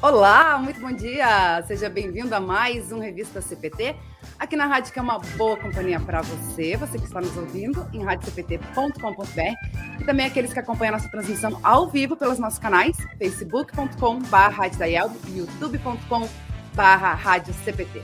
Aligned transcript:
Olá, 0.00 0.56
muito 0.58 0.80
bom 0.80 0.92
dia! 0.92 1.60
Seja 1.66 1.90
bem-vindo 1.90 2.32
a 2.32 2.38
mais 2.38 2.92
um 2.92 3.00
Revista 3.00 3.40
CPT, 3.40 3.96
aqui 4.38 4.54
na 4.54 4.64
rádio 4.66 4.92
que 4.92 4.98
é 5.00 5.02
uma 5.02 5.18
boa 5.36 5.56
companhia 5.56 5.98
para 5.98 6.22
você, 6.22 6.76
você 6.76 6.96
que 6.96 7.04
está 7.04 7.20
nos 7.20 7.36
ouvindo 7.36 7.84
em 7.92 8.04
radiocpt.com.br 8.04 9.40
e 10.00 10.04
também 10.04 10.24
aqueles 10.24 10.52
que 10.52 10.60
acompanham 10.60 10.94
a 10.94 10.98
nossa 10.98 11.10
transmissão 11.10 11.58
ao 11.64 11.88
vivo 11.88 12.14
pelos 12.14 12.38
nossos 12.38 12.60
canais, 12.60 12.96
facebook.com.br 13.18 14.86
e 14.86 15.36
youtube.com.br. 15.36 16.28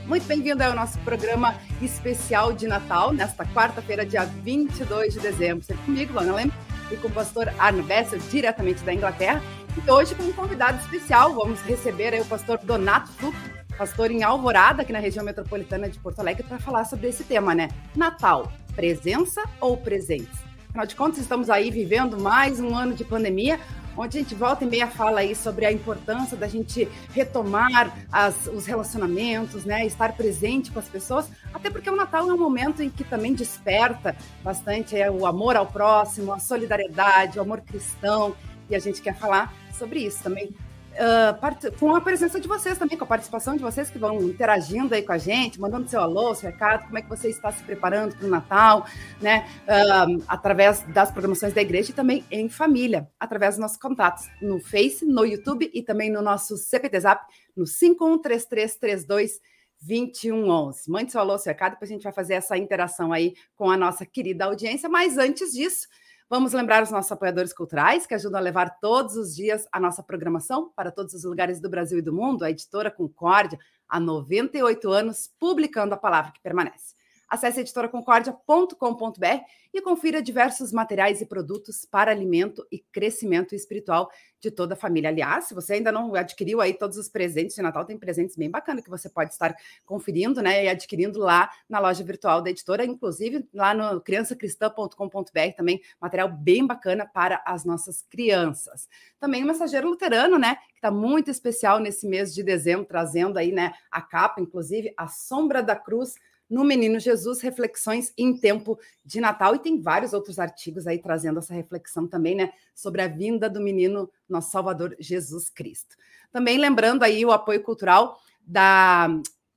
Muito 0.08 0.26
bem-vindo 0.26 0.64
ao 0.64 0.74
nosso 0.74 0.98
programa 1.00 1.54
especial 1.80 2.52
de 2.52 2.66
Natal, 2.66 3.12
nesta 3.12 3.46
quarta-feira, 3.46 4.04
dia 4.04 4.24
22 4.24 5.14
de 5.14 5.20
dezembro. 5.20 5.64
Sempre 5.64 5.84
comigo, 5.84 6.12
Lana 6.12 6.34
Lem, 6.34 6.52
e 6.90 6.96
com 6.96 7.06
o 7.06 7.12
pastor 7.12 7.54
Arno 7.56 7.84
Bessel, 7.84 8.18
diretamente 8.18 8.82
da 8.82 8.92
Inglaterra. 8.92 9.40
E 9.76 9.90
hoje, 9.90 10.14
com 10.14 10.22
um 10.22 10.32
convidado 10.32 10.80
especial, 10.80 11.34
vamos 11.34 11.60
receber 11.62 12.14
o 12.20 12.24
pastor 12.24 12.58
Donato 12.58 13.32
pastor 13.76 14.10
em 14.10 14.22
Alvorada, 14.22 14.82
aqui 14.82 14.92
na 14.92 15.00
região 15.00 15.24
metropolitana 15.24 15.88
de 15.88 15.98
Porto 15.98 16.20
Alegre, 16.20 16.44
para 16.44 16.58
falar 16.58 16.84
sobre 16.84 17.08
esse 17.08 17.24
tema, 17.24 17.54
né? 17.54 17.68
Natal, 17.94 18.52
presença 18.74 19.42
ou 19.60 19.76
presentes? 19.76 20.38
Afinal 20.68 20.86
de 20.86 20.94
contas, 20.94 21.18
estamos 21.18 21.50
aí 21.50 21.70
vivendo 21.70 22.20
mais 22.20 22.60
um 22.60 22.74
ano 22.74 22.94
de 22.94 23.04
pandemia, 23.04 23.58
onde 23.96 24.18
a 24.18 24.20
gente 24.20 24.34
volta 24.34 24.64
e 24.64 24.66
meia 24.68 24.86
fala 24.86 25.20
aí 25.20 25.34
sobre 25.34 25.66
a 25.66 25.72
importância 25.72 26.36
da 26.36 26.48
gente 26.48 26.88
retomar 27.12 27.92
as, 28.10 28.46
os 28.46 28.66
relacionamentos, 28.66 29.64
né? 29.64 29.84
Estar 29.86 30.16
presente 30.16 30.70
com 30.70 30.78
as 30.78 30.88
pessoas, 30.88 31.28
até 31.52 31.68
porque 31.68 31.90
o 31.90 31.96
Natal 31.96 32.28
é 32.30 32.32
um 32.32 32.38
momento 32.38 32.82
em 32.82 32.90
que 32.90 33.04
também 33.04 33.34
desperta 33.34 34.16
bastante 34.42 34.96
é, 34.96 35.10
o 35.10 35.26
amor 35.26 35.56
ao 35.56 35.66
próximo, 35.66 36.32
a 36.32 36.38
solidariedade, 36.38 37.38
o 37.38 37.42
amor 37.42 37.60
cristão, 37.60 38.34
e 38.68 38.74
a 38.74 38.78
gente 38.78 39.02
quer 39.02 39.14
falar 39.16 39.52
sobre 39.74 40.00
isso 40.00 40.22
também. 40.22 40.54
Uh, 40.94 41.76
com 41.76 41.92
a 41.92 42.00
presença 42.00 42.38
de 42.38 42.46
vocês 42.46 42.78
também, 42.78 42.96
com 42.96 43.02
a 43.02 43.08
participação 43.08 43.56
de 43.56 43.62
vocês 43.62 43.90
que 43.90 43.98
vão 43.98 44.22
interagindo 44.22 44.94
aí 44.94 45.02
com 45.02 45.10
a 45.10 45.18
gente, 45.18 45.60
mandando 45.60 45.88
seu 45.88 46.00
alô, 46.00 46.32
seu 46.36 46.48
recado, 46.48 46.84
como 46.84 46.96
é 46.96 47.02
que 47.02 47.08
você 47.08 47.28
está 47.28 47.50
se 47.50 47.64
preparando 47.64 48.14
para 48.14 48.26
o 48.26 48.30
Natal, 48.30 48.86
né? 49.20 49.44
Uh, 49.64 50.22
através 50.28 50.82
das 50.92 51.10
programações 51.10 51.52
da 51.52 51.60
igreja 51.60 51.90
e 51.90 51.94
também 51.94 52.24
em 52.30 52.48
família, 52.48 53.08
através 53.18 53.56
dos 53.56 53.60
nossos 53.60 53.76
contatos 53.76 54.28
no 54.40 54.60
Face, 54.60 55.04
no 55.04 55.24
YouTube 55.24 55.68
e 55.74 55.82
também 55.82 56.10
no 56.10 56.22
nosso 56.22 56.56
CPT 56.56 57.00
Zap, 57.00 57.26
no 57.56 57.66
513332 57.66 59.40
2111. 59.80 60.88
Mande 60.88 61.10
seu 61.10 61.20
alô, 61.20 61.36
seu 61.38 61.50
recado, 61.50 61.72
depois 61.72 61.90
a 61.90 61.94
gente 61.94 62.04
vai 62.04 62.12
fazer 62.12 62.34
essa 62.34 62.56
interação 62.56 63.12
aí 63.12 63.34
com 63.56 63.68
a 63.68 63.76
nossa 63.76 64.06
querida 64.06 64.44
audiência. 64.44 64.88
Mas 64.88 65.18
antes 65.18 65.52
disso, 65.52 65.88
Vamos 66.34 66.52
lembrar 66.52 66.82
os 66.82 66.90
nossos 66.90 67.12
apoiadores 67.12 67.52
culturais 67.52 68.08
que 68.08 68.14
ajudam 68.14 68.40
a 68.40 68.42
levar 68.42 68.80
todos 68.80 69.16
os 69.16 69.36
dias 69.36 69.68
a 69.70 69.78
nossa 69.78 70.02
programação 70.02 70.68
para 70.74 70.90
todos 70.90 71.14
os 71.14 71.22
lugares 71.22 71.60
do 71.60 71.70
Brasil 71.70 71.98
e 71.98 72.02
do 72.02 72.12
mundo. 72.12 72.42
A 72.42 72.50
editora 72.50 72.90
Concórdia, 72.90 73.56
há 73.88 74.00
98 74.00 74.90
anos, 74.90 75.32
publicando 75.38 75.94
a 75.94 75.96
palavra 75.96 76.32
que 76.32 76.40
permanece. 76.42 76.96
Acesse 77.34 77.60
editoraconcordia.com.br 77.60 79.26
e 79.72 79.80
confira 79.82 80.22
diversos 80.22 80.70
materiais 80.70 81.20
e 81.20 81.26
produtos 81.26 81.84
para 81.84 82.12
alimento 82.12 82.64
e 82.70 82.78
crescimento 82.78 83.56
espiritual 83.56 84.08
de 84.38 84.52
toda 84.52 84.74
a 84.74 84.76
família. 84.76 85.10
Aliás, 85.10 85.46
se 85.46 85.54
você 85.54 85.72
ainda 85.72 85.90
não 85.90 86.14
adquiriu 86.14 86.60
aí 86.60 86.72
todos 86.74 86.96
os 86.96 87.08
presentes 87.08 87.56
de 87.56 87.62
Natal, 87.62 87.84
tem 87.84 87.98
presentes 87.98 88.36
bem 88.36 88.48
bacanas 88.48 88.84
que 88.84 88.90
você 88.90 89.10
pode 89.10 89.32
estar 89.32 89.52
conferindo, 89.84 90.40
né, 90.40 90.64
e 90.64 90.68
adquirindo 90.68 91.18
lá 91.18 91.50
na 91.68 91.80
loja 91.80 92.04
virtual 92.04 92.40
da 92.40 92.50
editora, 92.50 92.84
inclusive 92.84 93.48
lá 93.52 93.74
no 93.74 94.00
criançacristã.com.br 94.00 95.56
também 95.56 95.82
material 96.00 96.28
bem 96.28 96.64
bacana 96.64 97.04
para 97.04 97.42
as 97.44 97.64
nossas 97.64 98.02
crianças. 98.02 98.88
Também 99.18 99.42
o 99.42 99.46
Mensageiro 99.46 99.88
Luterano, 99.88 100.38
né, 100.38 100.54
que 100.54 100.76
está 100.76 100.90
muito 100.90 101.32
especial 101.32 101.80
nesse 101.80 102.06
mês 102.06 102.32
de 102.32 102.44
dezembro, 102.44 102.86
trazendo 102.86 103.38
aí, 103.38 103.50
né, 103.50 103.72
a 103.90 104.00
capa, 104.00 104.40
inclusive, 104.40 104.94
a 104.96 105.08
sombra 105.08 105.64
da 105.64 105.74
cruz 105.74 106.14
no 106.48 106.64
Menino 106.64 106.98
Jesus, 106.98 107.40
reflexões 107.40 108.12
em 108.16 108.38
tempo 108.38 108.78
de 109.04 109.20
Natal. 109.20 109.54
E 109.54 109.58
tem 109.58 109.80
vários 109.80 110.12
outros 110.12 110.38
artigos 110.38 110.86
aí 110.86 110.98
trazendo 110.98 111.38
essa 111.38 111.54
reflexão 111.54 112.06
também, 112.06 112.34
né, 112.34 112.52
sobre 112.74 113.02
a 113.02 113.08
vinda 113.08 113.48
do 113.48 113.60
menino, 113.60 114.10
nosso 114.28 114.50
Salvador 114.50 114.96
Jesus 114.98 115.48
Cristo. 115.48 115.96
Também 116.30 116.58
lembrando 116.58 117.02
aí 117.02 117.24
o 117.24 117.32
apoio 117.32 117.62
cultural 117.62 118.18
da 118.40 119.08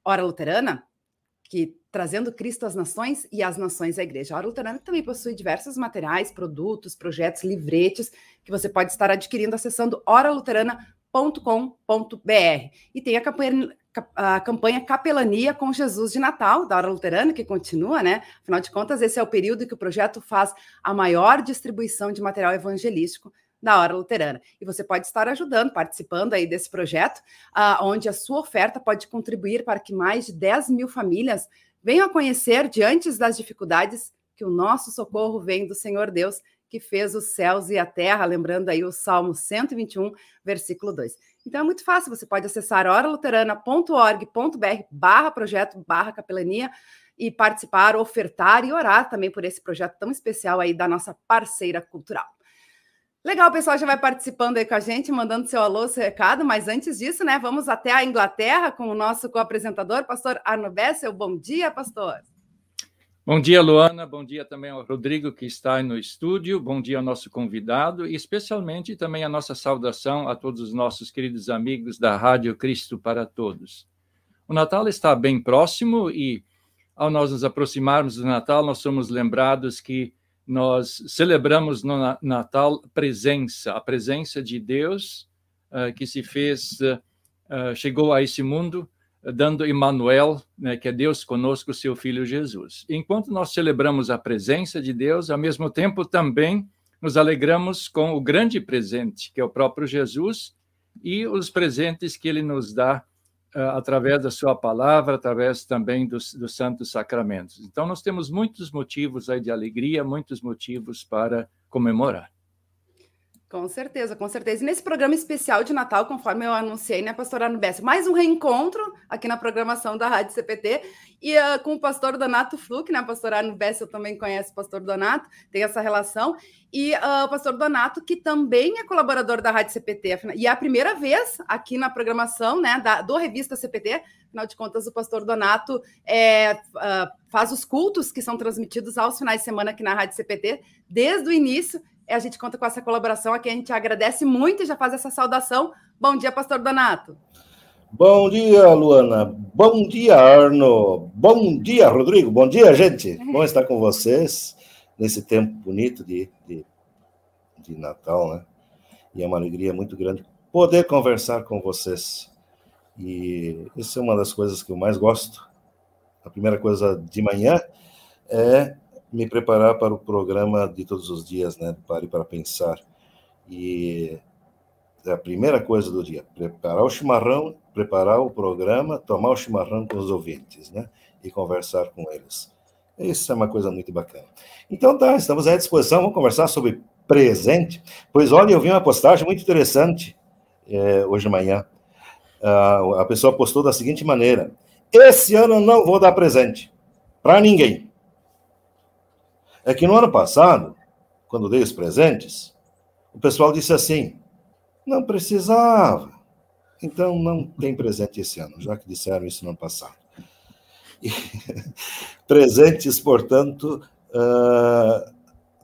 Hora 0.03 0.23
Luterana, 0.23 0.83
que 1.43 1.77
trazendo 1.91 2.31
Cristo 2.31 2.65
às 2.65 2.75
nações 2.75 3.27
e 3.31 3.41
as 3.41 3.57
nações 3.57 3.97
à 3.97 4.03
igreja. 4.03 4.35
A 4.35 4.37
Hora 4.37 4.47
Luterana 4.47 4.79
também 4.79 5.03
possui 5.03 5.33
diversos 5.33 5.77
materiais, 5.77 6.31
produtos, 6.31 6.95
projetos, 6.95 7.43
livretes 7.43 8.11
que 8.43 8.51
você 8.51 8.69
pode 8.69 8.91
estar 8.91 9.09
adquirindo 9.09 9.55
acessando 9.55 10.01
oraluterana.com.br. 10.05 12.75
E 12.93 13.01
tem 13.01 13.17
a 13.17 13.21
campanha 13.21 13.75
a 14.15 14.39
campanha 14.39 14.83
Capelania 14.83 15.53
com 15.53 15.71
Jesus 15.71 16.11
de 16.11 16.19
Natal, 16.19 16.67
da 16.67 16.77
Hora 16.77 16.89
Luterana, 16.89 17.33
que 17.33 17.45
continua, 17.45 18.01
né? 18.01 18.23
Afinal 18.41 18.59
de 18.59 18.71
contas, 18.71 19.01
esse 19.01 19.19
é 19.19 19.23
o 19.23 19.27
período 19.27 19.67
que 19.67 19.73
o 19.73 19.77
projeto 19.77 20.21
faz 20.21 20.53
a 20.83 20.93
maior 20.93 21.41
distribuição 21.41 22.11
de 22.11 22.21
material 22.21 22.53
evangelístico 22.53 23.31
da 23.61 23.79
Hora 23.79 23.95
Luterana. 23.95 24.41
E 24.61 24.65
você 24.65 24.83
pode 24.83 25.05
estar 25.05 25.27
ajudando, 25.27 25.73
participando 25.73 26.33
aí 26.33 26.47
desse 26.47 26.69
projeto, 26.69 27.19
uh, 27.55 27.83
onde 27.83 28.07
a 28.07 28.13
sua 28.13 28.39
oferta 28.39 28.79
pode 28.79 29.07
contribuir 29.07 29.63
para 29.63 29.79
que 29.79 29.93
mais 29.93 30.25
de 30.25 30.33
10 30.33 30.69
mil 30.69 30.87
famílias 30.87 31.47
venham 31.83 32.05
a 32.05 32.09
conhecer, 32.09 32.69
diante 32.69 33.11
das 33.17 33.37
dificuldades, 33.37 34.13
que 34.35 34.45
o 34.45 34.49
nosso 34.49 34.91
socorro 34.91 35.39
vem 35.39 35.67
do 35.67 35.73
Senhor 35.73 36.11
Deus, 36.11 36.41
que 36.69 36.79
fez 36.79 37.15
os 37.15 37.33
céus 37.33 37.69
e 37.69 37.77
a 37.77 37.85
terra, 37.85 38.25
lembrando 38.25 38.69
aí 38.69 38.83
o 38.83 38.91
Salmo 38.91 39.33
121, 39.33 40.11
versículo 40.43 40.93
2. 40.93 41.15
Então 41.47 41.61
é 41.61 41.63
muito 41.63 41.83
fácil, 41.83 42.13
você 42.13 42.25
pode 42.25 42.45
acessar 42.45 42.85
oraluterana.org.br 42.85 44.83
barra 44.91 45.31
projeto, 45.31 45.81
barra 45.87 46.11
capelania 46.11 46.69
e 47.17 47.31
participar, 47.31 47.95
ofertar 47.95 48.65
e 48.65 48.73
orar 48.73 49.09
também 49.09 49.31
por 49.31 49.45
esse 49.45 49.61
projeto 49.61 49.97
tão 49.97 50.11
especial 50.11 50.59
aí 50.59 50.73
da 50.73 50.87
nossa 50.87 51.17
parceira 51.25 51.81
cultural. 51.81 52.27
Legal, 53.23 53.51
pessoal 53.51 53.77
já 53.77 53.85
vai 53.85 53.97
participando 53.97 54.57
aí 54.57 54.65
com 54.65 54.75
a 54.75 54.79
gente, 54.79 55.11
mandando 55.11 55.47
seu 55.47 55.61
alô, 55.61 55.87
seu 55.87 56.03
recado, 56.03 56.45
mas 56.45 56.67
antes 56.67 56.99
disso, 56.99 57.23
né, 57.23 57.39
vamos 57.39 57.67
até 57.67 57.91
a 57.91 58.03
Inglaterra 58.03 58.71
com 58.71 58.87
o 58.89 58.95
nosso 58.95 59.29
co-apresentador, 59.29 60.05
pastor 60.05 60.39
Arno 60.45 60.69
Bessel. 60.69 61.11
Bom 61.13 61.37
dia, 61.37 61.71
pastor. 61.71 62.21
Bom 63.27 63.41
dia, 63.41 63.61
Luana. 63.61 64.05
Bom 64.05 64.23
dia 64.23 64.45
também 64.45 64.71
ao 64.71 64.85
Rodrigo, 64.85 65.33
que 65.33 65.45
está 65.45 65.83
no 65.83 65.97
estúdio. 65.97 66.61
Bom 66.61 66.81
dia 66.81 66.95
ao 66.95 67.03
nosso 67.03 67.29
convidado 67.29 68.07
e, 68.07 68.15
especialmente, 68.15 68.95
também 68.95 69.21
a 69.25 69.27
nossa 69.27 69.53
saudação 69.53 70.29
a 70.29 70.33
todos 70.33 70.61
os 70.61 70.73
nossos 70.73 71.11
queridos 71.11 71.49
amigos 71.49 71.99
da 71.99 72.15
Rádio 72.15 72.55
Cristo 72.55 72.97
para 72.97 73.25
Todos. 73.25 73.85
O 74.47 74.53
Natal 74.53 74.87
está 74.87 75.13
bem 75.13 75.43
próximo 75.43 76.09
e, 76.09 76.41
ao 76.95 77.09
nós 77.09 77.29
nos 77.29 77.43
aproximarmos 77.43 78.15
do 78.15 78.23
Natal, 78.23 78.65
nós 78.65 78.77
somos 78.77 79.09
lembrados 79.09 79.81
que 79.81 80.13
nós 80.47 81.03
celebramos 81.05 81.83
no 81.83 82.17
Natal 82.21 82.81
presença, 82.93 83.73
a 83.73 83.81
presença 83.81 84.41
de 84.41 84.57
Deus 84.57 85.27
uh, 85.69 85.93
que 85.93 86.07
se 86.07 86.23
fez, 86.23 86.79
uh, 86.79 87.75
chegou 87.75 88.13
a 88.13 88.23
esse 88.23 88.41
mundo 88.41 88.89
dando 89.33 89.65
Emmanuel, 89.65 90.41
né, 90.57 90.77
que 90.77 90.87
é 90.87 90.91
Deus 90.91 91.23
conosco, 91.23 91.73
seu 91.73 91.95
Filho 91.95 92.25
Jesus. 92.25 92.85
Enquanto 92.89 93.31
nós 93.31 93.53
celebramos 93.53 94.09
a 94.09 94.17
presença 94.17 94.81
de 94.81 94.93
Deus, 94.93 95.29
ao 95.29 95.37
mesmo 95.37 95.69
tempo 95.69 96.05
também 96.05 96.67
nos 97.01 97.17
alegramos 97.17 97.87
com 97.87 98.13
o 98.13 98.21
grande 98.21 98.59
presente, 98.59 99.31
que 99.33 99.41
é 99.41 99.43
o 99.43 99.49
próprio 99.49 99.85
Jesus, 99.85 100.55
e 101.03 101.27
os 101.27 101.49
presentes 101.49 102.17
que 102.17 102.27
ele 102.27 102.41
nos 102.41 102.73
dá 102.73 103.03
uh, 103.55 103.59
através 103.77 104.23
da 104.23 104.31
sua 104.31 104.55
palavra, 104.55 105.15
através 105.15 105.65
também 105.65 106.07
dos, 106.07 106.33
dos 106.33 106.55
santos 106.55 106.89
sacramentos. 106.89 107.59
Então, 107.59 107.85
nós 107.85 108.01
temos 108.01 108.29
muitos 108.29 108.71
motivos 108.71 109.29
aí 109.29 109.39
de 109.39 109.51
alegria, 109.51 110.03
muitos 110.03 110.41
motivos 110.41 111.03
para 111.03 111.47
comemorar. 111.69 112.31
Com 113.49 113.65
certeza, 113.69 114.13
com 114.13 114.27
certeza. 114.27 114.61
E 114.61 114.65
nesse 114.65 114.83
programa 114.83 115.15
especial 115.15 115.63
de 115.63 115.71
Natal, 115.71 116.05
conforme 116.05 116.45
eu 116.45 116.51
anunciei, 116.51 117.01
né, 117.01 117.13
pastor 117.13 117.41
Arno 117.41 117.57
Bess, 117.57 117.79
mais 117.79 118.05
um 118.05 118.11
reencontro 118.11 118.93
aqui 119.07 119.25
na 119.25 119.37
programação 119.37 119.97
da 119.97 120.09
Rádio 120.09 120.33
CPT 120.33 120.81
e 121.21 121.33
uh, 121.37 121.63
com 121.63 121.75
o 121.75 121.79
pastor 121.79 122.17
Donato 122.17 122.57
Fluke, 122.57 122.91
né, 122.91 123.01
pastor 123.03 123.33
Arno 123.33 123.55
Bess, 123.55 123.79
eu 123.79 123.87
também 123.87 124.17
conheço 124.17 124.51
o 124.51 124.53
pastor 124.53 124.81
Donato, 124.81 125.29
tem 125.49 125.63
essa 125.63 125.79
relação, 125.79 126.35
e 126.73 126.93
uh, 126.95 127.23
o 127.23 127.29
pastor 127.29 127.57
Donato, 127.57 128.03
que 128.03 128.17
também 128.17 128.79
é 128.79 128.83
colaborador 128.83 129.41
da 129.41 129.49
Rádio 129.49 129.71
CPT, 129.71 130.33
e 130.35 130.45
é 130.45 130.49
a 130.49 130.55
primeira 130.55 130.93
vez 130.95 131.37
aqui 131.47 131.77
na 131.77 131.89
programação, 131.89 132.59
né, 132.59 132.81
da, 132.83 133.01
do 133.01 133.15
Revista 133.15 133.55
CPT, 133.55 134.03
afinal 134.27 134.45
de 134.45 134.57
contas, 134.57 134.87
o 134.87 134.91
pastor 134.91 135.23
Donato 135.23 135.81
é, 136.05 136.59
uh, 136.75 137.09
faz 137.29 137.53
os 137.53 137.63
cultos 137.63 138.11
que 138.11 138.21
são 138.21 138.37
transmitidos 138.37 138.97
aos 138.97 139.17
finais 139.17 139.39
de 139.39 139.45
semana 139.45 139.71
aqui 139.71 139.83
na 139.83 139.93
Rádio 139.93 140.17
CPT, 140.17 140.61
desde 140.89 141.29
o 141.29 141.31
início, 141.31 141.81
a 142.13 142.19
gente 142.19 142.39
conta 142.39 142.57
com 142.57 142.65
essa 142.65 142.81
colaboração 142.81 143.33
aqui, 143.33 143.49
a 143.49 143.53
gente 143.53 143.73
agradece 143.73 144.23
muito 144.23 144.63
e 144.63 144.65
já 144.65 144.75
faz 144.75 144.93
essa 144.93 145.09
saudação. 145.09 145.73
Bom 145.99 146.15
dia, 146.15 146.31
pastor 146.31 146.59
Donato. 146.59 147.17
Bom 147.91 148.29
dia, 148.29 148.67
Luana. 148.73 149.25
Bom 149.25 149.87
dia, 149.87 150.15
Arno. 150.15 151.09
Bom 151.13 151.57
dia, 151.57 151.87
Rodrigo. 151.89 152.29
Bom 152.29 152.47
dia, 152.47 152.73
gente. 152.73 153.17
Bom 153.31 153.43
estar 153.43 153.63
com 153.65 153.79
vocês 153.79 154.55
nesse 154.97 155.21
tempo 155.21 155.53
bonito 155.53 156.03
de, 156.03 156.29
de, 156.47 156.65
de 157.59 157.77
Natal, 157.77 158.33
né? 158.33 158.45
E 159.15 159.23
é 159.23 159.27
uma 159.27 159.37
alegria 159.37 159.73
muito 159.73 159.95
grande 159.95 160.25
poder 160.51 160.85
conversar 160.85 161.43
com 161.43 161.61
vocês. 161.61 162.31
E 162.99 163.67
isso 163.75 163.99
é 163.99 164.01
uma 164.01 164.15
das 164.15 164.33
coisas 164.33 164.63
que 164.63 164.71
eu 164.71 164.77
mais 164.77 164.97
gosto. 164.97 165.47
A 166.25 166.29
primeira 166.29 166.57
coisa 166.57 167.01
de 167.09 167.21
manhã 167.21 167.59
é 168.29 168.75
me 169.17 169.27
preparar 169.27 169.79
para 169.79 169.91
o 169.91 169.97
programa 169.97 170.67
de 170.67 170.85
todos 170.85 171.09
os 171.09 171.27
dias, 171.27 171.57
né? 171.57 171.75
Pare 171.87 172.05
para 172.05 172.23
pensar. 172.23 172.79
E 173.49 174.19
é 175.03 175.11
a 175.11 175.17
primeira 175.17 175.59
coisa 175.59 175.89
do 175.89 176.03
dia, 176.03 176.23
preparar 176.35 176.83
o 176.83 176.89
chimarrão, 176.89 177.55
preparar 177.73 178.19
o 178.19 178.29
programa, 178.29 178.99
tomar 178.99 179.31
o 179.31 179.35
chimarrão 179.35 179.87
com 179.87 179.97
os 179.97 180.11
ouvintes, 180.11 180.69
né? 180.69 180.87
E 181.23 181.31
conversar 181.31 181.87
com 181.89 182.03
eles. 182.11 182.53
Isso 182.99 183.31
é 183.31 183.35
uma 183.35 183.47
coisa 183.47 183.71
muito 183.71 183.91
bacana. 183.91 184.25
Então 184.69 184.95
tá, 184.95 185.15
estamos 185.15 185.47
à 185.47 185.57
disposição, 185.57 186.01
vamos 186.01 186.13
conversar 186.13 186.47
sobre 186.47 186.79
presente. 187.07 187.81
Pois 188.13 188.31
olha, 188.31 188.53
eu 188.53 188.59
vi 188.59 188.69
uma 188.69 188.81
postagem 188.81 189.25
muito 189.25 189.41
interessante 189.41 190.15
é, 190.69 191.03
hoje 191.07 191.25
de 191.25 191.31
manhã. 191.31 191.65
a 192.99 193.05
pessoa 193.05 193.35
postou 193.35 193.63
da 193.63 193.73
seguinte 193.73 194.05
maneira: 194.05 194.51
Esse 194.93 195.33
ano 195.33 195.59
não 195.59 195.83
vou 195.83 195.99
dar 195.99 196.11
presente 196.11 196.71
para 197.23 197.41
ninguém. 197.41 197.87
É 199.67 199.73
que 199.73 199.85
no 199.85 199.97
ano 199.97 200.09
passado, 200.09 200.73
quando 201.27 201.49
dei 201.49 201.61
os 201.61 201.73
presentes, 201.73 202.55
o 203.13 203.19
pessoal 203.19 203.51
disse 203.51 203.73
assim: 203.73 204.17
não 204.85 205.03
precisava. 205.03 206.09
Então 206.81 207.19
não 207.19 207.45
tem 207.45 207.75
presente 207.75 208.21
esse 208.21 208.39
ano, 208.39 208.61
já 208.61 208.77
que 208.77 208.87
disseram 208.87 209.25
isso 209.25 209.43
no 209.43 209.49
ano 209.49 209.59
passado. 209.59 209.93
E, 211.03 211.09
presentes, 212.25 212.97
portanto, 212.97 213.85
uh, 214.11 215.13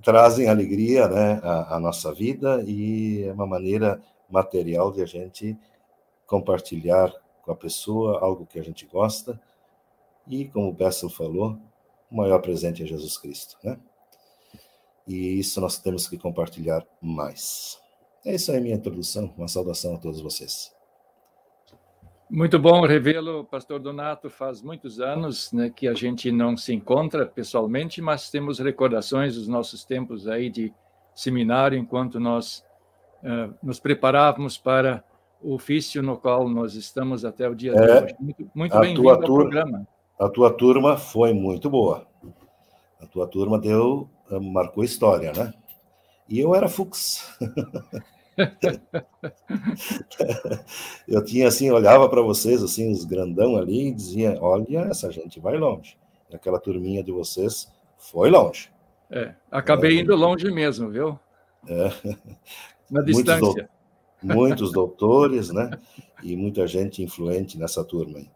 trazem 0.02 0.50
alegria 0.50 1.08
né, 1.08 1.40
à, 1.42 1.78
à, 1.78 1.80
nossa 1.80 2.14
vida 2.14 2.62
e 2.68 3.24
é 3.24 3.32
uma 3.32 3.48
maneira 3.48 4.02
material 4.30 4.92
de 4.92 5.02
a 5.02 5.06
gente 5.06 5.58
compartilhar 6.28 7.10
com 7.42 7.54
a 7.54 7.56
pessoa 7.56 8.20
algo 8.20 8.46
que 8.46 8.60
a 8.60 8.64
gente 8.64 8.86
gosta. 8.86 9.40
E, 10.28 10.44
como 10.44 10.68
o 10.68 10.74
Bessel 10.74 11.10
falou, 11.10 11.58
o 12.12 12.18
maior 12.18 12.40
presente 12.40 12.84
é 12.84 12.86
Jesus 12.86 13.18
Cristo. 13.18 13.58
Né? 13.64 13.80
E 15.08 15.40
isso 15.40 15.60
nós 15.60 15.78
temos 15.78 16.08
que 16.08 16.18
compartilhar 16.18 16.86
mais. 17.02 17.78
É 18.26 18.36
isso 18.36 18.52
aí, 18.52 18.62
minha 18.62 18.76
introdução. 18.76 19.34
Uma 19.38 19.48
saudação 19.48 19.96
a 19.96 19.98
todos 19.98 20.22
vocês. 20.22 20.74
Muito 22.30 22.58
bom 22.58 22.82
revê-lo, 22.86 23.44
Pastor 23.44 23.80
Donato. 23.80 24.30
Faz 24.30 24.62
muitos 24.62 25.00
anos 25.00 25.52
né, 25.52 25.70
que 25.70 25.88
a 25.88 25.94
gente 25.94 26.32
não 26.32 26.58
se 26.58 26.74
encontra 26.74 27.26
pessoalmente, 27.26 28.02
mas 28.02 28.30
temos 28.32 28.60
recordações 28.60 29.36
dos 29.36 29.48
nossos 29.48 29.84
tempos 29.84 30.28
aí 30.28 30.50
de 30.50 30.74
seminário, 31.14 31.78
enquanto 31.78 32.20
nós 32.20 32.66
uh, 33.24 33.54
nos 33.62 33.80
preparávamos 33.80 34.58
para 34.58 35.04
o 35.42 35.54
ofício 35.54 36.02
no 36.02 36.18
qual 36.18 36.48
nós 36.48 36.74
estamos 36.74 37.26
até 37.26 37.48
o 37.48 37.54
dia 37.54 37.74
é, 37.74 37.76
de 37.76 38.06
hoje. 38.06 38.16
Muito, 38.20 38.52
muito 38.56 38.80
bem-vindo 38.80 39.10
ao 39.10 39.20
programa. 39.20 39.88
A 40.20 40.30
tua 40.30 40.52
turma 40.52 40.98
foi 40.98 41.34
muito 41.34 41.70
boa. 41.70 42.08
A 43.00 43.06
tua 43.06 43.28
turma 43.28 43.60
deu, 43.60 44.10
marcou 44.40 44.84
história, 44.84 45.32
né? 45.34 45.54
E 46.28 46.40
eu 46.40 46.56
era 46.56 46.70
Fux. 46.70 47.30
eu 51.08 51.24
tinha 51.24 51.48
assim, 51.48 51.70
olhava 51.70 52.10
para 52.10 52.22
vocês, 52.22 52.64
assim, 52.64 52.92
os 52.92 53.06
grandão 53.06 53.58
ali, 53.58 53.88
e 53.88 53.94
dizia: 53.94 54.38
Olha, 54.42 54.80
essa 54.90 55.12
gente 55.12 55.40
vai 55.40 55.58
longe. 55.58 55.98
E 56.30 56.36
aquela 56.36 56.60
turminha 56.60 57.04
de 57.04 57.12
vocês 57.12 57.72
foi 57.98 58.30
longe. 58.30 58.72
É, 59.12 59.36
acabei 59.52 59.98
é, 59.98 60.02
indo 60.02 60.16
longe 60.16 60.50
mesmo, 60.52 60.90
viu? 60.90 61.20
É. 61.68 61.92
Na 62.90 63.02
distância. 63.02 63.40
Muitos, 63.40 63.68
do, 64.22 64.34
muitos 64.34 64.72
doutores, 64.72 65.52
né? 65.52 65.70
E 66.24 66.36
muita 66.36 66.66
gente 66.66 67.04
influente 67.04 67.58
nessa 67.58 67.84
turma 67.84 68.18
aí. 68.18 68.30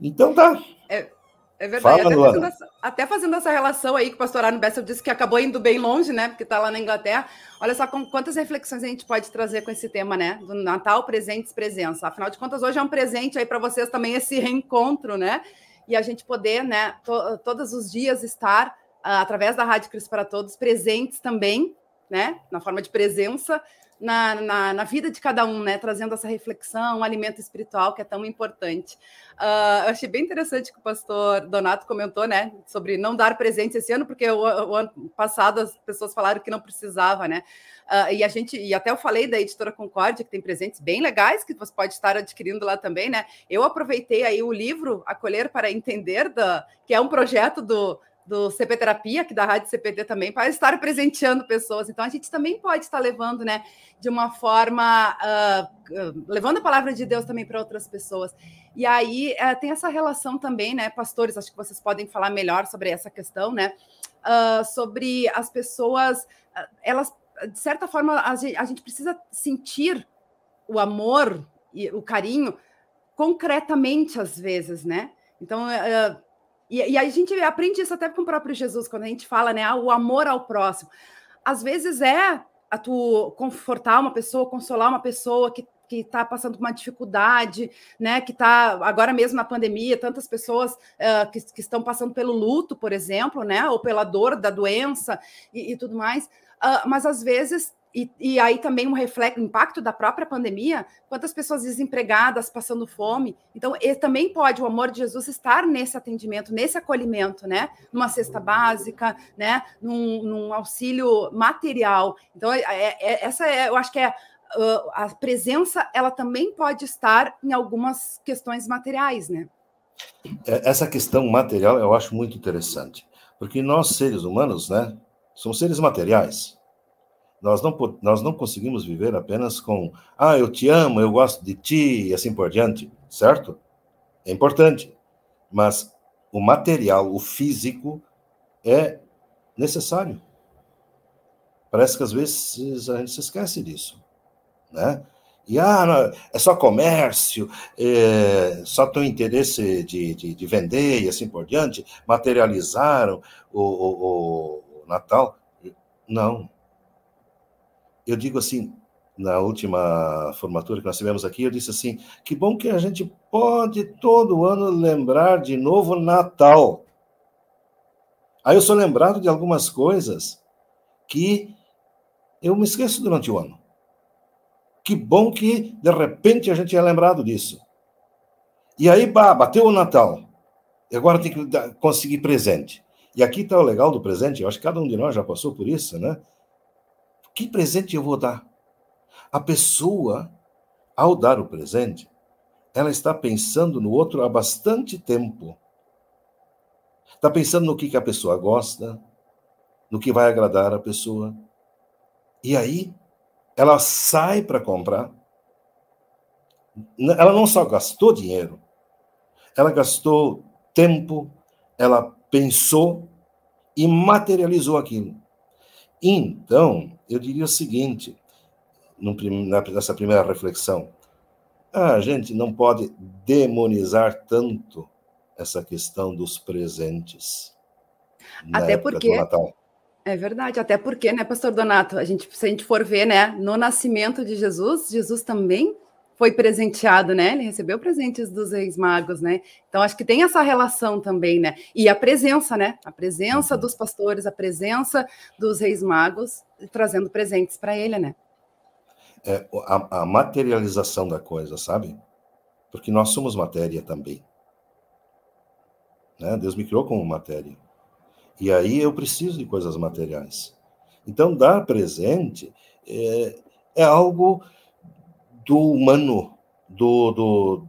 Então 0.00 0.34
tá. 0.34 0.62
É, 0.88 1.10
é 1.58 1.68
verdade. 1.68 2.02
Fala, 2.02 2.10
até, 2.10 2.16
fazendo 2.16 2.46
essa, 2.46 2.68
até, 2.82 3.06
fazendo 3.06 3.36
essa, 3.36 3.50
relação 3.50 3.96
aí 3.96 4.08
que 4.08 4.16
o 4.16 4.18
pastor 4.18 4.44
Arno 4.44 4.58
Bessel 4.58 4.82
disse 4.82 5.02
que 5.02 5.10
acabou 5.10 5.38
indo 5.38 5.60
bem 5.60 5.78
longe, 5.78 6.12
né? 6.12 6.28
Porque 6.28 6.42
está 6.42 6.58
lá 6.58 6.70
na 6.70 6.78
Inglaterra. 6.78 7.26
Olha 7.60 7.74
só 7.74 7.86
com, 7.86 8.04
quantas 8.04 8.36
reflexões 8.36 8.82
a 8.82 8.86
gente 8.88 9.04
pode 9.04 9.30
trazer 9.30 9.62
com 9.62 9.70
esse 9.70 9.88
tema, 9.88 10.16
né? 10.16 10.40
Do 10.42 10.54
Natal, 10.54 11.04
presentes, 11.04 11.52
presença. 11.52 12.08
Afinal 12.08 12.28
de 12.28 12.38
contas, 12.38 12.62
hoje 12.62 12.78
é 12.78 12.82
um 12.82 12.88
presente 12.88 13.38
aí 13.38 13.46
para 13.46 13.58
vocês 13.58 13.88
também 13.88 14.14
esse 14.14 14.38
reencontro, 14.40 15.16
né? 15.16 15.42
E 15.86 15.94
a 15.94 16.02
gente 16.02 16.24
poder, 16.24 16.64
né, 16.64 16.96
to, 17.04 17.38
todos 17.44 17.72
os 17.72 17.90
dias 17.90 18.22
estar, 18.22 18.68
uh, 18.68 19.20
através 19.20 19.54
da 19.54 19.64
Rádio 19.64 19.90
Cristo 19.90 20.08
para 20.10 20.24
Todos, 20.24 20.56
presentes 20.56 21.20
também, 21.20 21.76
né? 22.10 22.40
Na 22.50 22.60
forma 22.60 22.82
de 22.82 22.90
presença, 22.90 23.62
na, 24.00 24.34
na, 24.34 24.72
na, 24.72 24.84
vida 24.84 25.10
de 25.10 25.20
cada 25.20 25.44
um, 25.44 25.62
né? 25.62 25.78
Trazendo 25.78 26.14
essa 26.14 26.28
reflexão, 26.28 26.98
um 26.98 27.04
alimento 27.04 27.40
espiritual 27.40 27.94
que 27.94 28.02
é 28.02 28.04
tão 28.04 28.24
importante. 28.24 28.96
Uh, 29.34 29.84
eu 29.84 29.90
achei 29.90 30.08
bem 30.08 30.22
interessante 30.22 30.72
que 30.72 30.78
o 30.78 30.82
pastor 30.82 31.46
Donato 31.48 31.86
comentou, 31.86 32.26
né? 32.26 32.52
Sobre 32.66 32.96
não 32.96 33.16
dar 33.16 33.36
presente 33.36 33.78
esse 33.78 33.92
ano, 33.92 34.06
porque 34.06 34.28
o, 34.30 34.40
o 34.40 34.74
ano 34.76 34.90
passado 35.16 35.60
as 35.60 35.76
pessoas 35.78 36.12
falaram 36.12 36.40
que 36.40 36.50
não 36.50 36.60
precisava, 36.60 37.26
né? 37.26 37.42
Uh, 37.86 38.12
e 38.12 38.24
a 38.24 38.28
gente, 38.28 38.56
e 38.56 38.72
até 38.72 38.90
eu 38.90 38.96
falei 38.96 39.26
da 39.26 39.40
editora 39.40 39.72
Concórdia, 39.72 40.24
que 40.24 40.30
tem 40.30 40.40
presentes 40.40 40.80
bem 40.80 41.00
legais 41.00 41.44
que 41.44 41.54
você 41.54 41.72
pode 41.72 41.94
estar 41.94 42.16
adquirindo 42.16 42.64
lá 42.64 42.76
também, 42.76 43.08
né? 43.08 43.26
Eu 43.48 43.62
aproveitei 43.62 44.24
aí 44.24 44.42
o 44.42 44.52
livro 44.52 45.02
Acolher 45.06 45.50
para 45.50 45.70
Entender, 45.70 46.28
da, 46.28 46.66
que 46.86 46.94
é 46.94 47.00
um 47.00 47.08
projeto 47.08 47.60
do 47.60 47.98
do 48.26 48.50
CP 48.50 48.76
Terapia, 48.76 49.22
aqui 49.22 49.34
da 49.34 49.44
Rádio 49.44 49.68
CPT 49.68 50.04
também, 50.04 50.32
para 50.32 50.48
estar 50.48 50.78
presenteando 50.80 51.46
pessoas. 51.46 51.88
Então, 51.88 52.04
a 52.04 52.08
gente 52.08 52.30
também 52.30 52.58
pode 52.58 52.84
estar 52.84 52.98
levando, 52.98 53.44
né, 53.44 53.62
de 54.00 54.08
uma 54.08 54.30
forma, 54.30 55.14
uh, 55.14 56.24
levando 56.26 56.58
a 56.58 56.62
palavra 56.62 56.92
de 56.92 57.04
Deus 57.04 57.24
também 57.24 57.44
para 57.44 57.58
outras 57.58 57.86
pessoas. 57.86 58.34
E 58.74 58.86
aí 58.86 59.34
uh, 59.34 59.60
tem 59.60 59.70
essa 59.70 59.88
relação 59.88 60.38
também, 60.38 60.74
né, 60.74 60.88
pastores, 60.88 61.36
acho 61.36 61.50
que 61.50 61.56
vocês 61.56 61.78
podem 61.78 62.06
falar 62.06 62.30
melhor 62.30 62.66
sobre 62.66 62.90
essa 62.90 63.10
questão, 63.10 63.52
né, 63.52 63.74
uh, 64.24 64.64
sobre 64.64 65.28
as 65.34 65.50
pessoas, 65.50 66.26
elas, 66.82 67.12
de 67.52 67.58
certa 67.58 67.86
forma, 67.86 68.20
a 68.20 68.34
gente, 68.36 68.56
a 68.56 68.64
gente 68.64 68.82
precisa 68.82 69.18
sentir 69.30 70.06
o 70.66 70.78
amor 70.78 71.46
e 71.74 71.90
o 71.90 72.00
carinho 72.00 72.56
concretamente 73.16 74.20
às 74.20 74.38
vezes, 74.38 74.84
né? 74.84 75.10
Então, 75.40 75.66
uh, 75.66 76.16
e, 76.68 76.92
e 76.92 76.98
a 76.98 77.08
gente 77.08 77.34
aprende 77.40 77.80
isso 77.80 77.94
até 77.94 78.08
com 78.08 78.22
o 78.22 78.26
próprio 78.26 78.54
Jesus, 78.54 78.88
quando 78.88 79.04
a 79.04 79.08
gente 79.08 79.26
fala, 79.26 79.52
né, 79.52 79.62
ah, 79.62 79.74
o 79.74 79.90
amor 79.90 80.26
ao 80.26 80.44
próximo. 80.44 80.90
Às 81.44 81.62
vezes 81.62 82.00
é 82.00 82.40
a 82.70 82.78
tu 82.78 83.32
confortar 83.36 84.00
uma 84.00 84.12
pessoa, 84.12 84.48
consolar 84.48 84.88
uma 84.88 85.00
pessoa 85.00 85.52
que 85.52 85.66
que 85.88 86.00
está 86.00 86.24
passando 86.24 86.54
por 86.56 86.64
uma 86.64 86.72
dificuldade, 86.72 87.70
né? 87.98 88.20
Que 88.20 88.32
está 88.32 88.78
agora 88.84 89.12
mesmo 89.12 89.36
na 89.36 89.44
pandemia, 89.44 89.98
tantas 89.98 90.26
pessoas 90.26 90.72
uh, 90.72 91.30
que, 91.30 91.40
que, 91.40 91.60
estão 91.60 91.82
passando 91.82 92.14
pelo 92.14 92.32
luto, 92.32 92.74
por 92.74 92.92
exemplo, 92.92 93.42
né? 93.42 93.68
Ou 93.68 93.78
pela 93.78 94.04
dor 94.04 94.36
da 94.36 94.50
doença 94.50 95.20
e, 95.52 95.72
e 95.72 95.76
tudo 95.76 95.96
mais. 95.96 96.24
Uh, 96.24 96.88
mas 96.88 97.04
às 97.04 97.22
vezes 97.22 97.72
e, 97.94 98.10
e, 98.18 98.40
aí 98.40 98.58
também 98.58 98.88
um 98.88 98.92
reflexo, 98.92 99.38
impacto 99.38 99.80
da 99.80 99.92
própria 99.92 100.26
pandemia, 100.26 100.84
quantas 101.08 101.32
pessoas 101.32 101.62
desempregadas, 101.62 102.50
passando 102.50 102.86
fome. 102.86 103.36
Então, 103.54 103.74
também 104.00 104.32
pode 104.32 104.60
o 104.60 104.66
amor 104.66 104.90
de 104.90 104.98
Jesus 104.98 105.28
estar 105.28 105.64
nesse 105.64 105.96
atendimento, 105.96 106.52
nesse 106.52 106.76
acolhimento, 106.76 107.46
né? 107.46 107.68
Numa 107.92 108.08
cesta 108.08 108.40
básica, 108.40 109.16
né? 109.36 109.62
Num, 109.80 110.22
num 110.24 110.52
auxílio 110.52 111.30
material. 111.32 112.16
Então, 112.34 112.52
é, 112.52 112.62
é, 112.62 112.96
é 113.00 113.24
essa 113.24 113.46
é, 113.46 113.68
eu 113.68 113.76
acho 113.76 113.92
que 113.92 114.00
é 114.00 114.08
uh, 114.08 114.90
a 114.92 115.14
presença, 115.14 115.88
ela 115.94 116.10
também 116.10 116.52
pode 116.52 116.84
estar 116.84 117.36
em 117.42 117.52
algumas 117.52 118.20
questões 118.24 118.66
materiais, 118.66 119.28
né? 119.28 119.48
É, 120.46 120.68
essa 120.68 120.86
questão 120.86 121.26
material 121.28 121.78
eu 121.78 121.94
acho 121.94 122.14
muito 122.14 122.36
interessante, 122.36 123.06
porque 123.38 123.62
nós 123.62 123.90
seres 123.90 124.24
humanos, 124.24 124.68
né, 124.68 124.96
somos 125.34 125.58
seres 125.58 125.78
materiais. 125.78 126.58
Nós 127.44 127.60
não, 127.60 127.76
nós 128.00 128.22
não 128.22 128.32
conseguimos 128.32 128.86
viver 128.86 129.14
apenas 129.14 129.60
com, 129.60 129.92
ah, 130.16 130.38
eu 130.38 130.50
te 130.50 130.70
amo, 130.70 130.98
eu 130.98 131.12
gosto 131.12 131.44
de 131.44 131.54
ti, 131.54 132.08
e 132.08 132.14
assim 132.14 132.32
por 132.32 132.48
diante, 132.48 132.90
certo? 133.10 133.58
É 134.24 134.32
importante. 134.32 134.96
Mas 135.52 135.94
o 136.32 136.40
material, 136.40 137.14
o 137.14 137.18
físico, 137.18 138.02
é 138.64 138.98
necessário. 139.58 140.22
Parece 141.70 141.98
que 141.98 142.02
às 142.02 142.12
vezes 142.12 142.88
a 142.88 142.96
gente 142.96 143.10
se 143.10 143.20
esquece 143.20 143.62
disso, 143.62 144.02
né? 144.72 145.04
E 145.46 145.58
ah, 145.58 146.10
é 146.32 146.38
só 146.38 146.56
comércio, 146.56 147.50
é, 147.76 148.62
só 148.64 148.86
tem 148.86 149.06
interesse 149.06 149.84
de, 149.84 150.14
de, 150.14 150.34
de, 150.34 150.46
vender 150.46 151.02
e 151.02 151.10
assim 151.10 151.28
por 151.28 151.44
diante, 151.44 151.84
materializaram 152.08 153.20
o, 153.52 153.60
o, 153.60 154.82
o 154.82 154.86
Natal. 154.86 155.36
Não, 156.08 156.48
eu 158.06 158.16
digo 158.16 158.38
assim, 158.38 158.72
na 159.16 159.38
última 159.38 160.32
formatura 160.34 160.80
que 160.80 160.86
nós 160.86 160.98
tivemos 160.98 161.24
aqui, 161.24 161.44
eu 161.44 161.50
disse 161.50 161.70
assim: 161.70 161.98
que 162.24 162.34
bom 162.34 162.56
que 162.56 162.68
a 162.68 162.78
gente 162.78 163.04
pode 163.30 163.84
todo 164.00 164.44
ano 164.44 164.68
lembrar 164.70 165.40
de 165.40 165.56
novo 165.56 165.96
Natal. 165.96 166.84
Aí 168.44 168.56
eu 168.56 168.60
sou 168.60 168.76
lembrado 168.76 169.20
de 169.20 169.28
algumas 169.28 169.70
coisas 169.70 170.42
que 171.08 171.54
eu 172.42 172.54
me 172.54 172.64
esqueço 172.64 173.02
durante 173.02 173.30
o 173.30 173.38
ano. 173.38 173.58
Que 174.84 174.94
bom 174.94 175.32
que, 175.32 175.74
de 175.82 175.90
repente, 175.90 176.50
a 176.50 176.54
gente 176.54 176.76
é 176.76 176.82
lembrado 176.82 177.24
disso. 177.24 177.58
E 178.78 178.90
aí, 178.90 179.06
bah, 179.06 179.32
bateu 179.32 179.64
o 179.64 179.72
Natal. 179.72 180.20
E 180.90 180.96
agora 180.96 181.18
tem 181.18 181.32
que 181.32 181.74
conseguir 181.80 182.18
presente. 182.18 182.84
E 183.16 183.22
aqui 183.22 183.40
está 183.40 183.58
o 183.58 183.62
legal 183.62 183.90
do 183.90 184.02
presente. 184.02 184.42
Eu 184.42 184.48
acho 184.48 184.58
que 184.58 184.64
cada 184.64 184.78
um 184.78 184.86
de 184.86 184.96
nós 184.96 185.14
já 185.14 185.24
passou 185.24 185.54
por 185.54 185.66
isso, 185.66 185.98
né? 185.98 186.20
Que 187.34 187.48
presente 187.48 187.96
eu 187.96 188.02
vou 188.02 188.16
dar? 188.16 188.46
A 189.32 189.40
pessoa, 189.40 190.30
ao 190.96 191.16
dar 191.16 191.40
o 191.40 191.46
presente, 191.46 192.08
ela 192.72 192.90
está 192.90 193.12
pensando 193.12 193.80
no 193.80 193.90
outro 193.90 194.22
há 194.22 194.28
bastante 194.28 194.98
tempo. 194.98 195.58
Está 197.14 197.28
pensando 197.30 197.66
no 197.66 197.76
que, 197.76 197.90
que 197.90 197.96
a 197.96 198.02
pessoa 198.02 198.36
gosta, 198.36 199.00
no 199.90 199.98
que 199.98 200.12
vai 200.12 200.28
agradar 200.30 200.72
a 200.72 200.78
pessoa. 200.78 201.34
E 202.42 202.56
aí, 202.56 202.94
ela 203.56 203.78
sai 203.78 204.42
para 204.42 204.60
comprar. 204.60 205.10
Ela 206.98 207.32
não 207.32 207.46
só 207.46 207.64
gastou 207.64 208.12
dinheiro, 208.12 208.60
ela 209.56 209.70
gastou 209.70 210.44
tempo, 210.72 211.30
ela 211.78 212.10
pensou 212.30 213.08
e 213.76 213.86
materializou 213.86 214.76
aquilo. 214.76 215.23
Então, 216.06 216.92
eu 217.08 217.18
diria 217.18 217.44
o 217.44 217.48
seguinte, 217.48 218.14
nessa 219.72 219.94
primeira 219.94 220.22
reflexão: 220.22 220.90
a 221.72 221.98
gente 221.98 222.34
não 222.34 222.52
pode 222.52 222.92
demonizar 223.24 224.22
tanto 224.26 224.86
essa 225.38 225.64
questão 225.64 226.14
dos 226.14 226.36
presentes. 226.36 227.54
Até 228.52 228.76
porque. 228.76 229.10
É 230.06 230.18
verdade, 230.18 230.60
até 230.60 230.76
porque, 230.76 231.10
né, 231.10 231.24
pastor 231.24 231.50
Donato, 231.50 231.96
a 231.96 232.04
gente, 232.04 232.28
se 232.30 232.44
a 232.44 232.48
gente 232.50 232.62
for 232.62 232.84
ver, 232.84 233.06
né, 233.06 233.28
no 233.28 233.56
nascimento 233.56 234.22
de 234.22 234.36
Jesus, 234.36 234.90
Jesus 234.90 235.22
também 235.22 235.74
foi 236.16 236.32
presenteado, 236.32 237.14
né? 237.14 237.32
Ele 237.32 237.44
recebeu 237.44 237.78
presentes 237.78 238.30
dos 238.30 238.52
reis 238.52 238.76
magos, 238.76 239.20
né? 239.20 239.40
Então 239.68 239.82
acho 239.82 239.96
que 239.96 240.04
tem 240.04 240.22
essa 240.22 240.40
relação 240.40 241.00
também, 241.00 241.40
né? 241.40 241.54
E 241.74 241.88
a 241.88 241.94
presença, 241.94 242.56
né? 242.56 242.78
A 242.84 242.92
presença 242.92 243.54
uhum. 243.54 243.60
dos 243.60 243.74
pastores, 243.74 244.26
a 244.26 244.32
presença 244.32 245.06
dos 245.38 245.60
reis 245.60 245.82
magos 245.82 246.42
trazendo 246.72 247.10
presentes 247.10 247.56
para 247.56 247.76
ele, 247.76 247.98
né? 247.98 248.14
É, 249.24 249.46
a, 249.66 250.02
a, 250.02 250.06
materialização 250.06 251.08
da 251.08 251.18
coisa, 251.18 251.56
sabe? 251.56 251.96
Porque 252.70 252.90
nós 252.90 253.10
somos 253.10 253.34
matéria 253.34 253.80
também. 253.80 254.22
Né? 256.20 256.36
Deus 256.36 256.54
me 256.54 256.64
criou 256.64 256.84
como 256.84 257.04
matéria. 257.04 257.56
E 258.38 258.52
aí 258.52 258.80
eu 258.80 258.92
preciso 258.92 259.38
de 259.38 259.46
coisas 259.46 259.76
materiais. 259.76 260.54
Então, 261.06 261.34
dar 261.34 261.64
presente 261.64 262.52
é, 262.86 263.36
é 263.76 263.82
algo 263.82 264.42
do 265.46 265.58
humano, 265.58 266.36
do, 266.68 267.12
do, 267.12 267.68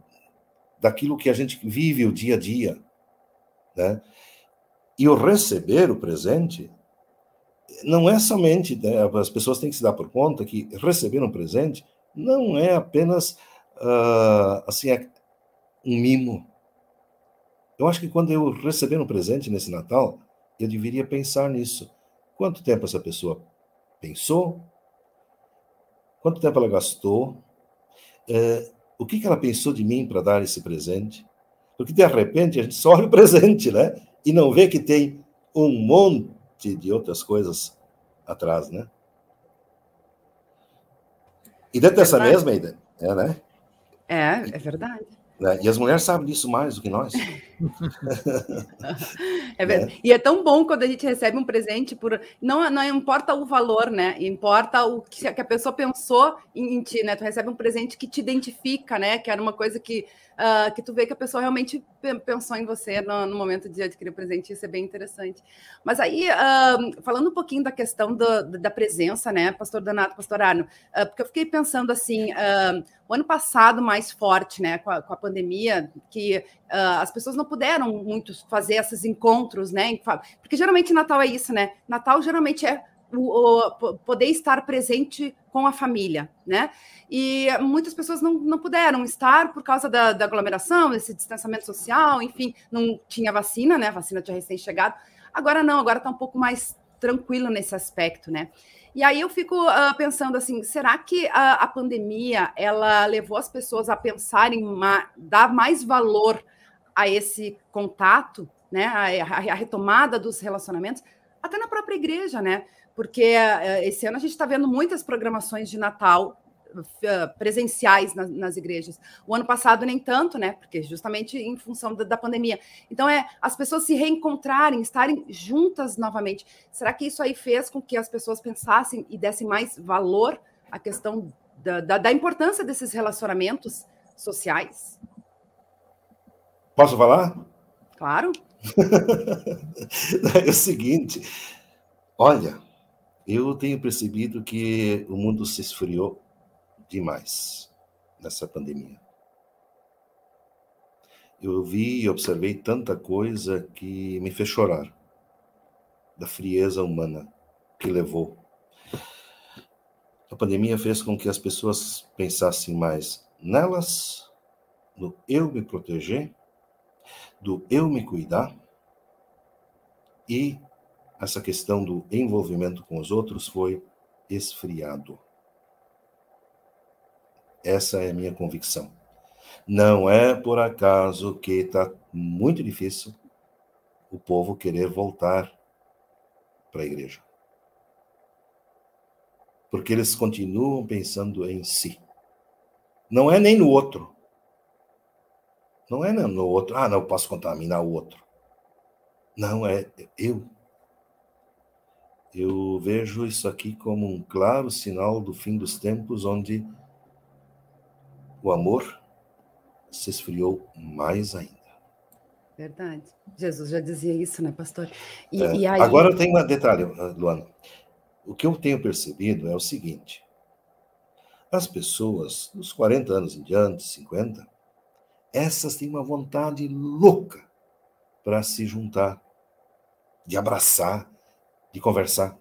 daquilo 0.80 1.16
que 1.16 1.30
a 1.30 1.32
gente 1.32 1.58
vive 1.62 2.04
o 2.04 2.12
dia 2.12 2.34
a 2.34 2.38
dia. 2.38 2.78
Né? 3.76 4.00
E 4.98 5.08
o 5.08 5.14
receber 5.14 5.90
o 5.90 5.96
presente 5.96 6.70
não 7.82 8.08
é 8.08 8.18
somente, 8.18 8.76
né, 8.76 8.94
as 9.18 9.28
pessoas 9.28 9.58
têm 9.58 9.70
que 9.70 9.76
se 9.76 9.82
dar 9.82 9.92
por 9.92 10.10
conta 10.10 10.44
que 10.44 10.68
receber 10.80 11.22
um 11.22 11.30
presente 11.30 11.84
não 12.14 12.56
é 12.56 12.74
apenas 12.74 13.32
uh, 13.76 14.62
assim 14.66 14.90
um 15.84 15.96
mimo. 15.96 16.46
Eu 17.78 17.86
acho 17.86 18.00
que 18.00 18.08
quando 18.08 18.32
eu 18.32 18.50
receber 18.50 18.98
um 18.98 19.06
presente 19.06 19.50
nesse 19.50 19.70
Natal, 19.70 20.18
eu 20.58 20.66
deveria 20.66 21.06
pensar 21.06 21.50
nisso. 21.50 21.90
Quanto 22.36 22.62
tempo 22.62 22.86
essa 22.86 22.98
pessoa 22.98 23.42
pensou? 24.00 24.62
Quanto 26.22 26.40
tempo 26.40 26.58
ela 26.58 26.68
gastou? 26.68 27.44
É, 28.28 28.70
o 28.98 29.06
que, 29.06 29.20
que 29.20 29.26
ela 29.26 29.36
pensou 29.36 29.72
de 29.72 29.84
mim 29.84 30.06
para 30.06 30.20
dar 30.20 30.42
esse 30.42 30.62
presente? 30.62 31.26
Porque 31.76 31.92
de 31.92 32.06
repente 32.06 32.58
a 32.58 32.62
gente 32.62 32.74
só 32.74 32.90
olha 32.90 33.06
o 33.06 33.10
presente, 33.10 33.70
né? 33.70 33.94
E 34.24 34.32
não 34.32 34.50
vê 34.50 34.66
que 34.66 34.78
tem 34.78 35.24
um 35.54 35.70
monte 35.70 36.74
de 36.76 36.92
outras 36.92 37.22
coisas 37.22 37.76
atrás, 38.26 38.70
né? 38.70 38.88
E 41.72 41.80
dentro 41.80 41.96
dessa 41.96 42.18
mesma 42.18 42.52
ideia, 42.52 42.78
é, 43.00 43.14
né? 43.14 43.36
É, 44.08 44.56
é 44.56 44.58
verdade. 44.58 45.06
Né? 45.38 45.58
E 45.62 45.68
as 45.68 45.76
mulheres 45.76 46.02
sabem 46.02 46.26
disso 46.26 46.50
mais 46.50 46.76
do 46.76 46.82
que 46.82 46.88
nós. 46.88 47.12
é 49.58 49.66
verdade. 49.66 49.94
Né? 49.94 50.00
E 50.02 50.12
é 50.12 50.18
tão 50.18 50.42
bom 50.44 50.64
quando 50.64 50.82
a 50.82 50.86
gente 50.86 51.06
recebe 51.06 51.36
um 51.36 51.44
presente 51.44 51.94
por. 51.96 52.20
Não, 52.40 52.68
não 52.70 52.84
importa 52.84 53.34
o 53.34 53.44
valor, 53.44 53.90
né? 53.90 54.16
Importa 54.20 54.84
o 54.84 55.02
que 55.02 55.26
a 55.26 55.44
pessoa 55.44 55.72
pensou 55.72 56.36
em, 56.54 56.76
em 56.76 56.82
ti, 56.82 57.02
né? 57.02 57.16
Tu 57.16 57.24
recebe 57.24 57.48
um 57.48 57.54
presente 57.54 57.96
que 57.96 58.06
te 58.06 58.20
identifica, 58.20 58.98
né? 58.98 59.18
Que 59.18 59.30
era 59.30 59.40
uma 59.40 59.52
coisa 59.52 59.80
que 59.80 60.06
uh, 60.36 60.72
que 60.74 60.82
tu 60.82 60.92
vê 60.92 61.06
que 61.06 61.12
a 61.12 61.16
pessoa 61.16 61.40
realmente 61.40 61.82
pensou 62.24 62.56
em 62.56 62.64
você 62.64 63.00
no, 63.00 63.26
no, 63.26 63.36
momento 63.36 63.68
de 63.68 63.82
adquirir 63.82 64.10
o 64.10 64.14
presente, 64.14 64.52
isso 64.52 64.64
é 64.64 64.68
bem 64.68 64.84
interessante. 64.84 65.42
Mas 65.82 65.98
aí, 65.98 66.28
uh, 66.28 67.02
falando 67.02 67.30
um 67.30 67.34
pouquinho 67.34 67.64
da 67.64 67.72
questão 67.72 68.14
do, 68.14 68.44
da 68.58 68.70
presença, 68.70 69.32
né, 69.32 69.50
pastor 69.52 69.80
Donato, 69.80 70.14
pastor 70.14 70.40
Arno, 70.40 70.64
uh, 70.64 71.06
porque 71.06 71.22
eu 71.22 71.26
fiquei 71.26 71.46
pensando 71.46 71.90
assim, 71.90 72.28
o 73.08 73.14
ano 73.14 73.24
passado 73.24 73.82
mais 73.82 74.10
forte, 74.10 74.62
né, 74.62 74.78
com 74.78 74.90
a, 74.90 75.02
com 75.02 75.12
a 75.12 75.16
pandemia, 75.16 75.90
que 76.10 76.44
as 76.70 77.10
pessoas 77.10 77.36
não 77.36 77.44
puderam 77.44 77.92
muito 78.02 78.32
fazer 78.48 78.74
esses 78.74 79.04
encontros, 79.04 79.72
né, 79.72 79.98
porque 80.40 80.56
geralmente 80.56 80.92
Natal 80.92 81.20
é 81.20 81.26
isso, 81.26 81.52
né, 81.52 81.72
Natal 81.88 82.20
geralmente 82.22 82.66
é 82.66 82.82
o, 83.12 83.58
o, 83.58 83.98
poder 83.98 84.26
estar 84.26 84.64
presente 84.66 85.34
com 85.50 85.66
a 85.66 85.72
família, 85.72 86.28
né? 86.46 86.70
E 87.10 87.48
muitas 87.60 87.94
pessoas 87.94 88.20
não, 88.20 88.34
não 88.34 88.58
puderam 88.58 89.04
estar 89.04 89.52
por 89.52 89.62
causa 89.62 89.88
da, 89.88 90.12
da 90.12 90.24
aglomeração, 90.24 90.92
esse 90.92 91.14
distanciamento 91.14 91.64
social, 91.64 92.20
enfim, 92.20 92.54
não 92.70 92.98
tinha 93.08 93.32
vacina, 93.32 93.78
né? 93.78 93.88
A 93.88 93.92
vacina 93.92 94.20
tinha 94.20 94.34
recém-chegado. 94.34 94.94
Agora 95.32 95.62
não, 95.62 95.78
agora 95.78 95.98
está 95.98 96.10
um 96.10 96.14
pouco 96.14 96.38
mais 96.38 96.76
tranquilo 96.98 97.48
nesse 97.48 97.74
aspecto, 97.74 98.30
né? 98.30 98.50
E 98.94 99.02
aí 99.02 99.20
eu 99.20 99.28
fico 99.28 99.54
uh, 99.54 99.94
pensando 99.96 100.36
assim, 100.36 100.62
será 100.62 100.96
que 100.96 101.28
a, 101.28 101.52
a, 101.54 101.66
pandemia 101.66 102.50
ela 102.56 103.04
levou 103.04 103.36
as 103.36 103.48
pessoas 103.48 103.90
a 103.90 103.96
pensarem, 103.96 104.62
ma, 104.62 105.10
dar 105.16 105.52
mais 105.52 105.84
valor 105.84 106.42
a 106.96 107.06
esse 107.06 107.56
contato, 107.70 108.48
né? 108.72 108.86
A, 108.86 109.52
a, 109.52 109.54
retomada 109.54 110.18
dos 110.18 110.40
relacionamentos, 110.40 111.04
até 111.40 111.58
na 111.58 111.68
própria 111.68 111.94
igreja, 111.94 112.42
né? 112.42 112.64
porque 112.96 113.22
eh, 113.22 113.86
esse 113.86 114.06
ano 114.06 114.16
a 114.16 114.20
gente 114.20 114.30
está 114.30 114.46
vendo 114.46 114.66
muitas 114.66 115.02
programações 115.02 115.68
de 115.68 115.76
Natal 115.76 116.40
eh, 117.02 117.26
presenciais 117.38 118.14
nas, 118.14 118.30
nas, 118.30 118.56
igrejas. 118.56 118.98
O 119.26 119.34
ano 119.34 119.44
passado 119.44 119.84
nem 119.84 119.98
tanto, 119.98 120.38
né? 120.38 120.52
Porque 120.52 120.82
justamente 120.82 121.36
em 121.36 121.58
função 121.58 121.94
da, 121.94 122.04
da, 122.04 122.16
pandemia. 122.16 122.58
Então 122.90 123.06
é 123.06 123.28
as 123.40 123.54
pessoas 123.54 123.84
se 123.84 123.94
reencontrarem, 123.94 124.80
estarem 124.80 125.26
juntas 125.28 125.98
novamente. 125.98 126.46
Será 126.72 126.90
que 126.94 127.06
isso 127.06 127.22
aí 127.22 127.34
fez 127.34 127.68
com 127.68 127.82
que 127.82 127.98
as 127.98 128.08
pessoas 128.08 128.40
pensassem 128.40 129.06
e 129.10 129.18
dessem 129.18 129.46
mais 129.46 129.78
valor 129.78 130.40
à 130.72 130.78
questão 130.78 131.30
da, 131.58 131.80
da, 131.80 131.98
da 131.98 132.10
importância 132.10 132.64
desses 132.64 132.92
relacionamentos 132.92 133.84
sociais? 134.16 134.98
Posso 136.76 136.94
falar? 136.94 137.34
Claro. 137.96 138.32
é 140.44 140.50
o 140.50 140.52
seguinte, 140.52 141.22
olha, 142.18 142.60
eu 143.26 143.54
tenho 143.54 143.80
percebido 143.80 144.44
que 144.44 145.06
o 145.08 145.16
mundo 145.16 145.46
se 145.46 145.62
esfriou 145.62 146.22
demais 146.86 147.72
nessa 148.20 148.46
pandemia. 148.46 149.00
Eu 151.40 151.64
vi 151.64 152.02
e 152.02 152.10
observei 152.10 152.52
tanta 152.52 152.94
coisa 152.94 153.62
que 153.74 154.20
me 154.20 154.30
fez 154.30 154.50
chorar 154.50 154.94
da 156.18 156.26
frieza 156.26 156.82
humana 156.82 157.26
que 157.80 157.90
levou. 157.90 158.36
A 160.30 160.36
pandemia 160.36 160.76
fez 160.76 161.02
com 161.02 161.16
que 161.16 161.28
as 161.28 161.38
pessoas 161.38 162.06
pensassem 162.18 162.74
mais 162.74 163.26
nelas, 163.40 164.30
no 164.94 165.16
eu 165.26 165.50
me 165.50 165.62
proteger, 165.62 166.34
do 167.40 167.64
eu 167.70 167.88
me 167.88 168.04
cuidar 168.04 168.54
e 170.28 170.58
essa 171.20 171.40
questão 171.40 171.84
do 171.84 172.04
envolvimento 172.10 172.84
com 172.84 172.98
os 172.98 173.10
outros 173.10 173.46
foi 173.46 173.82
esfriado. 174.28 175.18
Essa 177.64 178.02
é 178.02 178.10
a 178.10 178.14
minha 178.14 178.32
convicção. 178.32 178.92
Não 179.66 180.08
é 180.08 180.34
por 180.34 180.58
acaso 180.58 181.36
que 181.36 181.52
está 181.52 181.90
muito 182.12 182.62
difícil 182.62 183.14
o 184.10 184.18
povo 184.18 184.56
querer 184.56 184.88
voltar 184.88 185.52
para 186.70 186.82
a 186.82 186.86
igreja. 186.86 187.22
Porque 189.70 189.92
eles 189.92 190.14
continuam 190.14 190.86
pensando 190.86 191.48
em 191.48 191.64
si. 191.64 192.00
Não 193.10 193.30
é 193.30 193.38
nem 193.38 193.56
no 193.56 193.68
outro. 193.68 194.15
Não 195.90 196.04
é 196.04 196.12
no 196.12 196.46
outro. 196.46 196.76
Ah, 196.76 196.88
não, 196.88 196.98
eu 196.98 197.06
posso 197.06 197.28
contaminar 197.28 197.82
o 197.82 197.92
outro. 197.92 198.22
Não, 199.36 199.66
é 199.66 199.86
eu 200.18 200.44
eu 202.34 202.78
vejo 202.78 203.24
isso 203.24 203.48
aqui 203.48 203.74
como 203.74 204.06
um 204.06 204.22
claro 204.22 204.70
sinal 204.70 205.22
do 205.22 205.32
fim 205.32 205.56
dos 205.56 205.78
tempos, 205.78 206.26
onde 206.26 206.66
o 208.42 208.52
amor 208.52 209.00
se 209.90 210.10
esfriou 210.10 210.68
mais 210.76 211.34
ainda. 211.34 211.56
Verdade. 212.56 213.04
Jesus 213.38 213.70
já 213.70 213.80
dizia 213.80 214.12
isso, 214.12 214.42
né, 214.42 214.52
pastor? 214.52 214.90
E, 215.32 215.42
é, 215.42 215.54
e 215.54 215.66
aí... 215.66 215.80
Agora 215.80 216.14
tem 216.14 216.36
um 216.36 216.46
detalhe, 216.46 216.84
Luana. 216.84 217.46
O 218.26 218.34
que 218.34 218.46
eu 218.46 218.54
tenho 218.54 218.82
percebido 218.82 219.48
é 219.48 219.54
o 219.54 219.60
seguinte: 219.60 220.22
as 221.50 221.66
pessoas, 221.66 222.50
dos 222.54 222.70
40 222.72 223.12
anos 223.14 223.34
em 223.34 223.42
diante, 223.42 223.82
50, 223.82 224.46
essas 225.36 225.76
têm 225.76 225.90
uma 225.90 226.02
vontade 226.02 226.66
louca 226.66 227.44
para 228.24 228.42
se 228.42 228.64
juntar, 228.64 229.22
de 230.26 230.36
abraçar, 230.36 231.10
de 231.72 231.80
conversar. 231.80 232.38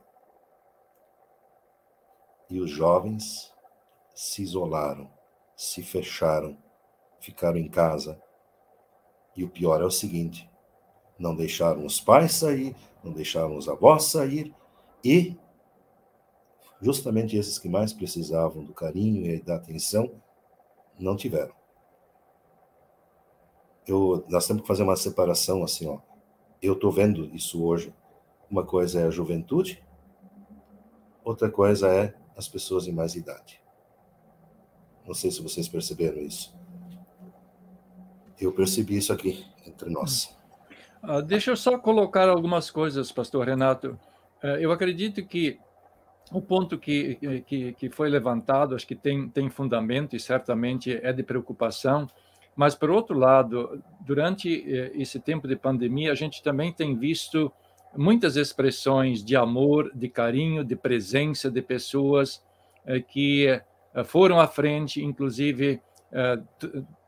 E 2.50 2.60
os 2.60 2.72
jovens 2.72 3.54
se 4.16 4.42
isolaram, 4.42 5.12
se 5.58 5.84
fecharam, 5.84 6.58
ficaram 7.20 7.58
em 7.58 7.70
casa. 7.70 8.22
E 9.36 9.44
o 9.44 9.50
pior 9.50 9.82
é 9.82 9.86
o 9.86 9.92
seguinte: 9.92 10.50
não 11.20 11.36
deixaram 11.36 11.86
os 11.86 12.00
pais 12.00 12.32
sair, 12.32 12.74
não 13.04 13.12
deixaram 13.12 13.58
os 13.58 13.68
avós 13.68 14.06
sair, 14.06 14.56
e 15.04 15.38
justamente 16.82 17.36
esses 17.36 17.60
que 17.60 17.68
mais 17.68 17.92
precisavam 17.92 18.64
do 18.64 18.74
carinho 18.74 19.26
e 19.26 19.42
da 19.42 19.56
atenção 19.56 20.22
não 20.98 21.18
tiveram. 21.18 21.65
Eu, 23.88 24.26
nós 24.30 24.48
temos 24.48 24.64
que 24.64 24.68
fazer 24.68 24.84
uma 24.84 24.96
separação 24.96 25.64
assim, 25.64 25.88
ó. 25.88 26.00
Eu 26.62 26.74
estou 26.74 26.92
vendo 26.92 27.30
isso 27.36 27.64
hoje. 27.64 27.94
Uma 28.50 28.64
coisa 28.64 29.02
é 29.02 29.08
a 29.08 29.12
juventude, 29.12 29.84
outra 31.24 31.50
coisa 31.50 31.88
é 31.88 32.14
as 32.38 32.48
pessoas 32.48 32.88
em 32.88 32.92
mais 32.92 33.16
idade. 33.16 33.62
Não 35.06 35.14
sei 35.14 35.32
se 35.32 35.42
vocês 35.42 35.68
perceberam 35.68 36.20
isso. 36.22 36.56
Eu 38.40 38.52
percebi 38.52 38.98
isso 38.98 39.14
aqui 39.14 39.46
entre 39.66 39.90
nós. 39.90 40.36
Uh, 41.04 41.22
deixa 41.22 41.52
eu 41.52 41.58
só 41.58 41.78
colocar 41.78 42.28
algumas 42.28 42.70
coisas, 42.70 43.12
Pastor 43.12 43.46
Renato. 43.46 44.00
Uh, 44.44 44.58
eu 44.60 44.72
acredito 44.72 45.26
que 45.26 45.60
o 46.32 46.42
ponto 46.42 46.78
que, 46.78 47.16
que, 47.46 47.74
que 47.74 47.90
foi 47.90 48.10
levantado, 48.10 48.76
acho 48.76 48.88
que 48.88 48.96
tem, 48.96 49.30
tem 49.30 49.50
fundamento 49.50 50.16
e 50.16 50.20
certamente 50.20 51.00
é 51.04 51.14
de 51.14 51.22
preocupação, 51.24 52.10
mas, 52.56 52.74
por 52.74 52.90
outro 52.90 53.18
lado, 53.18 53.84
durante 54.00 54.64
eh, 54.66 54.92
esse 54.96 55.20
tempo 55.20 55.48
de 55.48 55.56
pandemia, 55.56 56.12
a 56.12 56.16
gente 56.16 56.42
também 56.42 56.72
tem 56.72 56.96
visto 56.96 57.52
muitas 57.96 58.38
expressões 58.38 59.24
de 59.24 59.36
amor, 59.36 59.92
de 59.94 60.08
carinho, 60.08 60.64
de 60.64 60.76
presença 60.76 61.52
de 61.52 61.62
pessoas 61.62 62.42
eh, 62.86 63.02
que 63.02 63.48
eh, 63.48 64.04
foram 64.06 64.40
à 64.40 64.48
frente, 64.48 65.04
inclusive 65.04 65.82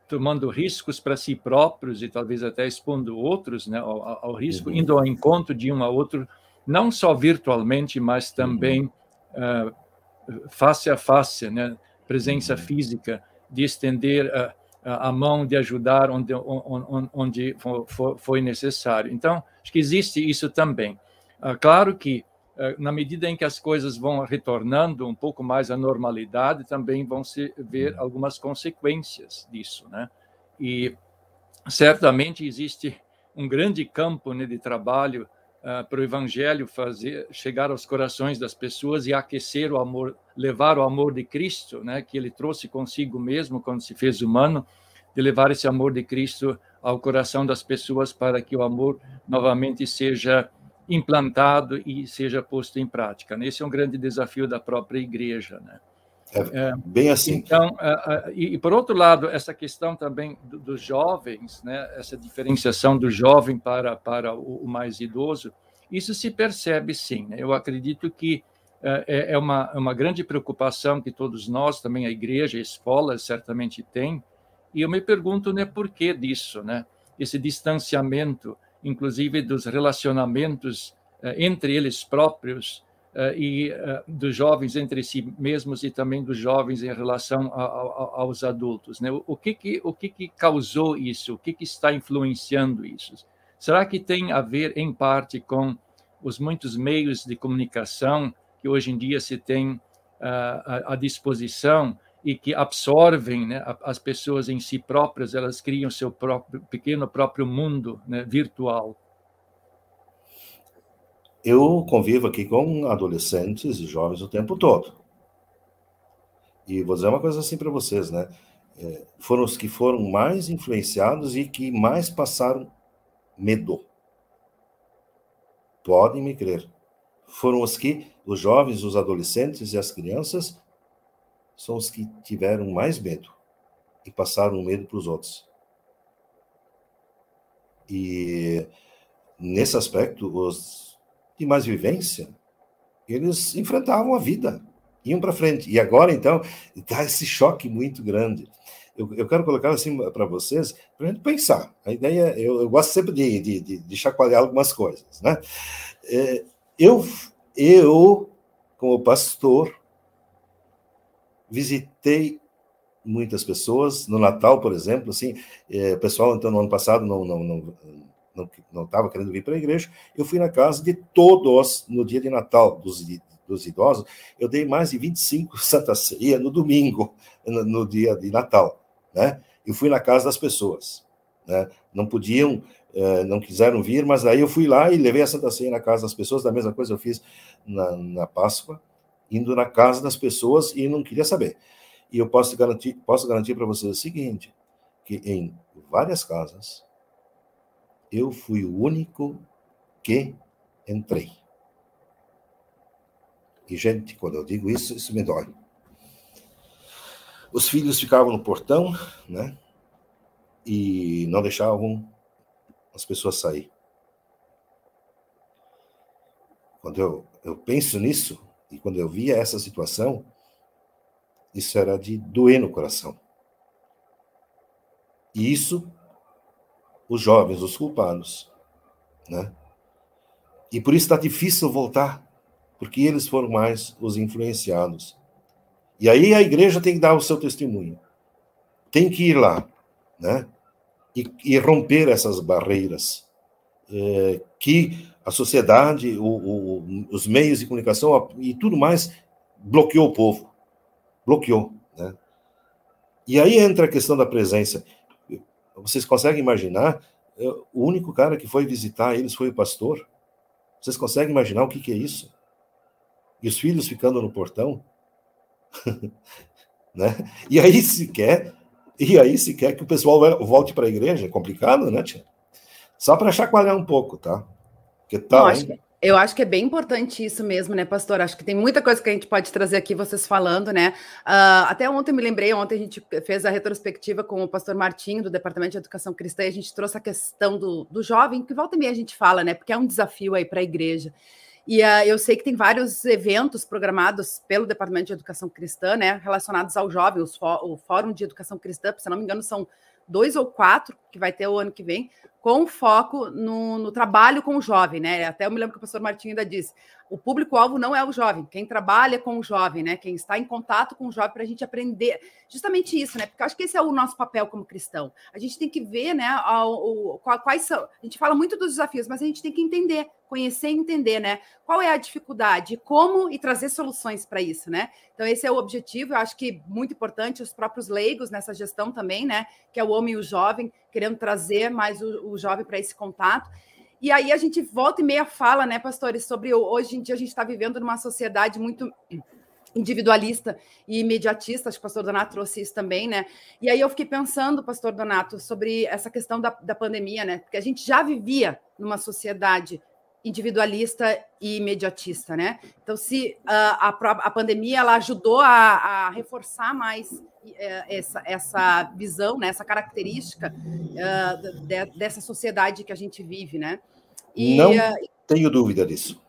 tomando 0.06 0.48
riscos 0.48 0.98
para 1.00 1.16
si 1.16 1.34
próprios 1.34 2.02
e 2.02 2.08
talvez 2.08 2.42
até 2.42 2.66
expondo 2.66 3.16
outros 3.16 3.66
né, 3.66 3.78
ao, 3.78 4.02
ao 4.24 4.34
risco, 4.34 4.68
uhum. 4.68 4.76
indo 4.76 4.98
ao 4.98 5.06
encontro 5.06 5.54
de 5.54 5.70
um 5.70 5.82
a 5.82 5.88
outro, 5.88 6.26
não 6.66 6.90
só 6.90 7.14
virtualmente, 7.14 8.00
mas 8.00 8.32
também 8.32 8.90
uhum. 9.34 9.68
uh, 9.68 10.48
face 10.48 10.90
a 10.90 10.96
face, 10.96 11.50
né, 11.50 11.76
presença 12.06 12.54
uhum. 12.54 12.58
física, 12.58 13.22
de 13.50 13.64
estender 13.64 14.26
uh, 14.26 14.52
a 14.96 15.12
mão, 15.12 15.46
de 15.46 15.56
ajudar 15.56 16.10
onde, 16.10 16.32
onde, 16.34 17.10
onde 17.12 17.56
foi 18.18 18.40
necessário. 18.40 19.12
Então, 19.12 19.42
acho 19.62 19.72
que 19.72 19.78
existe 19.78 20.26
isso 20.26 20.48
também. 20.50 20.98
Uh, 21.40 21.58
claro 21.60 21.96
que 21.96 22.24
na 22.76 22.90
medida 22.90 23.28
em 23.28 23.36
que 23.36 23.44
as 23.44 23.60
coisas 23.60 23.96
vão 23.96 24.18
retornando 24.24 25.06
um 25.06 25.14
pouco 25.14 25.44
mais 25.44 25.70
à 25.70 25.76
normalidade, 25.76 26.66
também 26.66 27.06
vão 27.06 27.22
se 27.22 27.54
ver 27.56 27.94
uhum. 27.94 28.00
algumas 28.00 28.36
consequências 28.36 29.46
disso, 29.50 29.88
né? 29.88 30.10
E 30.58 30.96
certamente 31.68 32.44
existe 32.44 33.00
um 33.36 33.46
grande 33.46 33.84
campo 33.84 34.32
né, 34.32 34.44
de 34.44 34.58
trabalho 34.58 35.28
uh, 35.68 35.84
para 35.86 36.00
o 36.00 36.02
evangelho 36.02 36.66
fazer 36.66 37.26
chegar 37.30 37.70
aos 37.70 37.84
corações 37.84 38.38
das 38.38 38.54
pessoas 38.54 39.06
e 39.06 39.12
aquecer 39.12 39.70
o 39.70 39.78
amor, 39.78 40.16
levar 40.34 40.78
o 40.78 40.82
amor 40.82 41.12
de 41.12 41.22
Cristo, 41.24 41.84
né, 41.84 42.00
que 42.00 42.16
ele 42.16 42.30
trouxe 42.30 42.66
consigo 42.66 43.18
mesmo 43.18 43.60
quando 43.60 43.82
se 43.82 43.94
fez 43.94 44.22
humano, 44.22 44.66
de 45.14 45.20
levar 45.20 45.50
esse 45.50 45.68
amor 45.68 45.92
de 45.92 46.02
Cristo 46.02 46.58
ao 46.80 46.98
coração 46.98 47.44
das 47.44 47.62
pessoas 47.62 48.12
para 48.12 48.40
que 48.40 48.56
o 48.56 48.62
amor 48.62 48.98
novamente 49.28 49.86
seja 49.86 50.48
implantado 50.88 51.82
e 51.84 52.06
seja 52.06 52.42
posto 52.42 52.78
em 52.78 52.86
prática. 52.86 53.36
Esse 53.44 53.62
é 53.62 53.66
um 53.66 53.70
grande 53.70 53.98
desafio 53.98 54.48
da 54.48 54.58
própria 54.58 54.98
igreja, 54.98 55.60
né? 55.60 55.80
É, 56.32 56.40
é 56.70 56.72
bem 56.84 57.10
assim. 57.10 57.34
Então, 57.34 57.76
e, 58.34 58.54
e, 58.54 58.58
por 58.58 58.72
outro 58.72 58.96
lado, 58.96 59.28
essa 59.28 59.54
questão 59.54 59.96
também 59.96 60.38
dos 60.42 60.80
jovens, 60.82 61.62
né? 61.62 61.88
Essa 61.96 62.16
diferenciação 62.16 62.98
do 62.98 63.10
jovem 63.10 63.58
para 63.58 63.96
para 63.96 64.34
o, 64.34 64.66
mais 64.66 65.00
idoso, 65.00 65.52
isso 65.90 66.14
se 66.14 66.30
percebe 66.30 66.94
sim. 66.94 67.26
Né? 67.28 67.36
Eu 67.38 67.52
acredito 67.52 68.10
que 68.10 68.42
é, 68.82 69.04
é, 69.06 69.32
é 69.32 69.38
uma 69.38 69.72
uma 69.72 69.94
grande 69.94 70.22
preocupação 70.22 71.00
que 71.00 71.10
todos 71.10 71.48
nós, 71.48 71.80
também 71.80 72.06
a 72.06 72.10
igreja, 72.10 72.58
a 72.58 72.60
escola, 72.60 73.18
certamente 73.18 73.82
tem. 73.82 74.22
E 74.74 74.82
eu 74.82 74.90
me 74.90 75.00
pergunto, 75.00 75.52
né, 75.52 75.64
por 75.64 75.88
que 75.88 76.12
disso, 76.12 76.62
né? 76.62 76.84
Esse 77.18 77.38
distanciamento 77.38 78.56
inclusive 78.84 79.42
dos 79.42 79.64
relacionamentos 79.64 80.94
entre 81.36 81.74
eles 81.74 82.04
próprios 82.04 82.84
e 83.36 83.70
eh, 83.70 84.02
dos 84.06 84.36
jovens 84.36 84.76
entre 84.76 85.02
si 85.02 85.34
mesmos 85.38 85.82
e 85.82 85.90
também 85.90 86.22
dos 86.22 86.36
jovens 86.36 86.82
em 86.82 86.92
relação 86.92 87.52
aos 87.52 88.44
adultos. 88.44 89.00
Né? 89.00 89.10
O 89.10 89.36
que 89.36 89.54
que 89.54 89.80
o 89.82 89.92
que 89.92 90.08
que 90.08 90.28
causou 90.28 90.96
isso? 90.96 91.34
O 91.34 91.38
que 91.38 91.52
que 91.52 91.64
está 91.64 91.92
influenciando 91.92 92.84
isso? 92.84 93.14
Será 93.58 93.84
que 93.84 93.98
tem 93.98 94.30
a 94.30 94.40
ver 94.40 94.76
em 94.76 94.92
parte 94.92 95.40
com 95.40 95.76
os 96.22 96.38
muitos 96.38 96.76
meios 96.76 97.24
de 97.24 97.34
comunicação 97.34 98.32
que 98.60 98.68
hoje 98.68 98.90
em 98.90 98.98
dia 98.98 99.20
se 99.20 99.36
tem 99.38 99.80
à 100.20 100.96
disposição 100.96 101.96
e 102.24 102.36
que 102.36 102.54
absorvem 102.54 103.46
né, 103.46 103.64
as 103.82 103.98
pessoas 103.98 104.48
em 104.48 104.58
si 104.58 104.78
próprias, 104.78 105.34
elas 105.34 105.60
criam 105.60 105.90
seu 105.90 106.10
próprio 106.10 106.60
pequeno 106.62 107.06
próprio 107.06 107.46
mundo 107.46 108.00
né, 108.06 108.24
virtual. 108.24 108.96
Eu 111.44 111.86
convivo 111.88 112.26
aqui 112.26 112.44
com 112.44 112.86
adolescentes 112.86 113.78
e 113.78 113.86
jovens 113.86 114.22
o 114.22 114.28
tempo 114.28 114.56
todo. 114.56 114.92
E 116.66 116.82
vou 116.82 116.94
dizer 116.94 117.08
uma 117.08 117.20
coisa 117.20 117.40
assim 117.40 117.56
para 117.56 117.70
vocês, 117.70 118.10
né? 118.10 118.28
É, 118.76 119.06
foram 119.18 119.44
os 119.44 119.56
que 119.56 119.68
foram 119.68 120.00
mais 120.10 120.48
influenciados 120.48 121.36
e 121.36 121.48
que 121.48 121.70
mais 121.70 122.10
passaram 122.10 122.70
medo. 123.36 123.84
Podem 125.84 126.22
me 126.22 126.34
crer. 126.34 126.68
Foram 127.26 127.62
os 127.62 127.76
que, 127.76 128.06
os 128.26 128.38
jovens, 128.38 128.82
os 128.84 128.96
adolescentes 128.96 129.72
e 129.72 129.78
as 129.78 129.90
crianças, 129.90 130.60
são 131.56 131.76
os 131.76 131.90
que 131.90 132.06
tiveram 132.22 132.70
mais 132.70 132.98
medo 132.98 133.32
e 134.04 134.10
passaram 134.10 134.62
medo 134.62 134.86
para 134.86 134.98
os 134.98 135.06
outros. 135.06 135.46
E 137.88 138.66
nesse 139.38 139.76
aspecto, 139.76 140.30
os 140.36 140.97
de 141.38 141.46
mais 141.46 141.64
vivência, 141.64 142.28
eles 143.08 143.54
enfrentavam 143.54 144.14
a 144.14 144.18
vida, 144.18 144.60
iam 145.04 145.20
para 145.20 145.32
frente. 145.32 145.70
E 145.70 145.78
agora, 145.78 146.12
então, 146.12 146.42
está 146.76 147.04
esse 147.04 147.24
choque 147.24 147.68
muito 147.68 148.02
grande. 148.02 148.48
Eu, 148.96 149.08
eu 149.14 149.28
quero 149.28 149.44
colocar 149.44 149.70
assim 149.70 149.96
para 150.10 150.26
vocês, 150.26 150.74
para 150.96 151.06
a 151.06 151.10
gente 151.10 151.22
pensar. 151.22 151.72
A 151.86 151.92
ideia, 151.92 152.38
eu, 152.38 152.60
eu 152.60 152.68
gosto 152.68 152.90
sempre 152.90 153.12
de, 153.12 153.40
de, 153.40 153.60
de, 153.60 153.78
de, 153.78 153.96
chacoalhar 153.96 154.40
algumas 154.40 154.72
coisas. 154.72 155.22
Né? 155.22 155.40
É, 156.04 156.44
eu, 156.76 157.06
eu, 157.56 158.28
como 158.76 159.00
pastor, 159.00 159.72
visitei 161.48 162.40
muitas 163.04 163.44
pessoas 163.44 164.06
no 164.08 164.18
Natal, 164.18 164.60
por 164.60 164.72
exemplo, 164.72 165.10
assim, 165.10 165.34
é, 165.70 165.96
pessoal 165.96 166.34
então 166.36 166.50
no 166.50 166.60
ano 166.60 166.68
passado 166.68 167.06
não 167.06 167.24
não 167.24 167.42
não 167.42 167.74
não 168.72 168.84
estava 168.84 169.10
querendo 169.10 169.32
vir 169.32 169.42
para 169.42 169.54
a 169.54 169.58
igreja, 169.58 169.90
eu 170.16 170.24
fui 170.24 170.38
na 170.38 170.48
casa 170.48 170.82
de 170.82 170.94
todos 170.94 171.84
no 171.88 172.04
dia 172.04 172.20
de 172.20 172.28
Natal 172.28 172.78
dos 172.78 173.02
dos 173.48 173.66
idosos, 173.66 174.04
eu 174.38 174.48
dei 174.48 174.66
mais 174.66 174.90
de 174.90 174.98
25 174.98 175.58
Santa 175.64 175.94
Ceia 175.94 176.38
no 176.38 176.50
domingo, 176.50 177.14
no, 177.46 177.64
no 177.64 177.88
dia 177.88 178.14
de 178.14 178.30
Natal, 178.30 178.84
né? 179.14 179.40
Eu 179.66 179.74
fui 179.74 179.88
na 179.88 179.98
casa 179.98 180.26
das 180.26 180.36
pessoas, 180.36 181.04
né? 181.46 181.68
Não 181.92 182.06
podiam, 182.06 182.62
é, 182.94 183.24
não 183.24 183.40
quiseram 183.40 183.82
vir, 183.82 184.04
mas 184.04 184.24
aí 184.24 184.40
eu 184.40 184.48
fui 184.48 184.66
lá 184.66 184.92
e 184.92 184.96
levei 184.96 185.22
a 185.22 185.26
Santa 185.26 185.50
Ceia 185.50 185.70
na 185.70 185.80
casa 185.80 186.02
das 186.02 186.14
pessoas, 186.14 186.42
da 186.42 186.52
mesma 186.52 186.72
coisa 186.72 186.92
eu 186.92 186.98
fiz 186.98 187.22
na, 187.66 187.96
na 187.96 188.26
Páscoa, 188.26 188.80
indo 189.30 189.56
na 189.56 189.64
casa 189.64 190.02
das 190.02 190.16
pessoas 190.16 190.74
e 190.76 190.86
não 190.88 191.02
queria 191.02 191.24
saber. 191.24 191.56
E 192.10 192.18
eu 192.18 192.28
posso 192.28 192.56
garantir, 192.56 192.94
posso 193.06 193.26
garantir 193.26 193.54
para 193.54 193.66
vocês 193.66 193.90
o 193.90 194.00
seguinte, 194.00 194.54
que 195.04 195.16
em 195.24 195.54
várias 195.90 196.24
casas 196.24 196.84
eu 198.10 198.32
fui 198.32 198.64
o 198.64 198.76
único 198.76 199.40
que 200.02 200.34
entrei. 200.86 201.30
E 203.68 203.76
gente, 203.76 204.16
quando 204.16 204.36
eu 204.36 204.44
digo 204.44 204.70
isso, 204.70 204.94
isso 204.94 205.14
me 205.14 205.22
dói. 205.22 205.52
os 207.52 207.68
filhos 207.68 208.00
ficavam 208.00 208.32
no 208.32 208.42
portão, 208.42 208.92
né? 209.28 209.56
E 210.64 211.26
não 211.28 211.42
deixavam 211.42 212.10
as 212.94 213.04
pessoas 213.04 213.38
sair. 213.38 213.70
Quando 216.80 217.00
eu, 217.00 217.26
eu 217.44 217.56
penso 217.56 217.98
nisso, 217.98 218.40
e 218.70 218.78
quando 218.78 218.98
eu 218.98 219.08
via 219.08 219.36
essa 219.36 219.58
situação, 219.58 220.24
isso 221.54 221.78
era 221.78 221.98
de 221.98 222.16
doer 222.18 222.60
no 222.60 222.70
coração. 222.70 223.18
E 225.34 225.52
isso, 225.52 225.90
os 227.08 227.20
jovens, 227.20 227.62
os 227.62 227.76
culpados, 227.76 228.50
né? 229.28 229.52
E 230.70 230.80
por 230.80 230.94
isso 230.94 231.06
está 231.06 231.16
difícil 231.16 231.72
voltar, 231.72 232.22
porque 232.78 233.00
eles 233.02 233.26
foram 233.26 233.48
mais 233.48 233.96
os 234.00 234.16
influenciados. 234.16 235.16
E 235.98 236.08
aí 236.08 236.34
a 236.34 236.42
igreja 236.42 236.80
tem 236.80 236.94
que 236.94 237.00
dar 237.00 237.14
o 237.14 237.20
seu 237.20 237.38
testemunho. 237.38 237.98
Tem 238.90 239.08
que 239.10 239.30
ir 239.30 239.34
lá, 239.34 239.66
né? 240.20 240.46
E, 241.16 241.24
e 241.44 241.58
romper 241.58 242.08
essas 242.08 242.38
barreiras 242.38 243.26
é, 243.90 244.40
que 244.60 245.08
a 245.24 245.30
sociedade, 245.30 246.16
o, 246.18 246.24
o, 246.24 247.06
os 247.10 247.26
meios 247.26 247.60
de 247.60 247.66
comunicação 247.66 248.30
e 248.38 248.54
tudo 248.54 248.76
mais 248.76 249.12
bloqueou 249.58 250.08
o 250.08 250.12
povo. 250.12 250.50
Bloqueou, 251.26 251.72
né? 251.96 252.14
E 253.26 253.38
aí 253.40 253.58
entra 253.58 253.86
a 253.86 253.90
questão 253.90 254.16
da 254.16 254.24
presença. 254.24 254.84
Vocês 255.82 256.04
conseguem 256.04 256.40
imaginar? 256.40 257.00
O 257.72 257.86
único 257.86 258.12
cara 258.12 258.36
que 258.36 258.46
foi 258.46 258.66
visitar 258.66 259.14
eles 259.14 259.34
foi 259.34 259.48
o 259.48 259.54
pastor. 259.54 260.06
Vocês 260.80 260.96
conseguem 260.96 261.30
imaginar 261.30 261.62
o 261.62 261.68
que, 261.68 261.80
que 261.80 261.92
é 261.92 261.96
isso? 261.96 262.32
E 263.42 263.48
os 263.48 263.58
filhos 263.58 263.88
ficando 263.88 264.20
no 264.20 264.30
portão? 264.30 264.84
né? 266.94 267.16
E 267.48 267.60
aí 267.60 267.80
se 267.82 268.08
quer, 268.08 268.54
e 268.98 269.18
aí 269.18 269.38
se 269.38 269.54
quer 269.54 269.76
que 269.76 269.82
o 269.82 269.86
pessoal 269.86 270.44
volte 270.44 270.72
para 270.72 270.86
a 270.86 270.88
igreja, 270.88 271.26
é 271.26 271.28
complicado, 271.28 271.90
né, 271.90 272.02
tia? 272.02 272.24
Só 272.98 273.16
para 273.16 273.30
chacoalhar 273.30 273.76
um 273.76 273.84
pouco, 273.84 274.16
tá? 274.16 274.44
Que 275.08 275.18
tal, 275.18 275.46
acho, 275.46 275.66
que, 275.66 275.80
eu 276.00 276.16
acho 276.16 276.34
que 276.34 276.42
é 276.42 276.44
bem 276.44 276.64
importante 276.64 277.24
isso 277.24 277.42
mesmo, 277.42 277.74
né, 277.74 277.84
pastor? 277.84 278.20
Acho 278.20 278.36
que 278.36 278.44
tem 278.44 278.54
muita 278.54 278.80
coisa 278.80 279.02
que 279.02 279.10
a 279.10 279.12
gente 279.12 279.26
pode 279.26 279.50
trazer 279.50 279.76
aqui, 279.76 279.96
vocês 279.96 280.26
falando, 280.28 280.72
né? 280.72 280.94
Uh, 281.26 281.66
até 281.68 281.90
ontem 281.90 282.12
me 282.12 282.22
lembrei, 282.22 282.54
ontem 282.54 282.76
a 282.76 282.78
gente 282.78 283.04
fez 283.26 283.44
a 283.44 283.50
retrospectiva 283.50 284.22
com 284.22 284.42
o 284.42 284.48
pastor 284.48 284.76
Martinho, 284.76 285.24
do 285.24 285.30
Departamento 285.30 285.72
de 285.72 285.78
Educação 285.78 286.14
Cristã, 286.14 286.44
e 286.44 286.48
a 286.48 286.52
gente 286.52 286.72
trouxe 286.72 286.96
a 286.96 287.00
questão 287.00 287.58
do, 287.58 287.84
do 287.90 288.00
jovem, 288.00 288.44
que 288.44 288.54
volta 288.54 288.76
e 288.76 288.78
meia 288.78 288.92
a 288.92 288.94
gente 288.94 289.16
fala, 289.16 289.42
né? 289.42 289.54
Porque 289.54 289.72
é 289.72 289.76
um 289.76 289.86
desafio 289.86 290.36
aí 290.36 290.44
para 290.44 290.60
a 290.60 290.62
igreja. 290.62 291.12
E 291.66 291.82
uh, 291.82 292.04
eu 292.06 292.16
sei 292.16 292.36
que 292.36 292.44
tem 292.44 292.54
vários 292.54 293.04
eventos 293.04 293.64
programados 293.64 294.40
pelo 294.46 294.66
Departamento 294.66 295.08
de 295.08 295.12
Educação 295.14 295.48
Cristã, 295.48 295.96
né, 295.96 296.18
relacionados 296.24 296.76
ao 296.76 296.90
jovem, 296.90 297.22
o 297.22 297.76
Fórum 297.76 298.12
de 298.12 298.24
Educação 298.24 298.56
Cristã, 298.56 298.94
se 298.96 299.10
não 299.10 299.18
me 299.18 299.24
engano, 299.24 299.42
são 299.42 299.68
dois 300.08 300.36
ou 300.36 300.46
quatro 300.46 300.96
que 301.12 301.18
vai 301.18 301.32
ter 301.32 301.46
o 301.46 301.58
ano 301.58 301.70
que 301.70 301.82
vem, 301.82 302.10
com 302.40 302.66
foco 302.66 303.30
no, 303.30 303.78
no, 303.78 303.92
trabalho 303.92 304.42
com 304.42 304.56
o 304.56 304.62
jovem, 304.62 305.00
né? 305.00 305.24
Até 305.24 305.46
eu 305.46 305.50
me 305.50 305.58
lembro 305.58 305.72
que 305.72 305.78
o 305.78 305.80
professor 305.80 306.00
Martinho 306.00 306.32
ainda 306.32 306.46
disse: 306.46 306.72
o 307.10 307.16
público-alvo 307.16 307.78
não 307.78 307.94
é 307.94 308.04
o 308.04 308.12
jovem, 308.12 308.44
quem 308.44 308.66
trabalha 308.66 309.18
com 309.18 309.38
o 309.38 309.42
jovem, 309.42 309.82
né? 309.82 309.96
Quem 309.96 310.14
está 310.14 310.38
em 310.38 310.44
contato 310.44 310.94
com 310.94 311.06
o 311.06 311.12
jovem 311.12 311.32
para 311.32 311.42
a 311.42 311.46
gente 311.46 311.64
aprender. 311.64 312.20
Justamente 312.48 313.00
isso, 313.00 313.18
né? 313.18 313.26
Porque 313.26 313.42
acho 313.42 313.56
que 313.56 313.62
esse 313.62 313.76
é 313.76 313.82
o 313.82 313.92
nosso 313.92 314.16
papel 314.16 314.46
como 314.46 314.64
cristão. 314.64 315.12
A 315.32 315.38
gente 315.38 315.58
tem 315.58 315.68
que 315.68 315.80
ver, 315.80 316.14
né? 316.14 316.28
Quais 317.42 317.62
são. 317.62 317.80
A 317.84 318.04
gente 318.04 318.18
fala 318.18 318.34
muito 318.34 318.56
dos 318.56 318.70
desafios, 318.70 319.08
mas 319.08 319.22
a 319.22 319.24
gente 319.24 319.42
tem 319.42 319.52
que 319.52 319.60
entender, 319.60 320.08
conhecer 320.28 320.68
e 320.68 320.76
entender, 320.76 321.20
né? 321.20 321.40
Qual 321.64 321.80
é 321.80 321.92
a 321.92 321.96
dificuldade, 321.96 322.76
como 322.76 323.30
e 323.30 323.38
trazer 323.38 323.68
soluções 323.68 324.26
para 324.26 324.40
isso, 324.40 324.70
né? 324.70 324.90
Então, 325.14 325.26
esse 325.26 325.46
é 325.46 325.50
o 325.50 325.56
objetivo, 325.56 326.12
eu 326.12 326.18
acho 326.18 326.36
que 326.36 326.62
muito 326.66 326.92
importante, 326.92 327.42
os 327.42 327.52
próprios 327.52 327.88
leigos 327.88 328.30
nessa 328.30 328.54
gestão 328.54 328.92
também, 328.92 329.26
né? 329.26 329.46
Que 329.72 329.80
é 329.80 329.84
o 329.84 329.90
homem 329.90 330.14
e 330.14 330.16
o 330.16 330.22
jovem, 330.22 330.72
querendo 330.92 331.16
trazer 331.16 331.70
mais 331.70 332.00
o, 332.00 332.30
o 332.30 332.38
jovem 332.38 332.64
para 332.64 332.78
esse 332.78 332.94
contato. 332.94 333.50
E 334.00 334.12
aí 334.12 334.30
a 334.30 334.36
gente 334.36 334.62
volta 334.62 335.00
e 335.00 335.04
meia 335.04 335.24
fala, 335.24 335.66
né, 335.66 335.78
pastores, 335.78 336.24
sobre 336.24 336.54
hoje 336.54 336.96
em 336.96 337.02
dia 337.02 337.14
a 337.14 337.18
gente 337.18 337.28
está 337.28 337.42
vivendo 337.42 337.80
numa 337.80 337.96
sociedade 337.96 338.58
muito 338.58 338.92
individualista 339.74 340.58
e 340.86 341.00
imediatista, 341.00 341.68
acho 341.68 341.78
que 341.78 341.80
o 341.80 341.82
pastor 341.82 342.02
Donato 342.02 342.32
trouxe 342.32 342.60
isso 342.60 342.74
também, 342.74 343.06
né? 343.06 343.26
E 343.60 343.68
aí 343.68 343.78
eu 343.78 343.88
fiquei 343.88 344.06
pensando, 344.06 344.62
pastor 344.64 344.92
Donato, 344.92 345.38
sobre 345.38 345.84
essa 345.86 346.10
questão 346.10 346.40
da, 346.40 346.50
da 346.50 346.74
pandemia, 346.74 347.24
né? 347.24 347.38
Porque 347.38 347.56
a 347.56 347.60
gente 347.60 347.86
já 347.86 348.02
vivia 348.02 348.58
numa 348.78 348.96
sociedade 348.96 349.80
individualista 350.28 351.18
e 351.40 351.56
imediatista, 351.56 352.36
né? 352.36 352.58
Então, 352.82 352.96
se 352.96 353.36
uh, 353.40 353.46
a, 353.46 353.88
a 353.88 354.30
pandemia 354.30 354.80
ela 354.80 354.94
ajudou 354.96 355.40
a, 355.40 355.48
a 355.48 356.10
reforçar 356.10 356.74
mais 356.74 357.10
uh, 357.10 357.24
essa, 357.88 358.22
essa 358.24 358.82
visão, 358.96 359.38
né, 359.38 359.48
essa 359.48 359.64
característica 359.64 360.54
uh, 360.54 361.66
de, 361.66 361.86
dessa 361.98 362.20
sociedade 362.20 362.84
que 362.84 362.92
a 362.92 362.96
gente 362.96 363.22
vive, 363.22 363.58
né? 363.58 363.80
E, 364.36 364.56
Não 364.56 364.72
tenho 365.26 365.50
dúvida 365.50 365.84
disso. 365.84 366.20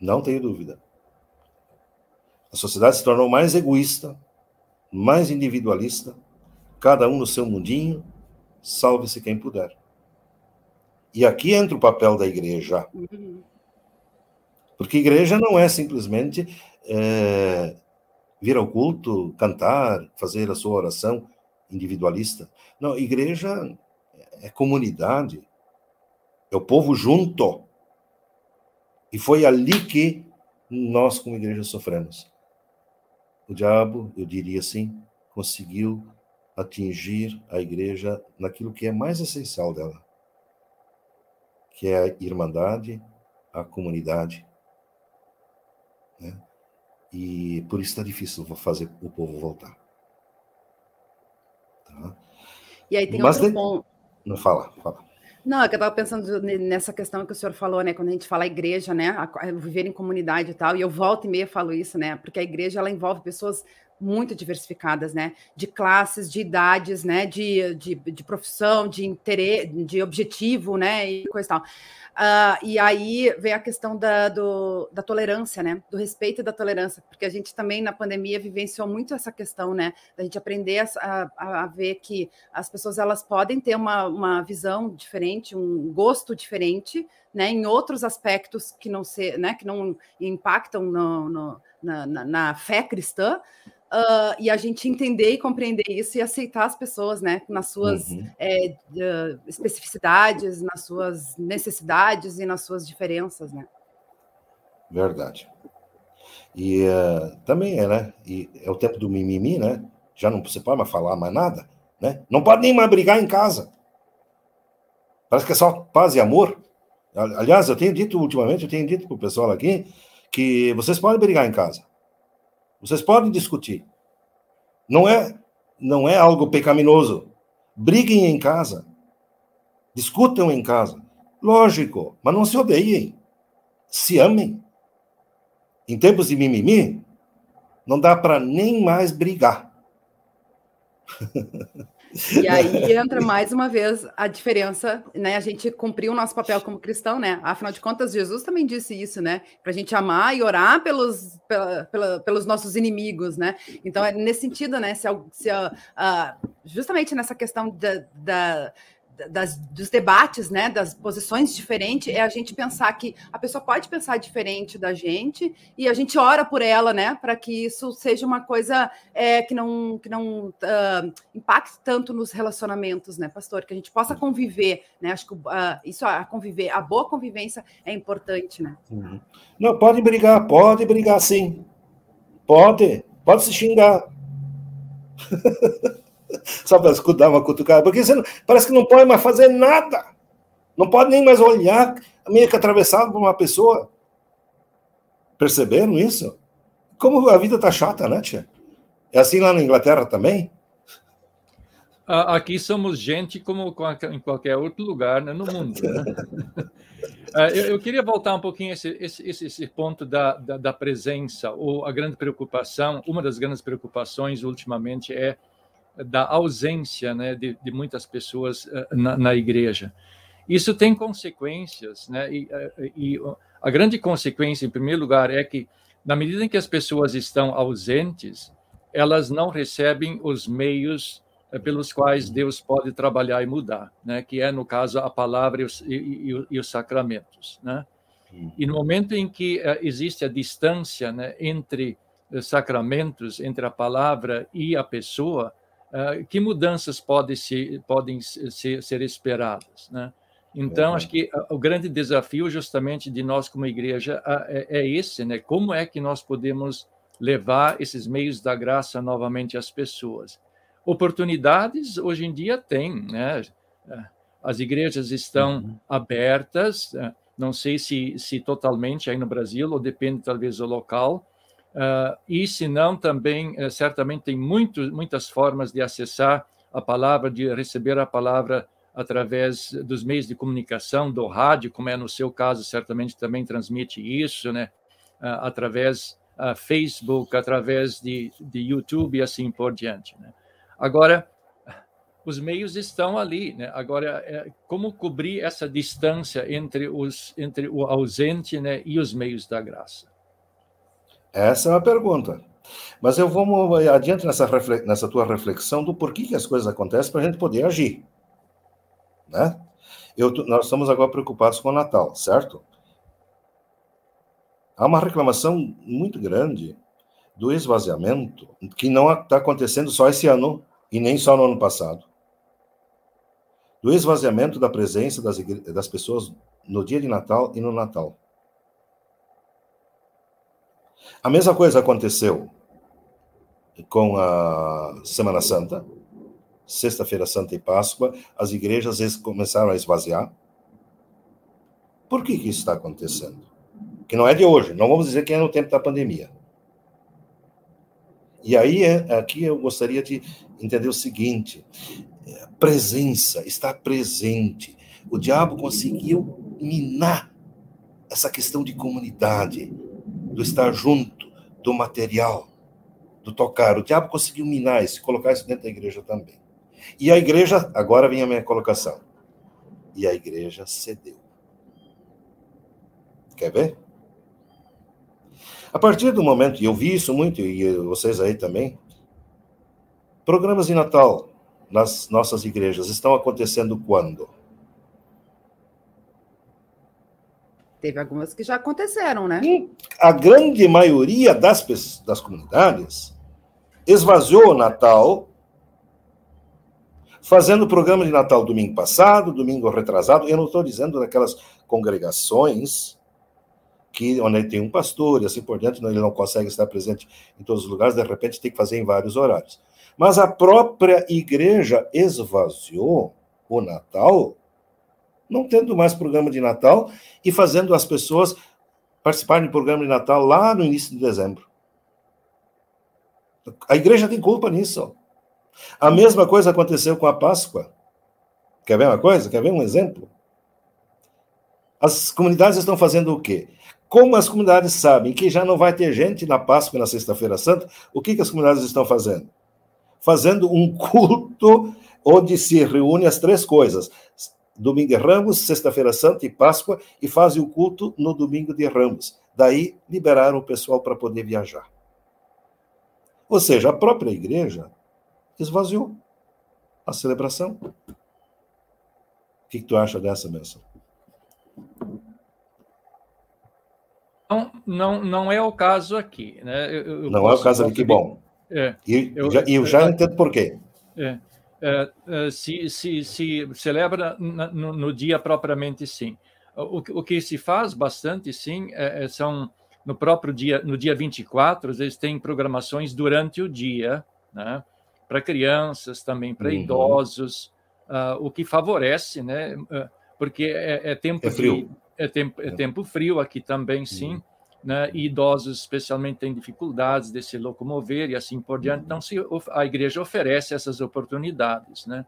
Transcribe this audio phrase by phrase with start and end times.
[0.00, 0.80] Não tenho dúvida.
[2.52, 4.18] A sociedade se tornou mais egoísta,
[4.90, 6.16] mais individualista,
[6.80, 8.04] cada um no seu mundinho,
[8.62, 9.76] salve-se quem puder.
[11.16, 12.86] E aqui entra o papel da igreja.
[14.76, 16.46] Porque igreja não é simplesmente
[16.84, 17.74] é,
[18.38, 21.26] vir ao culto, cantar, fazer a sua oração
[21.70, 22.50] individualista.
[22.78, 23.48] Não, igreja
[24.42, 25.42] é comunidade,
[26.52, 27.62] é o povo junto.
[29.10, 30.22] E foi ali que
[30.68, 32.30] nós, como igreja, sofremos.
[33.48, 35.02] O diabo, eu diria assim,
[35.34, 36.06] conseguiu
[36.54, 40.04] atingir a igreja naquilo que é mais essencial dela
[41.76, 43.00] que é a irmandade,
[43.52, 44.44] a comunidade.
[46.18, 46.36] Né?
[47.12, 49.76] E por isso está difícil fazer o povo voltar.
[51.86, 52.16] Tá?
[52.90, 53.86] E aí tem Mas outro ponto.
[54.24, 55.04] Não fala, fala.
[55.44, 57.94] Não, é que eu estava pensando nessa questão que o senhor falou, né?
[57.94, 59.10] Quando a gente fala igreja, né?
[59.10, 62.16] A, viver em comunidade e tal, e eu volto e meia falo isso, né?
[62.16, 63.64] Porque a igreja ela envolve pessoas
[64.00, 65.34] muito diversificadas, né?
[65.54, 67.26] De classes, de idades, né?
[67.26, 71.10] De, de, de profissão, de interesse, de objetivo, né?
[71.10, 71.62] E coisa e tal.
[72.16, 75.82] Uh, e aí vem a questão da, do, da tolerância, né?
[75.90, 79.74] Do respeito e da tolerância, porque a gente também na pandemia vivenciou muito essa questão,
[79.74, 79.92] né?
[80.16, 84.40] Da gente aprender a, a, a ver que as pessoas elas podem ter uma, uma
[84.40, 87.50] visão diferente, um gosto diferente, né?
[87.50, 89.52] Em outros aspectos que não se, né?
[89.52, 93.40] Que não impactam no, no na, na, na fé cristã,
[93.86, 98.10] Uh, e a gente entender e compreender isso e aceitar as pessoas, né, nas suas
[98.10, 98.28] uhum.
[98.36, 103.64] é, uh, especificidades, nas suas necessidades e nas suas diferenças, né?
[104.90, 105.48] Verdade.
[106.52, 108.12] E uh, também é, né?
[108.26, 109.84] E é o tempo do mimimi, né?
[110.16, 111.68] Já não se pode mais falar mais nada,
[112.00, 112.24] né?
[112.28, 113.72] Não pode nem mais brigar em casa.
[115.30, 116.60] Parece que é só paz e amor.
[117.14, 119.86] Aliás, eu tenho dito ultimamente, eu tenho dito para o pessoal aqui
[120.30, 121.84] que vocês podem brigar em casa.
[122.80, 123.84] Vocês podem discutir.
[124.88, 125.36] Não é,
[125.80, 127.30] não é algo pecaminoso.
[127.74, 128.86] Briguem em casa.
[129.94, 131.02] Discutam em casa.
[131.42, 133.18] Lógico, mas não se odeiem.
[133.88, 134.62] Se amem.
[135.88, 137.04] Em tempos de mimimi,
[137.86, 139.72] Não dá para nem mais brigar.
[142.42, 145.36] E aí entra mais uma vez a diferença, né?
[145.36, 147.40] A gente cumpriu o nosso papel como cristão, né?
[147.42, 149.42] Afinal de contas, Jesus também disse isso, né?
[149.62, 153.56] Para a gente amar e orar pelos, pela, pela, pelos nossos inimigos, né?
[153.84, 154.94] Então, é nesse sentido, né?
[154.94, 158.72] Se, se, uh, justamente nessa questão da, da
[159.30, 163.88] das, dos debates, né, das posições diferentes, é a gente pensar que a pessoa pode
[163.88, 168.26] pensar diferente da gente e a gente ora por ela, né, para que isso seja
[168.26, 173.72] uma coisa é, que não, que não uh, impacte tanto nos relacionamentos, né, pastor, que
[173.72, 177.92] a gente possa conviver, né, acho que uh, isso, a conviver, a boa convivência é
[177.92, 178.76] importante, né.
[178.90, 179.20] Uhum.
[179.58, 181.64] Não, pode brigar, pode brigar sim,
[182.46, 184.04] pode, pode se xingar.
[186.64, 187.82] Só para escutar uma cutucada.
[187.82, 190.04] Porque você não, parece que não pode mais fazer nada.
[190.76, 191.94] Não pode nem mais olhar,
[192.28, 193.90] meio que atravessado por uma pessoa.
[195.38, 196.38] Perceberam isso?
[196.98, 198.46] Como a vida tá chata, né, tia?
[199.12, 200.50] É assim lá na Inglaterra também?
[202.06, 203.74] Aqui somos gente como
[204.12, 205.80] em qualquer outro lugar né, no mundo.
[205.82, 206.04] Né?
[207.34, 211.84] Ah, eu, queria voltar um pouquinho esse, esse, esse ponto da, da, da, presença, ou
[211.84, 215.36] a grande preocupação, uma das grandes preocupações ultimamente é
[216.04, 219.92] da ausência né, de, de muitas pessoas eh, na, na, igreja.
[220.48, 223.20] Isso tem consequências, né, e, eh, e,
[223.62, 225.68] a grande consequência, em primeiro lugar, é que,
[226.04, 228.52] na medida em que as pessoas estão ausentes,
[228.92, 234.40] elas não recebem os meios eh, pelos quais Deus pode trabalhar e mudar, né, que
[234.40, 237.58] é, no caso, a palavra e os, e, e os sacramentos.
[237.62, 237.86] Né?
[238.58, 241.96] E no momento em que existe a distância né, entre
[242.42, 245.52] sacramentos, entre a palavra e a pessoa,
[246.28, 249.88] que mudanças podem, se, podem ser, ser esperadas?
[249.90, 250.12] Né?
[250.54, 255.38] Então, acho que o grande desafio, justamente, de nós como igreja é, é esse, né?
[255.38, 256.88] Como é que nós podemos
[257.20, 260.40] levar esses meios da graça novamente às pessoas?
[260.84, 263.42] Oportunidades, hoje em dia, tem, né?
[264.42, 265.78] As igrejas estão uhum.
[265.86, 266.92] abertas,
[267.36, 271.26] não sei se, se totalmente aí no Brasil, ou depende talvez do local,
[271.76, 277.54] Uh, e se não, também uh, certamente tem muitas formas de acessar a palavra, de
[277.54, 282.64] receber a palavra através dos meios de comunicação, do rádio, como é no seu caso,
[282.64, 284.70] certamente também transmite isso, né?
[285.20, 290.18] Uh, através uh, Facebook, através de, de YouTube e assim por diante.
[290.18, 290.32] Né?
[290.78, 291.28] Agora,
[292.24, 293.54] os meios estão ali.
[293.54, 293.70] Né?
[293.74, 299.46] Agora, é, como cobrir essa distância entre, os, entre o ausente né, e os meios
[299.46, 300.15] da graça?
[301.36, 302.40] Essa é uma pergunta.
[302.98, 304.48] Mas eu vou adiante nessa,
[304.86, 308.02] nessa tua reflexão do porquê que as coisas acontecem para a gente poder agir.
[309.28, 309.60] Né?
[310.16, 312.62] Eu, nós estamos agora preocupados com o Natal, certo?
[314.78, 316.74] Há uma reclamação muito grande
[317.36, 322.06] do esvaziamento que não está acontecendo só esse ano e nem só no ano passado.
[323.82, 326.32] Do esvaziamento da presença das, das pessoas
[326.66, 328.16] no dia de Natal e no Natal.
[331.22, 332.48] A mesma coisa aconteceu
[333.88, 335.84] com a Semana Santa,
[336.66, 340.32] Sexta-feira Santa e Páscoa, as igrejas começaram a esvaziar.
[342.08, 343.38] Por que, que isso está acontecendo?
[344.08, 346.30] Que não é de hoje, não vamos dizer que é no tempo da pandemia.
[348.42, 350.22] E aí, é, aqui eu gostaria de
[350.60, 351.64] entender o seguinte:
[352.58, 354.76] presença, estar presente.
[355.10, 357.32] O diabo conseguiu minar
[358.08, 359.72] essa questão de comunidade,
[360.36, 362.46] do estar junto, do material,
[363.24, 363.78] do tocar.
[363.78, 366.38] O diabo conseguiu minar isso, colocar isso dentro da igreja também.
[367.00, 369.00] E a igreja, agora vem a minha colocação.
[369.94, 371.16] E a igreja cedeu.
[373.34, 373.78] Quer ver?
[375.72, 378.78] A partir do momento, e eu vi isso muito, e vocês aí também,
[380.24, 381.30] programas de Natal
[381.70, 384.28] nas nossas igrejas estão acontecendo quando?
[387.86, 389.40] Teve algumas que já aconteceram, né?
[390.00, 391.64] a grande maioria das,
[392.04, 393.14] das comunidades
[393.86, 395.28] esvaziou o Natal,
[397.22, 400.28] fazendo o programa de Natal domingo passado, domingo retrasado.
[400.28, 401.36] Eu não estou dizendo daquelas
[401.68, 402.98] congregações
[403.92, 407.44] que onde tem um pastor e assim por diante, ele não consegue estar presente em
[407.44, 409.60] todos os lugares, de repente tem que fazer em vários horários.
[409.96, 413.14] Mas a própria igreja esvaziou
[413.48, 414.35] o Natal
[415.28, 416.90] não tendo mais programa de Natal
[417.24, 418.36] e fazendo as pessoas
[419.02, 421.46] participarem do programa de Natal lá no início de dezembro.
[423.68, 424.94] A igreja tem culpa nisso.
[425.80, 427.72] A mesma coisa aconteceu com a Páscoa.
[428.64, 429.30] Quer ver uma coisa?
[429.30, 430.08] Quer ver um exemplo?
[431.80, 433.48] As comunidades estão fazendo o quê?
[433.88, 437.38] Como as comunidades sabem que já não vai ter gente na Páscoa e na Sexta-feira
[437.38, 439.28] Santa, o que, que as comunidades estão fazendo?
[440.00, 443.90] Fazendo um culto onde se reúne as três coisas:
[444.58, 449.20] domingo de Ramos, Sexta-feira Santa e Páscoa, e fazem o culto no domingo de Ramos.
[449.34, 451.70] Daí liberaram o pessoal para poder viajar.
[453.28, 454.70] Ou seja, a própria igreja
[455.38, 455.96] esvaziou
[456.86, 457.58] a celebração.
[457.60, 460.62] O que, que tu acha dessa, Benção?
[464.28, 466.40] Não, não, não é o caso aqui.
[466.42, 466.68] Né?
[466.74, 468.20] Eu, eu não é o caso aqui, que bom.
[468.50, 470.58] É, e eu já, eu já entendo por quê.
[470.96, 471.18] É,
[471.60, 476.16] é, é, se, se, se celebra no, no, dia propriamente, sim.
[476.54, 479.50] O, o que se faz bastante, sim, é, é são
[479.84, 484.62] no próprio dia, no dia 24, eles têm programações durante o dia, né?
[485.08, 486.54] para crianças, também para uhum.
[486.54, 487.52] idosos,
[487.88, 489.54] uh, o que favorece, né?
[489.54, 489.88] Uh,
[490.18, 491.68] porque é, é tempo é frio.
[491.68, 494.14] De, é tempo, é tempo frio aqui também, sim.
[494.14, 494.22] Uhum.
[494.62, 494.90] Né?
[494.92, 498.84] E idosos, especialmente, têm dificuldades de se locomover e assim por diante.
[498.84, 499.16] Então, se,
[499.50, 501.86] a igreja oferece essas oportunidades.
[501.86, 502.04] Né?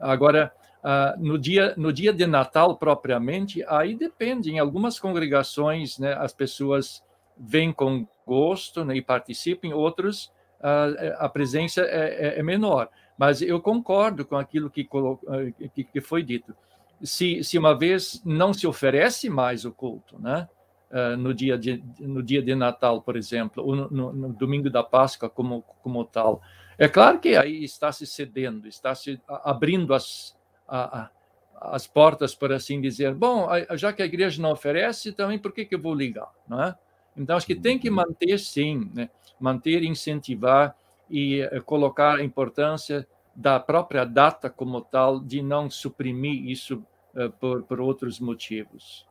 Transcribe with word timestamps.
Agora, 0.00 0.52
uh, 0.82 1.22
no, 1.22 1.38
dia, 1.38 1.74
no 1.76 1.92
dia 1.92 2.12
de 2.12 2.26
Natal, 2.26 2.76
propriamente, 2.76 3.64
aí 3.68 3.94
depende. 3.94 4.50
Em 4.50 4.58
algumas 4.58 4.98
congregações, 4.98 5.98
né, 5.98 6.14
as 6.14 6.32
pessoas 6.32 7.02
vêm 7.36 7.72
com 7.72 8.06
gosto 8.26 8.84
né, 8.84 8.96
e 8.96 9.02
participam, 9.02 9.68
em 9.68 9.72
outros, 9.72 10.26
uh, 10.60 11.14
a 11.18 11.28
presença 11.28 11.82
é, 11.82 12.36
é, 12.36 12.38
é, 12.38 12.42
menor. 12.42 12.88
Mas 13.16 13.40
eu 13.40 13.60
concordo 13.60 14.24
com 14.24 14.36
aquilo 14.36 14.70
que, 14.70 14.88
que, 15.72 15.84
que 15.84 16.00
foi 16.00 16.22
dito. 16.22 16.54
Se, 17.02 17.44
se 17.44 17.58
uma 17.58 17.76
vez 17.76 18.20
não 18.24 18.52
se 18.52 18.66
oferece 18.66 19.28
mais 19.28 19.64
o 19.64 19.72
culto, 19.72 20.18
né? 20.20 20.48
Uh, 20.94 21.16
no, 21.16 21.34
dia 21.34 21.58
de, 21.58 21.82
no 21.98 22.22
dia 22.22 22.40
de 22.40 22.54
Natal, 22.54 23.02
por 23.02 23.16
exemplo, 23.16 23.64
ou 23.64 23.74
no, 23.74 23.90
no, 23.90 24.12
no, 24.12 24.32
domingo 24.32 24.70
da 24.70 24.84
Páscoa 24.84 25.28
como, 25.28 25.62
como 25.82 26.04
tal. 26.04 26.40
É 26.78 26.86
claro 26.86 27.18
que 27.18 27.34
aí 27.34 27.64
está 27.64 27.90
se 27.90 28.06
cedendo, 28.06 28.68
está 28.68 28.94
se 28.94 29.20
abrindo 29.26 29.92
as, 29.92 30.36
a, 30.68 31.00
a, 31.00 31.10
as 31.74 31.88
portas, 31.88 32.32
por 32.32 32.52
assim 32.52 32.80
dizer. 32.80 33.12
Bom, 33.12 33.48
já 33.72 33.92
que 33.92 34.02
a 34.02 34.06
igreja 34.06 34.40
não 34.40 34.52
oferece, 34.52 35.10
também 35.10 35.36
por 35.36 35.50
que, 35.50 35.64
que 35.64 35.74
eu 35.74 35.82
vou 35.82 35.96
ligar? 35.96 36.30
Não 36.46 36.62
é? 36.62 36.76
Então, 37.16 37.36
acho 37.36 37.46
que 37.46 37.54
tem 37.54 37.78
que 37.78 37.90
manter, 37.90 38.38
sim, 38.38 38.90
né? 38.94 39.08
manter, 39.38 39.82
incentivar 39.82 40.76
e 41.08 41.42
uh, 41.44 41.62
colocar 41.64 42.18
a 42.18 42.24
importância 42.24 43.06
da 43.34 43.58
própria 43.58 44.04
data 44.04 44.48
como 44.48 44.80
tal, 44.80 45.20
de 45.20 45.42
não 45.42 45.68
suprimir 45.68 46.48
isso 46.48 46.84
uh, 47.14 47.30
por, 47.32 47.62
por 47.64 47.80
outros 47.80 48.20
motivos. 48.20 49.06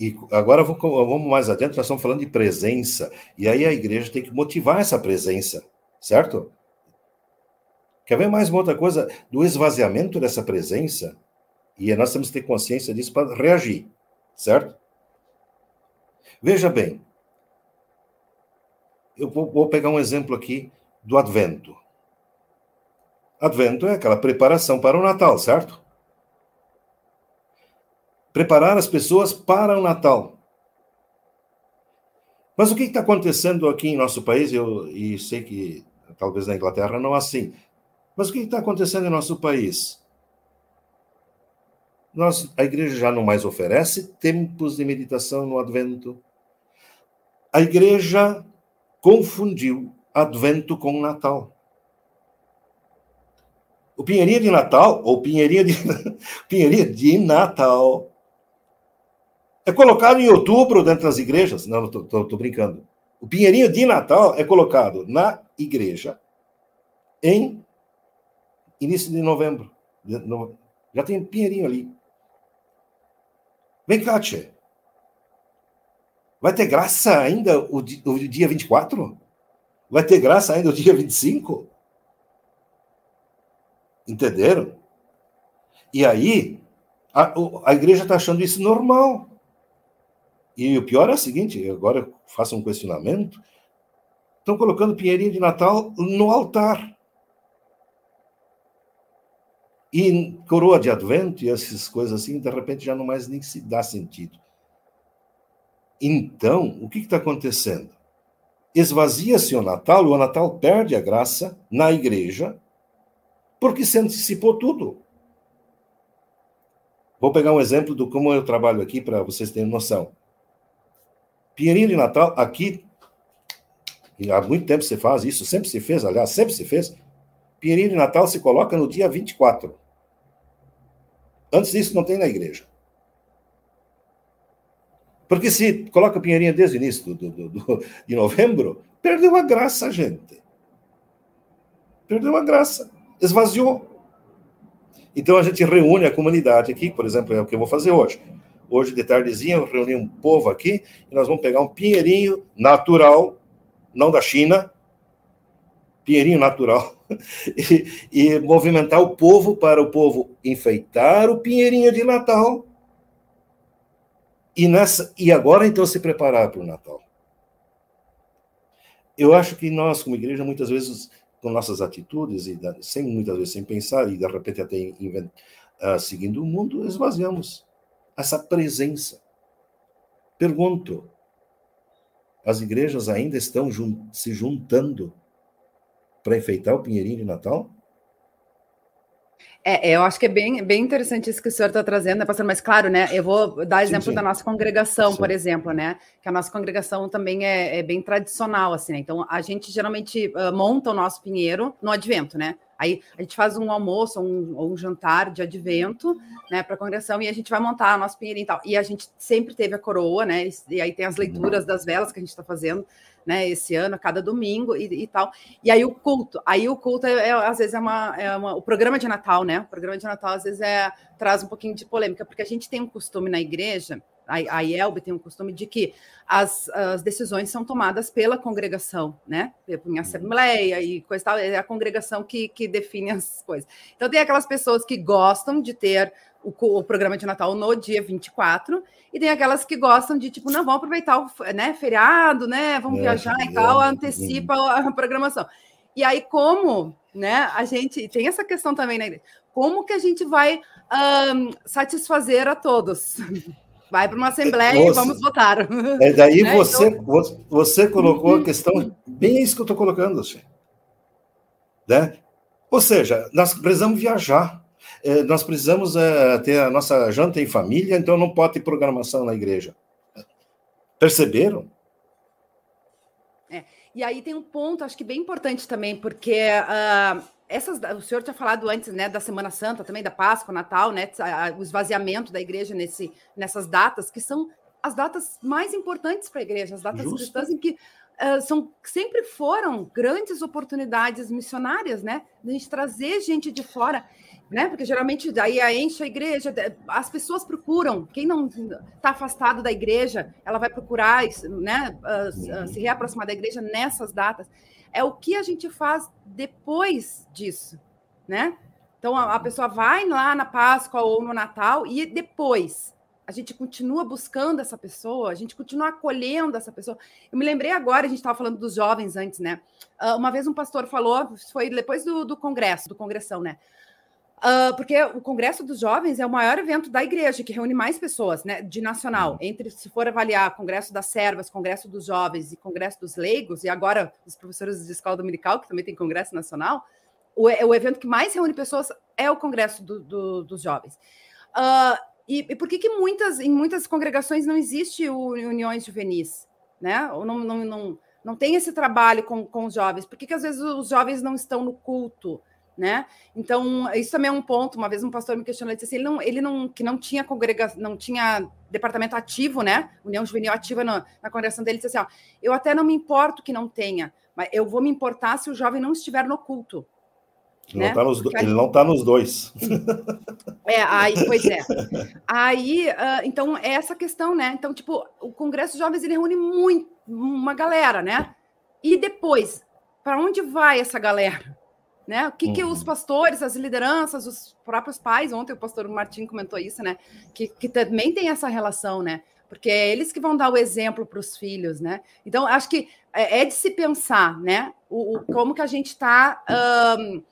E 0.00 0.16
agora 0.32 0.64
vamos 0.64 1.28
mais 1.28 1.50
adiante, 1.50 1.76
nós 1.76 1.84
estamos 1.84 2.02
falando 2.02 2.20
de 2.20 2.26
presença, 2.26 3.12
e 3.36 3.46
aí 3.46 3.66
a 3.66 3.72
igreja 3.72 4.10
tem 4.10 4.22
que 4.22 4.32
motivar 4.32 4.80
essa 4.80 4.98
presença, 4.98 5.62
certo? 6.00 6.50
Quer 8.06 8.16
ver 8.16 8.28
mais 8.28 8.48
uma 8.48 8.60
outra 8.60 8.74
coisa? 8.74 9.08
Do 9.30 9.44
esvaziamento 9.44 10.18
dessa 10.18 10.42
presença, 10.42 11.14
e 11.78 11.94
nós 11.94 12.14
temos 12.14 12.28
que 12.28 12.40
ter 12.40 12.46
consciência 12.46 12.94
disso 12.94 13.12
para 13.12 13.34
reagir, 13.34 13.90
certo? 14.34 14.74
Veja 16.42 16.70
bem, 16.70 17.04
eu 19.18 19.28
vou 19.28 19.68
pegar 19.68 19.90
um 19.90 20.00
exemplo 20.00 20.34
aqui 20.34 20.72
do 21.04 21.18
Advento. 21.18 21.76
Advento 23.38 23.86
é 23.86 23.96
aquela 23.96 24.16
preparação 24.16 24.80
para 24.80 24.98
o 24.98 25.02
Natal, 25.02 25.38
certo? 25.38 25.78
Preparar 28.32 28.78
as 28.78 28.86
pessoas 28.86 29.32
para 29.32 29.78
o 29.78 29.82
Natal. 29.82 30.38
Mas 32.56 32.70
o 32.70 32.76
que 32.76 32.84
está 32.84 33.00
acontecendo 33.00 33.68
aqui 33.68 33.88
em 33.88 33.96
nosso 33.96 34.22
país? 34.22 34.52
Eu 34.52 34.86
e 34.88 35.18
sei 35.18 35.42
que 35.42 35.84
talvez 36.18 36.46
na 36.46 36.56
Inglaterra 36.56 36.98
não 36.98 37.14
é 37.14 37.18
assim. 37.18 37.54
Mas 38.14 38.28
o 38.28 38.32
que 38.32 38.40
está 38.40 38.58
acontecendo 38.58 39.06
em 39.06 39.10
nosso 39.10 39.36
país? 39.36 39.98
Nós, 42.12 42.52
a 42.56 42.64
igreja 42.64 42.96
já 42.96 43.12
não 43.12 43.22
mais 43.22 43.44
oferece 43.44 44.08
tempos 44.20 44.76
de 44.76 44.84
meditação 44.84 45.46
no 45.46 45.58
Advento. 45.58 46.22
A 47.52 47.60
igreja 47.60 48.44
confundiu 49.00 49.94
Advento 50.12 50.76
com 50.76 51.00
Natal. 51.00 51.56
O 53.96 54.04
Pinheirinho 54.04 54.40
de 54.40 54.50
Natal, 54.50 55.02
ou 55.04 55.22
Pinheirinho 55.22 55.64
de, 55.64 55.74
Pinheirinho 56.48 56.92
de 56.92 57.18
Natal, 57.18 58.09
é 59.70 59.72
colocado 59.72 60.20
em 60.20 60.28
outubro 60.28 60.82
dentro 60.82 61.04
das 61.04 61.18
igrejas. 61.18 61.66
Não, 61.66 61.84
estou 61.84 62.36
brincando. 62.36 62.86
O 63.20 63.26
pinheirinho 63.26 63.70
de 63.70 63.86
Natal 63.86 64.34
é 64.34 64.44
colocado 64.44 65.06
na 65.06 65.40
igreja 65.58 66.18
em 67.22 67.64
início 68.80 69.10
de 69.10 69.20
novembro. 69.20 69.70
Já 70.94 71.02
tem 71.02 71.24
pinheirinho 71.24 71.66
ali. 71.66 71.90
Vem 73.86 74.02
cá, 74.02 74.18
tchê. 74.18 74.50
Vai 76.40 76.54
ter 76.54 76.66
graça 76.66 77.18
ainda 77.18 77.60
o, 77.60 77.76
o 77.76 77.82
dia 77.82 78.48
24? 78.48 79.18
Vai 79.90 80.04
ter 80.04 80.20
graça 80.20 80.54
ainda 80.54 80.70
o 80.70 80.72
dia 80.72 80.94
25? 80.94 81.68
Entenderam? 84.08 84.74
E 85.92 86.06
aí, 86.06 86.62
a, 87.12 87.34
a 87.66 87.74
igreja 87.74 88.04
está 88.04 88.16
achando 88.16 88.42
isso 88.42 88.62
normal. 88.62 89.29
E 90.56 90.76
o 90.76 90.84
pior 90.84 91.08
é 91.08 91.14
o 91.14 91.18
seguinte, 91.18 91.68
agora 91.70 92.00
eu 92.00 92.14
faço 92.26 92.56
um 92.56 92.62
questionamento, 92.62 93.40
estão 94.38 94.58
colocando 94.58 94.96
pinheirinho 94.96 95.32
de 95.32 95.40
Natal 95.40 95.92
no 95.96 96.30
altar. 96.30 96.96
E 99.92 100.38
coroa 100.48 100.78
de 100.78 100.90
advento 100.90 101.44
e 101.44 101.50
essas 101.50 101.88
coisas 101.88 102.22
assim, 102.22 102.38
de 102.38 102.48
repente 102.48 102.84
já 102.84 102.94
não 102.94 103.04
mais 103.04 103.26
nem 103.26 103.42
se 103.42 103.60
dá 103.60 103.82
sentido. 103.82 104.38
Então, 106.00 106.78
o 106.80 106.88
que 106.88 107.00
está 107.00 107.16
acontecendo? 107.16 107.90
Esvazia-se 108.74 109.54
o 109.56 109.62
Natal, 109.62 110.06
o 110.06 110.16
Natal 110.16 110.58
perde 110.58 110.94
a 110.94 111.00
graça 111.00 111.58
na 111.70 111.90
igreja, 111.90 112.58
porque 113.58 113.84
se 113.84 113.98
antecipou 113.98 114.58
tudo. 114.58 115.02
Vou 117.20 117.32
pegar 117.32 117.52
um 117.52 117.60
exemplo 117.60 117.94
do 117.94 118.08
como 118.08 118.32
eu 118.32 118.44
trabalho 118.44 118.80
aqui 118.80 119.00
para 119.00 119.22
vocês 119.22 119.50
terem 119.50 119.68
noção. 119.68 120.12
Pinheirinho 121.54 121.88
de 121.88 121.96
Natal, 121.96 122.34
aqui, 122.36 122.84
há 124.30 124.40
muito 124.40 124.66
tempo 124.66 124.82
se 124.82 124.96
faz 124.96 125.24
isso, 125.24 125.44
sempre 125.44 125.68
se 125.68 125.80
fez, 125.80 126.04
aliás, 126.04 126.30
sempre 126.30 126.52
se 126.52 126.64
fez. 126.64 126.96
Pinheirinho 127.58 127.90
de 127.90 127.96
Natal 127.96 128.26
se 128.26 128.40
coloca 128.40 128.76
no 128.76 128.88
dia 128.88 129.08
24. 129.08 129.74
Antes 131.52 131.72
disso, 131.72 131.94
não 131.94 132.04
tem 132.04 132.16
na 132.16 132.26
igreja. 132.26 132.64
Porque 135.28 135.50
se 135.50 135.84
coloca 135.90 136.20
Pinheirinho 136.20 136.54
desde 136.54 136.76
o 136.76 136.82
início 136.82 137.14
do, 137.14 137.30
do, 137.30 137.48
do, 137.48 137.84
de 138.06 138.16
novembro, 138.16 138.82
perdeu 139.00 139.36
a 139.36 139.42
graça, 139.42 139.90
gente. 139.90 140.42
Perdeu 142.08 142.36
a 142.36 142.42
graça. 142.42 142.90
Esvaziou. 143.20 143.86
Então 145.14 145.36
a 145.36 145.42
gente 145.42 145.64
reúne 145.64 146.06
a 146.06 146.10
comunidade 146.10 146.72
aqui, 146.72 146.90
por 146.90 147.04
exemplo, 147.04 147.34
é 147.34 147.40
o 147.40 147.46
que 147.46 147.54
eu 147.54 147.58
vou 147.58 147.68
fazer 147.68 147.90
hoje. 147.90 148.20
Hoje 148.70 148.94
de 148.94 149.02
tardezinha 149.02 149.56
eu 149.56 149.64
reuni 149.64 149.96
um 149.96 150.06
povo 150.06 150.48
aqui 150.48 150.84
e 151.10 151.14
nós 151.14 151.26
vamos 151.26 151.42
pegar 151.42 151.60
um 151.60 151.66
pinheirinho 151.66 152.46
natural, 152.56 153.36
não 153.92 154.12
da 154.12 154.20
China, 154.20 154.72
pinheirinho 156.04 156.38
natural, 156.38 156.94
e, 157.58 157.90
e 158.12 158.38
movimentar 158.38 159.00
o 159.00 159.16
povo 159.16 159.56
para 159.56 159.82
o 159.82 159.90
povo 159.90 160.30
enfeitar 160.44 161.28
o 161.28 161.38
pinheirinho 161.38 161.92
de 161.92 162.04
Natal. 162.04 162.64
E, 164.56 164.68
nessa, 164.68 165.12
e 165.18 165.32
agora 165.32 165.66
então 165.66 165.84
se 165.84 165.98
preparar 165.98 166.52
para 166.52 166.60
o 166.60 166.66
Natal. 166.66 167.02
Eu 169.18 169.34
acho 169.34 169.56
que 169.56 169.68
nós, 169.68 170.04
como 170.04 170.14
igreja, 170.14 170.44
muitas 170.44 170.70
vezes, 170.70 171.10
com 171.42 171.50
nossas 171.50 171.80
atitudes, 171.80 172.46
e 172.46 172.58
sem 172.80 173.02
muitas 173.02 173.36
vezes 173.36 173.52
sem 173.52 173.64
pensar, 173.64 174.08
e 174.08 174.16
de 174.16 174.26
repente 174.26 174.60
até 174.60 174.78
invent, 174.78 175.28
uh, 175.82 175.98
seguindo 175.98 176.40
o 176.40 176.46
mundo, 176.46 176.86
esvaziamos 176.86 177.68
essa 178.20 178.38
presença. 178.38 179.20
Pergunto: 180.38 181.10
as 182.44 182.60
igrejas 182.60 183.08
ainda 183.08 183.36
estão 183.36 183.70
jun 183.70 184.08
se 184.12 184.32
juntando 184.32 185.12
para 186.22 186.36
enfeitar 186.36 186.74
o 186.74 186.82
Pinheirinho 186.82 187.18
de 187.18 187.24
Natal? 187.24 187.70
É, 189.62 189.90
eu 189.94 190.02
acho 190.02 190.18
que 190.18 190.24
é 190.24 190.28
bem, 190.28 190.64
bem 190.64 190.82
interessante 190.82 191.28
isso 191.28 191.42
que 191.42 191.48
o 191.48 191.52
senhor 191.52 191.68
está 191.68 191.84
trazendo, 191.84 192.20
né, 192.20 192.24
pastor? 192.24 192.46
Mas, 192.46 192.62
claro, 192.62 192.88
né? 192.88 193.08
Eu 193.12 193.22
vou 193.22 193.66
dar 193.66 193.82
exemplo 193.82 194.04
sim, 194.04 194.10
sim. 194.10 194.14
da 194.14 194.22
nossa 194.22 194.42
congregação, 194.42 195.12
sim. 195.12 195.18
por 195.18 195.30
exemplo, 195.30 195.72
né? 195.72 195.98
Que 196.22 196.30
a 196.30 196.32
nossa 196.32 196.50
congregação 196.50 197.10
também 197.10 197.44
é, 197.44 197.78
é 197.78 197.82
bem 197.82 198.00
tradicional, 198.00 198.72
assim, 198.72 198.92
né? 198.92 198.98
Então, 198.98 199.26
a 199.28 199.42
gente 199.42 199.70
geralmente 199.70 200.28
uh, 200.28 200.50
monta 200.56 200.90
o 200.90 200.94
nosso 200.94 201.22
pinheiro 201.22 201.74
no 201.82 201.90
advento, 201.90 202.38
né? 202.38 202.56
Aí 202.80 203.02
a 203.18 203.20
gente 203.20 203.36
faz 203.36 203.58
um 203.58 203.70
almoço 203.70 204.18
ou 204.18 204.26
um, 204.26 204.72
um, 204.72 204.76
jantar 204.76 205.30
de 205.30 205.42
advento, 205.42 206.18
né, 206.50 206.62
para 206.62 206.76
a 206.76 206.78
congregação, 206.78 207.20
e 207.20 207.28
a 207.28 207.32
gente 207.32 207.50
vai 207.50 207.60
montar 207.60 207.94
o 207.94 207.98
nosso 207.98 208.18
pinheirinho 208.18 208.44
e 208.44 208.46
tal. 208.46 208.60
E 208.64 208.74
a 208.74 208.82
gente 208.82 209.06
sempre 209.18 209.54
teve 209.54 209.74
a 209.74 209.78
coroa, 209.78 210.24
né? 210.24 210.48
E 210.66 210.80
aí 210.80 210.90
tem 210.90 211.04
as 211.04 211.16
leituras 211.16 211.66
das 211.66 211.84
velas 211.84 212.10
que 212.10 212.18
a 212.18 212.22
gente 212.22 212.30
está 212.30 212.42
fazendo 212.42 212.86
né, 213.26 213.46
esse 213.46 213.74
ano, 213.74 213.96
a 213.96 213.98
cada 213.98 214.22
domingo 214.22 214.74
e, 214.74 215.02
e, 215.02 215.06
tal. 215.06 215.30
E 215.62 215.70
aí 215.70 215.84
o 215.84 215.92
culto, 215.92 216.40
aí 216.46 216.70
o 216.70 216.76
culto 216.76 217.06
é, 217.06 217.28
é, 217.28 217.32
às 217.32 217.58
vezes 217.58 217.74
é 217.74 217.78
uma, 217.78 218.16
é 218.18 218.34
uma, 218.34 218.54
o 218.54 218.62
programa 218.62 218.98
de 218.98 219.06
Natal, 219.06 219.44
né? 219.44 219.60
O 219.60 219.66
programa 219.66 219.98
de 219.98 220.04
Natal 220.04 220.32
às 220.32 220.44
vezes 220.44 220.62
é 220.62 220.90
traz 221.18 221.42
um 221.42 221.48
pouquinho 221.48 221.74
de 221.74 221.84
polêmica, 221.84 222.24
porque 222.24 222.40
a 222.40 222.46
gente 222.46 222.70
tem 222.70 222.80
um 222.80 222.86
costume 222.86 223.28
na 223.28 223.38
igreja, 223.38 224.02
a, 224.30 224.58
a 224.58 224.60
IELB 224.60 225.00
tem 225.00 225.12
um 225.12 225.18
costume 225.18 225.52
de 225.52 225.66
que 225.66 225.92
as, 226.26 226.68
as 226.70 227.02
decisões 227.02 227.50
são 227.50 227.64
tomadas 227.64 228.08
pela 228.08 228.38
congregação, 228.38 229.18
né? 229.26 229.52
Em 229.84 229.98
assembleia 229.98 230.80
e 230.80 231.00
coisa 231.02 231.24
tal, 231.24 231.38
é 231.38 231.56
a 231.56 231.62
congregação 231.62 232.22
que, 232.22 232.48
que 232.48 232.68
define 232.68 233.10
as 233.10 233.42
coisas. 233.44 233.68
Então 233.96 234.08
tem 234.08 234.20
aquelas 234.20 234.46
pessoas 234.46 234.84
que 234.84 234.96
gostam 234.96 235.60
de 235.60 235.74
ter 235.74 236.12
o, 236.42 236.52
o, 236.78 236.84
programa 236.84 237.18
de 237.18 237.26
Natal 237.26 237.54
no 237.54 237.74
dia 237.74 238.00
24, 238.00 238.82
e 239.12 239.18
tem 239.18 239.28
aquelas 239.28 239.64
que 239.64 239.76
gostam 239.76 240.16
de, 240.16 240.30
tipo, 240.30 240.50
não, 240.50 240.64
vamos 240.64 240.76
aproveitar 240.76 241.18
o 241.18 241.52
né, 241.52 241.74
feriado, 241.74 242.46
né? 242.46 242.78
Vamos 242.80 243.00
é, 243.00 243.02
viajar 243.02 243.36
é, 243.40 243.44
e 243.44 243.52
tal, 243.52 243.80
antecipa 243.80 244.54
a 244.54 244.92
programação. 244.92 245.46
E 245.94 246.04
aí, 246.04 246.22
como 246.22 246.96
né, 247.14 247.50
a 247.54 247.64
gente 247.64 248.08
tem 248.08 248.28
essa 248.28 248.44
questão 248.44 248.74
também 248.74 248.98
na 248.98 249.06
igreja, 249.06 249.22
como 249.52 249.84
que 249.84 249.92
a 249.92 249.98
gente 249.98 250.24
vai 250.24 250.60
um, 251.34 251.50
satisfazer 251.66 252.46
a 252.46 252.54
todos? 252.54 253.16
Vai 253.90 254.08
para 254.08 254.16
uma 254.16 254.28
assembleia 254.28 254.74
Nossa. 254.74 254.90
e 254.90 254.92
vamos 254.92 255.20
votar. 255.20 255.68
É 256.00 256.12
daí 256.12 256.42
né? 256.42 256.54
você, 256.54 256.88
então... 256.88 257.44
você 257.48 257.88
colocou 257.88 258.34
a 258.34 258.38
uhum. 258.38 258.44
questão 258.44 258.96
bem 259.06 259.42
isso 259.42 259.54
que 259.54 259.62
eu 259.62 259.64
estou 259.64 259.76
colocando, 259.76 260.20
assim. 260.20 260.40
Né? 261.88 262.18
Ou 262.70 262.80
seja, 262.80 263.28
nós 263.32 263.52
precisamos 263.52 264.00
viajar. 264.00 264.64
É, 265.02 265.22
nós 265.22 265.42
precisamos 265.42 265.96
é, 265.96 266.38
ter 266.38 266.60
a 266.60 266.70
nossa 266.70 267.10
janta 267.10 267.40
em 267.40 267.46
família, 267.46 267.96
então 267.96 268.16
não 268.16 268.30
pode 268.32 268.54
ter 268.54 268.60
programação 268.60 269.24
na 269.24 269.34
igreja. 269.34 269.74
Perceberam? 270.98 271.70
É. 273.50 273.64
E 273.94 274.04
aí 274.04 274.22
tem 274.22 274.34
um 274.34 274.42
ponto, 274.42 274.84
acho 274.84 274.96
que 274.96 275.02
bem 275.02 275.18
importante 275.18 275.66
também, 275.66 275.96
porque 275.96 276.38
uh, 276.38 277.22
essas, 277.50 277.80
o 277.96 278.00
senhor 278.00 278.22
tinha 278.22 278.32
falado 278.32 278.68
antes, 278.70 278.94
né, 278.94 279.08
da 279.08 279.18
Semana 279.18 279.50
Santa, 279.50 279.82
também 279.82 280.04
da 280.04 280.10
Páscoa, 280.10 280.54
Natal, 280.54 280.92
né, 280.92 281.10
o 281.58 281.62
esvaziamento 281.62 282.32
da 282.32 282.40
igreja 282.40 282.74
nesse, 282.76 283.12
nessas 283.36 283.66
datas, 283.66 284.08
que 284.08 284.20
são 284.20 284.48
as 284.80 284.94
datas 284.94 285.36
mais 285.42 285.74
importantes 285.74 286.28
para 286.28 286.40
a 286.40 286.44
igreja, 286.44 286.76
as 286.76 286.82
datas 286.82 287.02
Justo. 287.02 287.16
cristãs 287.16 287.50
em 287.50 287.58
que 287.58 287.70
uh, 287.70 288.40
são, 288.40 288.72
sempre 288.84 289.24
foram 289.24 289.90
grandes 289.92 290.42
oportunidades 290.42 291.28
missionárias, 291.28 292.04
né, 292.04 292.22
de 292.42 292.50
a 292.50 292.52
gente 292.52 292.70
trazer 292.70 293.20
gente 293.20 293.50
de 293.50 293.64
fora 293.64 294.04
né? 294.50 294.68
Porque 294.68 294.84
geralmente 294.84 295.30
daí 295.30 295.60
enche 295.80 296.02
a 296.02 296.06
igreja, 296.06 296.52
as 296.88 297.08
pessoas 297.08 297.44
procuram. 297.44 298.04
Quem 298.06 298.26
não 298.26 298.46
está 298.46 299.10
afastado 299.10 299.62
da 299.62 299.70
igreja, 299.70 300.34
ela 300.44 300.58
vai 300.58 300.68
procurar, 300.68 301.22
né? 301.48 301.96
Uh, 302.02 302.66
se 302.66 302.80
reaproximar 302.80 303.26
da 303.26 303.32
igreja 303.32 303.62
nessas 303.62 304.12
datas. 304.12 304.50
É 304.92 305.04
o 305.04 305.12
que 305.12 305.36
a 305.36 305.42
gente 305.42 305.70
faz 305.70 306.10
depois 306.26 307.28
disso, 307.32 307.78
né? 308.26 308.56
Então 308.98 309.16
a, 309.16 309.36
a 309.36 309.40
pessoa 309.40 309.68
vai 309.68 310.04
lá 310.04 310.34
na 310.34 310.44
Páscoa 310.44 311.02
ou 311.02 311.22
no 311.22 311.32
Natal 311.32 311.86
e 311.86 312.04
depois 312.04 312.92
a 313.30 313.32
gente 313.32 313.54
continua 313.54 314.04
buscando 314.04 314.60
essa 314.60 314.76
pessoa, 314.76 315.30
a 315.30 315.34
gente 315.36 315.54
continua 315.54 315.90
acolhendo 315.90 316.56
essa 316.56 316.72
pessoa. 316.72 316.98
Eu 317.30 317.38
me 317.38 317.44
lembrei 317.44 317.70
agora, 317.70 318.06
a 318.06 318.08
gente 318.08 318.18
estava 318.18 318.36
falando 318.36 318.58
dos 318.58 318.74
jovens 318.74 319.14
antes, 319.14 319.38
né? 319.38 319.60
Uh, 320.02 320.16
uma 320.16 320.32
vez 320.32 320.48
um 320.48 320.52
pastor 320.52 320.88
falou, 320.88 321.30
foi 321.52 321.70
depois 321.70 322.04
do, 322.04 322.24
do 322.24 322.36
congresso, 322.36 322.88
do 322.88 322.96
congressão, 322.96 323.40
né? 323.40 323.56
Uh, 324.40 324.74
porque 324.74 325.02
o 325.02 325.20
Congresso 325.20 325.62
dos 325.62 325.78
Jovens 325.78 326.18
é 326.18 326.24
o 326.24 326.30
maior 326.30 326.58
evento 326.58 326.88
da 326.88 327.04
igreja, 327.04 327.44
que 327.44 327.52
reúne 327.52 327.74
mais 327.74 327.98
pessoas, 327.98 328.42
né, 328.42 328.62
de 328.62 328.80
nacional. 328.80 329.32
Uhum. 329.32 329.38
Entre, 329.42 329.70
se 329.70 329.90
for 329.90 330.08
avaliar 330.08 330.56
Congresso 330.56 330.94
das 330.94 331.06
Servas, 331.06 331.50
Congresso 331.50 331.86
dos 331.88 332.06
Jovens 332.06 332.50
e 332.50 332.56
Congresso 332.56 332.98
dos 333.00 333.16
Leigos, 333.16 333.64
e 333.64 333.68
agora 333.68 334.10
os 334.26 334.34
professores 334.34 334.86
de 334.86 334.92
escola 334.92 335.18
dominical, 335.18 335.60
que 335.60 335.68
também 335.68 335.84
tem 335.84 335.94
Congresso 335.94 336.34
Nacional, 336.34 336.82
o, 337.36 337.48
o 337.48 337.74
evento 337.74 338.00
que 338.00 338.06
mais 338.06 338.34
reúne 338.34 338.54
pessoas 338.54 338.88
é 339.14 339.30
o 339.30 339.36
Congresso 339.36 339.84
do, 339.84 340.00
do, 340.00 340.42
dos 340.42 340.62
Jovens. 340.62 340.94
Uh, 341.54 342.00
e, 342.26 342.46
e, 342.48 342.56
por 342.56 342.66
que, 342.66 342.78
que 342.78 342.88
muitas, 342.88 343.40
em 343.40 343.50
muitas 343.50 343.86
congregações 343.86 344.46
não 344.46 344.56
existe 344.56 345.06
o 345.08 345.32
uniões 345.32 345.84
juvenis? 345.84 346.48
Né? 346.80 347.12
Ou 347.12 347.26
não, 347.26 347.40
não, 347.40 347.64
não, 347.64 347.98
não 348.24 348.36
tem 348.36 348.54
esse 348.54 348.72
trabalho 348.72 349.22
com, 349.22 349.44
com 349.44 349.66
os 349.66 349.74
jovens? 349.74 350.06
Por 350.06 350.16
que, 350.16 350.26
que 350.26 350.32
às 350.32 350.42
vezes 350.42 350.60
os 350.62 350.88
jovens 350.88 351.20
não 351.20 351.34
estão 351.34 351.62
no 351.62 351.74
culto? 351.74 352.40
Né? 352.76 353.06
Então, 353.34 353.92
isso 353.94 354.10
também 354.10 354.28
é 354.28 354.32
um 354.32 354.42
ponto. 354.42 354.76
Uma 354.76 354.88
vez 354.88 355.04
um 355.04 355.10
pastor 355.10 355.36
me 355.36 355.44
questionou, 355.44 355.70
ele 355.70 355.76
disse 355.76 355.94
assim, 355.94 355.96
ele 355.96 356.04
não, 356.04 356.22
ele 356.22 356.40
não, 356.40 356.68
que 356.68 356.82
não 356.82 356.98
tinha 356.98 357.22
congregação, 357.22 357.80
não 357.80 357.96
tinha 357.96 358.48
departamento 358.70 359.14
ativo, 359.14 359.62
né? 359.62 359.90
União 360.04 360.24
Juvenil 360.24 360.52
ativa 360.52 360.82
na, 360.82 361.04
na 361.22 361.30
congregação 361.30 361.64
dele, 361.64 361.76
ele 361.76 361.82
disse 361.82 361.96
assim, 361.96 362.06
ó, 362.06 362.12
eu 362.42 362.52
até 362.52 362.74
não 362.74 362.84
me 362.84 362.94
importo 362.94 363.42
que 363.42 363.52
não 363.52 363.68
tenha, 363.68 364.12
mas 364.34 364.48
eu 364.52 364.66
vou 364.66 364.80
me 364.80 364.88
importar 364.88 365.36
se 365.38 365.50
o 365.50 365.54
jovem 365.54 365.80
não 365.80 365.92
estiver 365.92 366.26
no 366.26 366.38
culto. 366.38 366.86
Né? 367.74 367.88
Não 367.88 367.94
tá 367.94 368.04
nos, 368.04 368.24
ele 368.34 368.52
não 368.52 368.66
está 368.66 368.84
nos 368.84 369.04
dois. 369.04 369.52
É, 370.66 370.82
aí, 370.82 371.14
pois 371.26 371.44
é. 371.46 371.58
Aí, 372.26 372.88
uh, 372.88 373.24
então, 373.24 373.56
é 373.56 373.70
essa 373.72 373.94
questão, 373.94 374.34
né? 374.34 374.52
Então, 374.56 374.72
tipo, 374.72 375.04
o 375.20 375.32
Congresso 375.32 375.72
de 375.72 375.80
Jovens 375.80 376.02
ele 376.02 376.12
reúne 376.12 376.36
muito, 376.36 376.88
uma 377.06 377.54
galera, 377.54 378.02
né? 378.02 378.34
E 378.82 378.96
depois, 378.96 379.64
para 380.02 380.18
onde 380.18 380.40
vai 380.42 380.80
essa 380.80 380.98
galera? 380.98 381.58
Né? 382.10 382.26
O 382.26 382.32
que, 382.32 382.46
uhum. 382.46 382.52
que 382.52 382.64
os 382.64 382.80
uhum. 382.80 382.86
pastores, 382.86 383.40
as 383.40 383.54
lideranças, 383.54 384.26
os 384.26 384.56
próprios 384.64 384.98
pais, 384.98 385.32
ontem 385.32 385.52
o 385.52 385.56
pastor 385.56 385.86
Martim 385.86 386.26
comentou 386.26 386.58
isso, 386.58 386.82
né? 386.82 386.98
Que, 387.32 387.46
que 387.46 387.68
também 387.68 388.12
tem 388.12 388.28
essa 388.28 388.48
relação, 388.48 389.00
né? 389.00 389.22
Porque 389.48 389.70
é 389.70 389.90
eles 389.90 390.10
que 390.10 390.18
vão 390.18 390.36
dar 390.36 390.50
o 390.50 390.56
exemplo 390.56 391.06
para 391.06 391.20
os 391.20 391.36
filhos, 391.36 391.80
né? 391.80 392.00
Então, 392.26 392.48
acho 392.48 392.68
que 392.68 392.88
é, 393.12 393.42
é 393.42 393.44
de 393.44 393.54
se 393.54 393.70
pensar, 393.70 394.40
né? 394.40 394.74
O, 394.90 395.18
o 395.18 395.22
como 395.22 395.54
que 395.54 395.62
a 395.62 395.68
gente 395.68 395.86
está 395.86 396.42
um, 396.98 397.22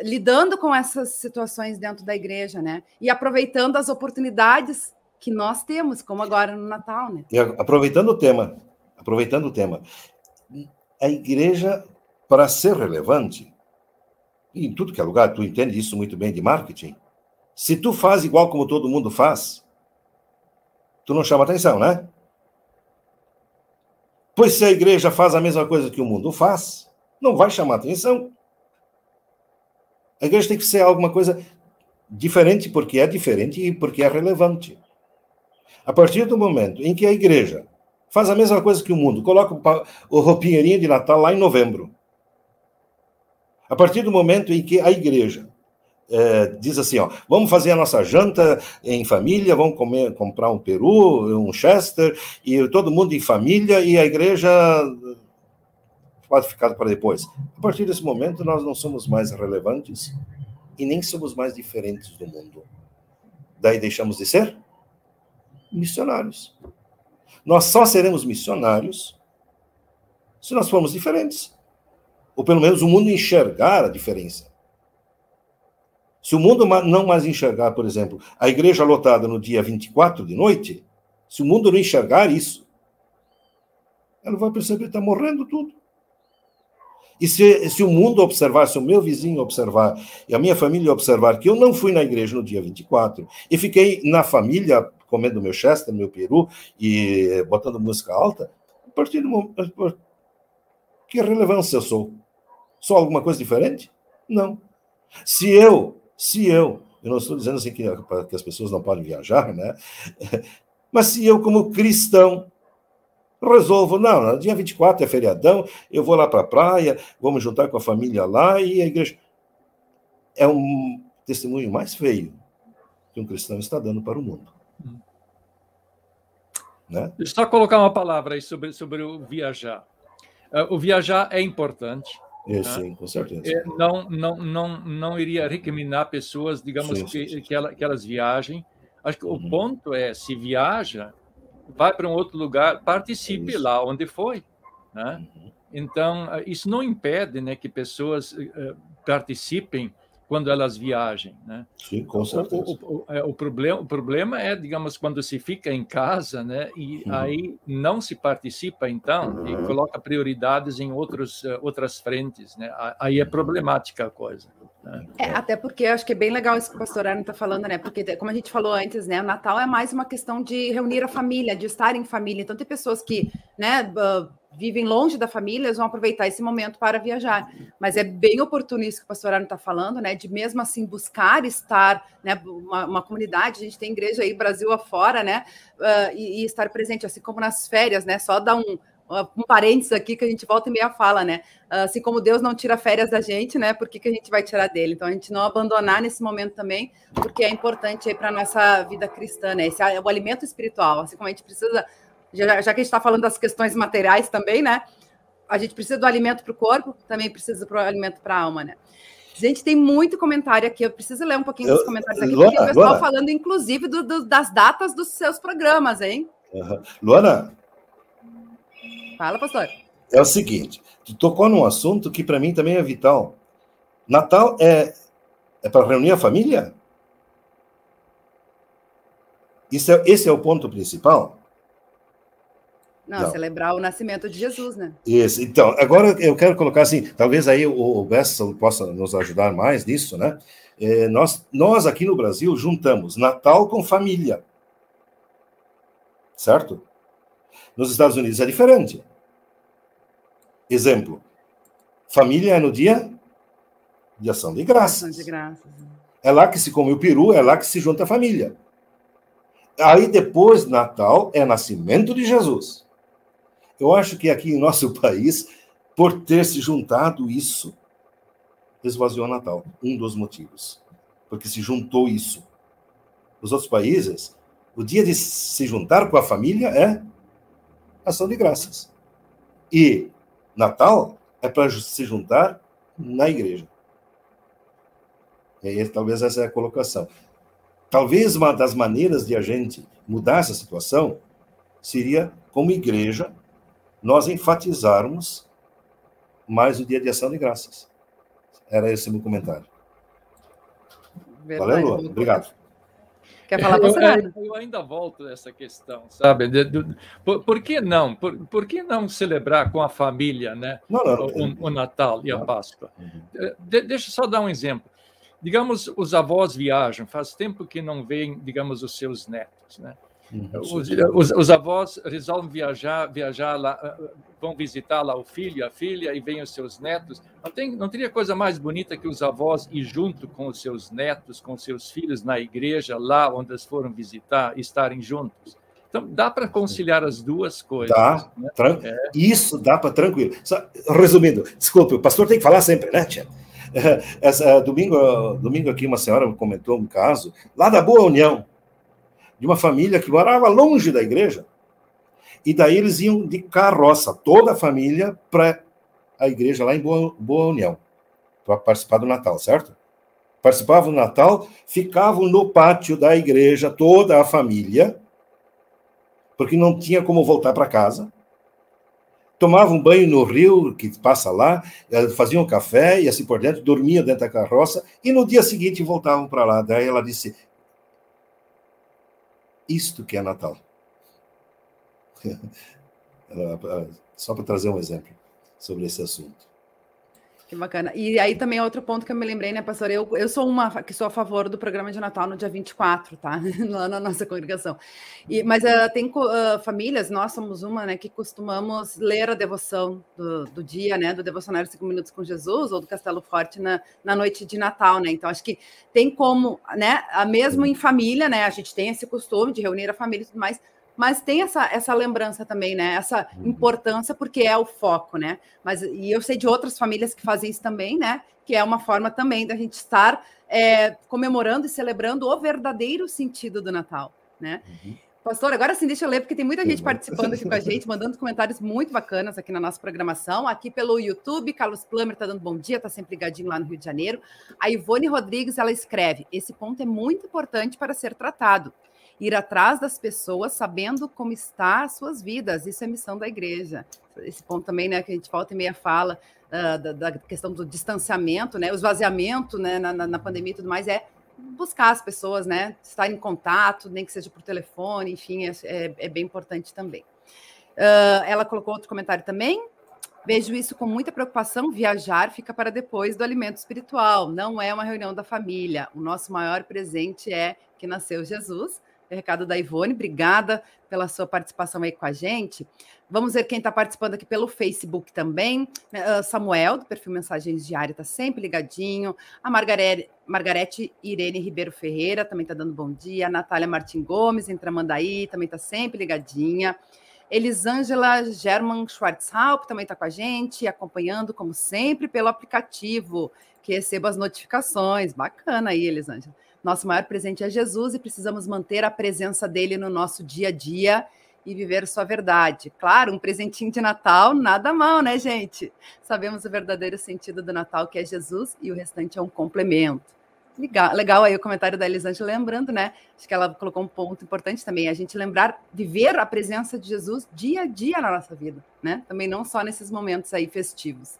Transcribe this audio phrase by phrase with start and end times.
[0.00, 2.84] lidando com essas situações dentro da igreja, né?
[3.00, 7.24] E aproveitando as oportunidades que nós temos, como agora no Natal, né?
[7.32, 8.56] E aproveitando o tema,
[8.96, 9.82] aproveitando o tema,
[11.02, 11.84] a igreja,
[12.28, 13.49] para ser relevante,
[14.54, 16.96] em tudo que é lugar, tu entende isso muito bem de marketing.
[17.54, 19.64] Se tu faz igual como todo mundo faz,
[21.04, 22.08] tu não chama atenção, né?
[24.34, 26.90] Pois se a igreja faz a mesma coisa que o mundo faz,
[27.20, 28.32] não vai chamar atenção.
[30.20, 31.44] A igreja tem que ser alguma coisa
[32.08, 34.78] diferente porque é diferente e porque é relevante.
[35.84, 37.66] A partir do momento em que a igreja
[38.10, 41.94] faz a mesma coisa que o mundo, coloca o roupinheirinho de Natal lá em novembro,
[43.70, 45.48] a partir do momento em que a igreja
[46.10, 50.58] é, diz assim, ó, vamos fazer a nossa janta em família, vamos comer, comprar um
[50.58, 54.50] peru, um chester, e todo mundo em família, e a igreja
[56.28, 57.24] pode ficar para depois.
[57.56, 60.12] A partir desse momento, nós não somos mais relevantes
[60.76, 62.64] e nem somos mais diferentes do mundo.
[63.60, 64.56] Daí deixamos de ser
[65.70, 66.58] missionários.
[67.44, 69.16] Nós só seremos missionários
[70.40, 71.54] se nós formos diferentes
[72.40, 74.50] ou pelo menos o mundo enxergar a diferença.
[76.22, 80.34] Se o mundo não mais enxergar, por exemplo, a igreja lotada no dia 24 de
[80.34, 80.82] noite,
[81.28, 82.66] Se o mundo não enxergar isso,
[84.24, 85.72] ela vai perceber que está morrendo tudo.
[87.20, 89.94] E se, se o mundo observar, se o meu vizinho observar,
[90.26, 93.58] e a minha família observar que eu não fui na igreja no dia 24, e
[93.58, 96.48] fiquei na família comendo meu chester, meu peru,
[96.80, 98.50] e botando música alta,
[98.88, 99.98] a partir do momento.
[101.06, 102.14] Que relevância eu sou?
[102.80, 103.90] Sou alguma coisa diferente?
[104.28, 104.58] Não.
[105.24, 107.84] Se eu, se eu, eu não estou dizendo assim que,
[108.28, 109.74] que as pessoas não podem viajar, né?
[110.90, 112.50] Mas se eu, como cristão,
[113.42, 117.76] resolvo, não, dia 24 é feriadão, eu vou lá para a praia, me juntar com
[117.76, 119.16] a família lá e a igreja.
[120.36, 122.34] É um testemunho mais feio
[123.12, 124.52] que um cristão está dando para o mundo.
[124.84, 124.98] Hum.
[126.88, 127.12] Né?
[127.16, 129.86] Deixa eu só colocar uma palavra aí sobre, sobre o viajar.
[130.52, 132.10] Uh, o viajar é importante.
[132.46, 132.62] É, né?
[132.62, 133.42] sim, com certeza.
[133.44, 137.34] É, não, não, não, não iria recriminar pessoas, digamos, sim, sim, sim.
[137.36, 138.64] Que, que, ela, que, elas viajem.
[139.02, 139.34] Acho que uhum.
[139.34, 141.12] o ponto é, se viaja,
[141.68, 143.62] vai para um outro lugar, participe isso.
[143.62, 144.42] lá onde foi.
[144.94, 145.26] Né?
[145.34, 145.52] Uhum.
[145.72, 148.76] Então, isso não impede né, que pessoas uh,
[149.06, 149.94] participem
[150.30, 151.66] quando elas viajem, né?
[151.76, 152.62] Sim, com certeza.
[152.64, 156.44] O, o, o, é, o, problema, o problema é, digamos, quando se fica em casa,
[156.44, 156.70] né?
[156.76, 157.12] E uhum.
[157.12, 159.48] aí não se participa, então, uhum.
[159.48, 162.72] e coloca prioridades em outros, uh, outras frentes, né?
[163.00, 164.48] Aí é problemática a coisa.
[164.84, 165.04] Né?
[165.18, 167.34] É, até porque eu acho que é bem legal isso que o pastor Arno está
[167.34, 167.76] falando, né?
[167.76, 169.20] Porque, como a gente falou antes, né?
[169.20, 172.42] O Natal é mais uma questão de reunir a família, de estar em família.
[172.42, 173.82] Então, tem pessoas que, né?
[173.82, 177.50] Uh, vivem longe da família, eles vão aproveitar esse momento para viajar.
[177.78, 180.14] Mas é bem oportuno isso que o pastor Arno está falando, né?
[180.14, 182.40] De mesmo assim buscar estar, né?
[182.44, 185.44] Uma, uma, comunidade, a gente tem igreja aí Brasil afora, né?
[185.78, 188.18] Uh, e, e, estar presente, assim como nas férias, né?
[188.18, 188.78] Só dar um,
[189.36, 191.42] um parênteses aqui que a gente volta e meia fala, né?
[191.70, 193.72] Uh, assim como Deus não tira férias da gente, né?
[193.72, 194.94] Por que, que a gente vai tirar dele?
[194.94, 199.06] Então a gente não abandonar nesse momento também, porque é importante aí para nossa vida
[199.06, 199.68] cristã, né?
[199.68, 201.86] Esse é o alimento espiritual, assim como a gente precisa
[202.32, 204.82] já, já que a gente está falando das questões materiais também, né?
[205.48, 208.64] A gente precisa do alimento para o corpo, também precisa do alimento para a alma,
[208.64, 208.74] né?
[209.34, 210.84] Gente, tem muito comentário aqui.
[210.84, 213.00] Eu preciso ler um pouquinho dos comentários aqui, Luana, porque o pessoal Luana.
[213.00, 216.28] falando, inclusive, do, do, das datas dos seus programas, hein?
[216.52, 216.82] Uhum.
[217.02, 217.54] Luana.
[219.16, 219.66] Fala, pastor.
[220.12, 223.34] É o seguinte: tu tocou num assunto que para mim também é vital.
[224.06, 224.92] Natal é,
[225.62, 226.74] é para reunir a família?
[229.72, 231.39] Isso é, esse é o ponto principal?
[233.10, 234.92] Não, não, celebrar o nascimento de Jesus, né?
[235.04, 235.42] Isso.
[235.42, 240.16] Então, agora eu quero colocar assim, talvez aí o Bessa possa nos ajudar mais nisso,
[240.16, 240.38] né?
[240.80, 244.44] É, nós, nós aqui no Brasil juntamos Natal com família.
[246.36, 246.80] Certo?
[247.76, 249.02] Nos Estados Unidos é diferente.
[250.70, 251.20] Exemplo.
[252.08, 253.10] Família é no dia
[254.20, 255.02] de ação de graças.
[255.02, 255.66] Ação de graças.
[256.22, 258.54] É lá que se come o peru, é lá que se junta a família.
[259.80, 262.88] Aí depois, Natal, é nascimento de Jesus.
[263.80, 265.48] Eu acho que aqui em nosso país,
[265.96, 267.74] por ter se juntado isso,
[268.84, 269.64] esvaziou Natal.
[269.82, 270.80] Um dos motivos.
[271.28, 272.46] Porque se juntou isso.
[273.40, 274.36] Nos outros países,
[274.76, 277.02] o dia de se juntar com a família é
[278.04, 278.92] ação de graças.
[279.72, 280.10] E
[280.54, 282.60] Natal é para se juntar
[282.98, 283.66] na igreja.
[285.62, 287.08] E aí, talvez essa é a colocação.
[287.90, 291.18] Talvez uma das maneiras de a gente mudar essa situação
[291.82, 293.32] seria, como igreja,
[294.02, 295.48] nós enfatizarmos
[296.46, 297.90] mais o dia de ação de graças.
[298.68, 299.66] Era esse o meu comentário.
[301.44, 302.10] Verdade, Valeu, Luan.
[302.10, 302.54] Obrigado.
[303.48, 303.98] Quer falar você?
[303.98, 306.46] Eu, eu, ainda volto nessa questão, sabe?
[306.46, 308.14] De, de, por, por, que não?
[308.14, 310.80] Por, por, que não celebrar com a família, né?
[310.88, 312.92] Não, não, o, o, Natal e a Páscoa?
[312.96, 313.52] Uhum.
[313.58, 314.88] De, deixa eu só dar um exemplo.
[315.42, 319.96] Digamos, os avós viajam, faz tempo que não veem, digamos, os seus netos, né?
[320.32, 320.48] Uhum.
[320.60, 323.98] Os, os, os, avós resolvem viajar, viajar lá,
[324.40, 327.20] vão visitar lá o filho, a filha, e vêm os seus netos.
[327.42, 330.90] Não, tem, não teria coisa mais bonita que os avós ir junto com os seus
[330.90, 335.58] netos, com os seus filhos na igreja, lá onde eles foram visitar, estarem juntos.
[335.88, 337.96] Então, dá para conciliar as duas coisas.
[337.96, 338.50] Dá, né?
[338.84, 338.96] é.
[339.12, 340.36] isso dá para tranquilo.
[340.44, 343.26] Só, resumindo, desculpe, o pastor tem que falar sempre, né, tia?
[344.22, 348.44] Essa, domingo, domingo aqui uma senhora comentou um caso lá da Boa União,
[349.40, 351.46] de uma família que morava longe da igreja.
[352.44, 355.60] E daí eles iam de carroça, toda a família, para
[356.18, 357.76] a igreja lá em Boa, Boa União,
[358.44, 359.74] para participar do Natal, certo?
[360.42, 365.00] Participavam do Natal, ficavam no pátio da igreja, toda a família,
[366.36, 368.12] porque não tinha como voltar para casa.
[369.38, 374.04] Tomavam banho no rio que passa lá, eh, faziam café e assim por dentro, dormiam
[374.04, 376.62] dentro da carroça e no dia seguinte voltavam para lá.
[376.62, 377.34] Daí ela disse:
[379.74, 380.56] isto que é Natal.
[384.16, 385.14] Só para trazer um exemplo
[385.58, 386.49] sobre esse assunto.
[387.50, 387.90] Que bacana.
[387.96, 389.90] E aí também é outro ponto que eu me lembrei, né, pastor?
[389.90, 393.16] Eu, eu sou uma que sou a favor do programa de Natal no dia 24,
[393.16, 393.40] tá?
[393.68, 394.78] Lá na nossa congregação.
[395.28, 400.04] E, mas uh, tem uh, famílias, nós somos uma, né, que costumamos ler a devoção
[400.16, 403.82] do, do dia, né, do Devocionário 5 Minutos com Jesus ou do Castelo Forte na,
[404.04, 405.10] na noite de Natal, né?
[405.10, 405.58] Então acho que
[405.92, 409.94] tem como, né, mesmo em família, né, a gente tem esse costume de reunir a
[409.94, 410.60] família e tudo mais,
[410.96, 412.94] mas tem essa, essa lembrança também, né?
[412.94, 413.48] Essa uhum.
[413.48, 415.38] importância, porque é o foco, né?
[415.64, 418.22] Mas e eu sei de outras famílias que fazem isso também, né?
[418.44, 423.62] Que é uma forma também da gente estar é, comemorando e celebrando o verdadeiro sentido
[423.62, 424.62] do Natal, né?
[424.84, 424.96] Uhum.
[425.22, 427.86] Pastor, agora sim, deixa eu ler, porque tem muita gente participando aqui com a gente,
[427.86, 430.48] mandando comentários muito bacanas aqui na nossa programação.
[430.48, 433.76] Aqui pelo YouTube, Carlos Plummer está dando bom dia, está sempre ligadinho lá no Rio
[433.76, 434.22] de Janeiro.
[434.58, 438.72] A Ivone Rodrigues, ela escreve: esse ponto é muito importante para ser tratado
[439.20, 442.66] ir atrás das pessoas sabendo como está as suas vidas.
[442.66, 443.84] Isso é missão da igreja.
[444.18, 446.18] Esse ponto também, né, que a gente volta e meia fala
[446.48, 450.68] uh, da, da, questão do distanciamento, né, o esvaziamento, né, na, na, pandemia e tudo
[450.68, 451.06] mais, é
[451.36, 455.94] buscar as pessoas, né, estar em contato, nem que seja por telefone, enfim, é, é,
[455.98, 457.02] é bem importante também.
[457.72, 459.62] Uh, ela colocou outro comentário também.
[460.26, 461.70] Vejo isso com muita preocupação.
[461.70, 464.28] Viajar fica para depois do alimento espiritual.
[464.28, 465.88] Não é uma reunião da família.
[465.94, 468.82] O nosso maior presente é que nasceu Jesus
[469.16, 472.66] recado da Ivone, obrigada pela sua participação aí com a gente.
[473.08, 475.68] Vamos ver quem está participando aqui pelo Facebook também.
[475.92, 479.16] Uh, Samuel, do perfil Mensagens Diárias, está sempre ligadinho.
[479.42, 483.26] A Margarete, Margarete Irene Ribeiro Ferreira também está dando bom dia.
[483.26, 486.76] A Natália Martin Gomes, em Tramandaí, também está sempre ligadinha.
[487.28, 493.30] Elisângela German Schwarzhaupt também está com a gente, acompanhando, como sempre, pelo aplicativo,
[493.62, 495.12] que receba as notificações.
[495.12, 496.34] Bacana aí, Elisângela.
[496.62, 500.52] Nosso maior presente é Jesus e precisamos manter a presença dele no nosso dia a
[500.52, 501.06] dia
[501.44, 502.70] e viver sua verdade.
[502.78, 505.72] Claro, um presentinho de Natal, nada mal, né, gente?
[506.02, 510.20] Sabemos o verdadeiro sentido do Natal, que é Jesus, e o restante é um complemento.
[510.58, 512.92] Legal, legal aí o comentário da Elisângela, lembrando, né?
[513.16, 516.88] Acho que ela colocou um ponto importante também, a gente lembrar, viver a presença de
[516.88, 519.02] Jesus dia a dia na nossa vida, né?
[519.08, 521.18] Também não só nesses momentos aí festivos.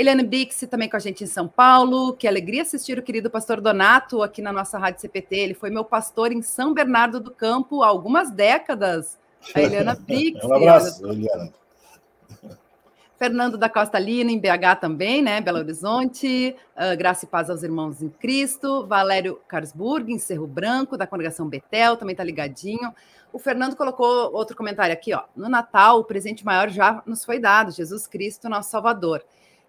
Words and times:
Eliane 0.00 0.22
Bix 0.22 0.64
também 0.70 0.88
com 0.88 0.96
a 0.96 0.98
gente 0.98 1.24
em 1.24 1.26
São 1.26 1.46
Paulo. 1.46 2.14
Que 2.14 2.26
alegria 2.26 2.62
assistir 2.62 2.98
o 2.98 3.02
querido 3.02 3.28
pastor 3.28 3.60
Donato 3.60 4.22
aqui 4.22 4.40
na 4.40 4.50
nossa 4.50 4.78
Rádio 4.78 5.02
CPT. 5.02 5.36
Ele 5.36 5.52
foi 5.52 5.68
meu 5.68 5.84
pastor 5.84 6.32
em 6.32 6.40
São 6.40 6.72
Bernardo 6.72 7.20
do 7.20 7.30
Campo 7.30 7.82
há 7.82 7.88
algumas 7.88 8.30
décadas. 8.30 9.18
A 9.54 9.60
Eliana 9.60 9.94
Bix. 10.00 10.42
um 10.42 10.54
abraço, 10.54 11.06
Eliana. 11.06 11.52
Fernando 13.18 13.58
da 13.58 13.68
Costa 13.68 13.98
Lina, 13.98 14.32
em 14.32 14.38
BH 14.38 14.80
também, 14.80 15.20
né? 15.20 15.38
Belo 15.42 15.58
Horizonte. 15.58 16.56
Uh, 16.74 16.96
graça 16.96 17.26
e 17.26 17.28
paz 17.28 17.50
aos 17.50 17.62
irmãos 17.62 18.00
em 18.00 18.08
Cristo. 18.08 18.86
Valério 18.86 19.38
Carsburg, 19.46 20.10
em 20.10 20.18
Cerro 20.18 20.46
Branco, 20.46 20.96
da 20.96 21.06
congregação 21.06 21.46
Betel, 21.46 21.98
também 21.98 22.14
está 22.14 22.24
ligadinho. 22.24 22.90
O 23.30 23.38
Fernando 23.38 23.76
colocou 23.76 24.32
outro 24.32 24.56
comentário 24.56 24.94
aqui, 24.94 25.12
ó. 25.12 25.24
No 25.36 25.50
Natal, 25.50 25.98
o 26.00 26.04
presente 26.04 26.42
maior 26.42 26.70
já 26.70 27.02
nos 27.04 27.22
foi 27.22 27.38
dado, 27.38 27.70
Jesus 27.70 28.06
Cristo, 28.06 28.48
nosso 28.48 28.70
Salvador 28.70 29.22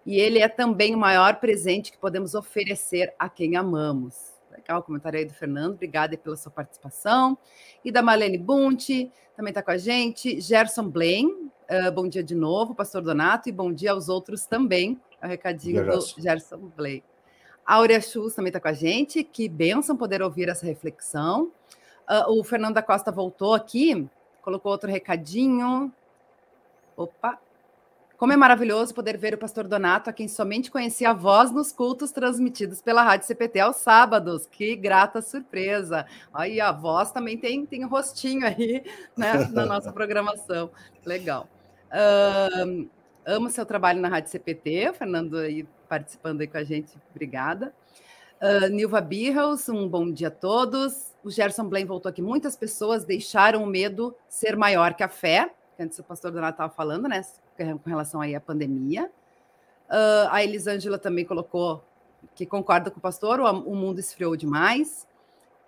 e 0.04 0.18
ele 0.18 0.38
é 0.40 0.48
também 0.48 0.94
o 0.94 0.98
maior 0.98 1.36
presente 1.36 1.92
que 1.92 1.98
podemos 1.98 2.34
oferecer 2.34 3.14
a 3.18 3.28
quem 3.28 3.56
amamos. 3.56 4.32
Legal 4.50 4.80
o 4.80 4.82
comentário 4.82 5.18
aí 5.18 5.24
do 5.24 5.32
Fernando, 5.32 5.74
obrigada 5.74 6.16
pela 6.16 6.36
sua 6.36 6.52
participação. 6.52 7.38
E 7.84 7.90
da 7.90 8.02
Marlene 8.02 8.38
Bunte, 8.38 9.10
também 9.36 9.50
está 9.50 9.62
com 9.62 9.70
a 9.70 9.78
gente. 9.78 10.40
Gerson 10.40 10.88
Blaine, 10.88 11.32
uh, 11.32 11.90
bom 11.92 12.06
dia 12.06 12.22
de 12.22 12.34
novo, 12.34 12.74
pastor 12.74 13.02
Donato, 13.02 13.48
e 13.48 13.52
bom 13.52 13.72
dia 13.72 13.92
aos 13.92 14.08
outros 14.08 14.44
também. 14.44 15.00
É 15.20 15.26
o 15.26 15.28
recadinho 15.28 15.84
do 15.86 16.00
Gerson 16.20 16.70
Blaine. 16.76 17.04
A 17.64 17.76
Aurea 17.76 18.00
Schultz 18.00 18.34
também 18.34 18.50
está 18.50 18.60
com 18.60 18.68
a 18.68 18.72
gente, 18.72 19.22
que 19.22 19.48
benção 19.48 19.96
poder 19.96 20.20
ouvir 20.20 20.48
essa 20.48 20.66
reflexão. 20.66 21.52
Uh, 22.08 22.38
o 22.38 22.44
Fernando 22.44 22.74
da 22.74 22.82
Costa 22.82 23.10
voltou 23.10 23.54
aqui, 23.54 24.06
colocou 24.42 24.72
outro 24.72 24.90
recadinho. 24.90 25.92
Opa, 26.96 27.40
como 28.22 28.32
é 28.32 28.36
maravilhoso 28.36 28.94
poder 28.94 29.18
ver 29.18 29.34
o 29.34 29.36
pastor 29.36 29.66
Donato, 29.66 30.08
a 30.08 30.12
quem 30.12 30.28
somente 30.28 30.70
conhecia 30.70 31.10
a 31.10 31.12
voz 31.12 31.50
nos 31.50 31.72
cultos 31.72 32.12
transmitidos 32.12 32.80
pela 32.80 33.02
Rádio 33.02 33.26
CPT 33.26 33.58
aos 33.58 33.78
sábados. 33.78 34.46
Que 34.46 34.76
grata 34.76 35.20
surpresa. 35.20 36.06
Aí 36.32 36.60
a 36.60 36.70
voz 36.70 37.10
também 37.10 37.36
tem, 37.36 37.66
tem 37.66 37.84
um 37.84 37.88
rostinho 37.88 38.46
aí 38.46 38.84
né, 39.16 39.32
na 39.50 39.66
nossa 39.66 39.92
programação. 39.92 40.70
Legal. 41.04 41.48
Uh, 41.90 42.88
amo 43.26 43.50
seu 43.50 43.66
trabalho 43.66 44.00
na 44.00 44.06
Rádio 44.06 44.30
CPT, 44.30 44.90
o 44.90 44.94
Fernando 44.94 45.38
aí 45.38 45.66
participando 45.88 46.42
aí 46.42 46.46
com 46.46 46.58
a 46.58 46.62
gente, 46.62 46.92
obrigada. 47.10 47.74
Uh, 48.40 48.68
Nilva 48.68 49.00
Birros, 49.00 49.68
um 49.68 49.88
bom 49.88 50.08
dia 50.08 50.28
a 50.28 50.30
todos. 50.30 51.12
O 51.24 51.30
Gerson 51.32 51.64
Blaine 51.64 51.88
voltou 51.88 52.08
aqui. 52.08 52.22
Muitas 52.22 52.54
pessoas 52.54 53.04
deixaram 53.04 53.64
o 53.64 53.66
medo 53.66 54.14
ser 54.28 54.56
maior 54.56 54.94
que 54.94 55.02
a 55.02 55.08
fé, 55.08 55.52
que 55.76 55.82
antes 55.82 55.98
o 55.98 56.04
pastor 56.04 56.30
Donato 56.30 56.52
estava 56.52 56.72
falando, 56.72 57.08
né? 57.08 57.24
Com 57.82 57.90
relação 57.90 58.20
aí 58.20 58.34
à 58.34 58.40
pandemia. 58.40 59.10
Uh, 59.88 60.28
a 60.30 60.42
Elisângela 60.42 60.98
também 60.98 61.24
colocou 61.24 61.84
que 62.34 62.46
concorda 62.46 62.90
com 62.90 62.98
o 62.98 63.02
pastor, 63.02 63.40
o, 63.40 63.44
o 63.44 63.74
mundo 63.74 63.98
esfriou 63.98 64.36
demais. 64.36 65.06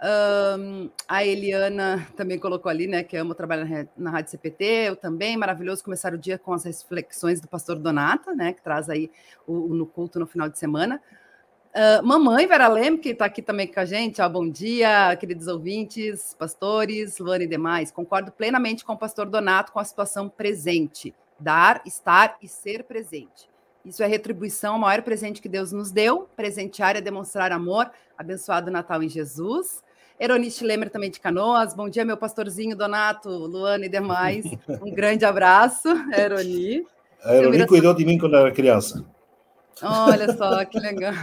Um, 0.03 0.91
a 1.09 1.25
Eliana 1.25 2.07
também 2.17 2.39
colocou 2.39 2.69
ali, 2.69 2.87
né, 2.87 3.03
que 3.03 3.17
amo 3.17 3.35
trabalhar 3.35 3.65
na, 3.65 3.87
na 3.97 4.11
Rádio 4.11 4.33
CPT, 4.33 4.65
eu 4.65 4.97
também, 4.97 5.37
maravilhoso 5.37 5.85
começar 5.85 6.13
o 6.13 6.19
dia 6.19 6.37
com 6.37 6.53
as 6.53 6.65
reflexões 6.65 7.41
do 7.41 7.49
pastor 7.49 7.79
Donato, 7.79 8.35
né, 8.35 8.53
que 8.53 8.63
traz 8.63 8.91
aí 8.91 9.11
o, 9.47 9.53
o 9.53 9.75
no 9.75 9.87
culto 9.87 10.19
no 10.19 10.27
final 10.27 10.49
de 10.49 10.59
semana. 10.59 11.01
Uh, 11.75 12.07
mamãe 12.07 12.47
Vera 12.47 12.69
Leme, 12.69 12.99
que 12.99 13.11
está 13.11 13.25
aqui 13.25 13.41
também 13.41 13.67
com 13.67 13.81
a 13.81 13.85
gente, 13.85 14.21
ó, 14.21 14.29
bom 14.29 14.49
dia, 14.49 15.17
queridos 15.17 15.49
ouvintes, 15.49 16.35
pastores, 16.39 17.19
Luane 17.19 17.45
e 17.45 17.49
demais. 17.49 17.91
Concordo 17.91 18.31
plenamente 18.31 18.85
com 18.85 18.93
o 18.93 18.99
pastor 18.99 19.27
Donato 19.27 19.73
com 19.73 19.79
a 19.79 19.85
situação 19.85 20.29
presente 20.29 21.15
dar, 21.45 21.83
estar 21.85 22.39
e 22.43 22.49
ser 22.49 22.85
presente. 22.85 23.49
Isso 23.85 24.03
é 24.03 24.07
retribuição, 24.07 24.77
o 24.77 24.81
maior 24.81 25.03
presente 25.03 25.43
que 25.43 25.49
Deus 25.49 25.71
nos 25.71 25.93
deu. 25.93 26.27
Presentear 26.35 26.97
é 26.97 27.03
demonstrar 27.03 27.53
amor. 27.53 27.91
Abençoado 28.17 28.71
Natal 28.71 29.03
em 29.03 29.09
Jesus. 29.11 29.85
Eronice 30.19 30.65
Lemer 30.65 30.89
também 30.89 31.11
de 31.11 31.21
Canoas. 31.21 31.75
Bom 31.75 31.91
dia, 31.91 32.05
meu 32.05 32.17
pastorzinho 32.17 32.75
Donato, 32.75 33.29
Luana 33.29 33.85
e 33.85 33.89
demais. 33.91 34.47
Um 34.83 34.91
grande 34.91 35.27
abraço, 35.27 35.89
Eroni. 36.17 36.87
A 37.23 37.35
Eroni 37.35 37.67
cuidou 37.67 37.93
de 37.93 38.07
mim 38.07 38.17
quando 38.17 38.37
era 38.37 38.51
criança. 38.51 39.05
Olha 39.83 40.33
só, 40.37 40.65
que 40.65 40.79
legal. 40.79 41.15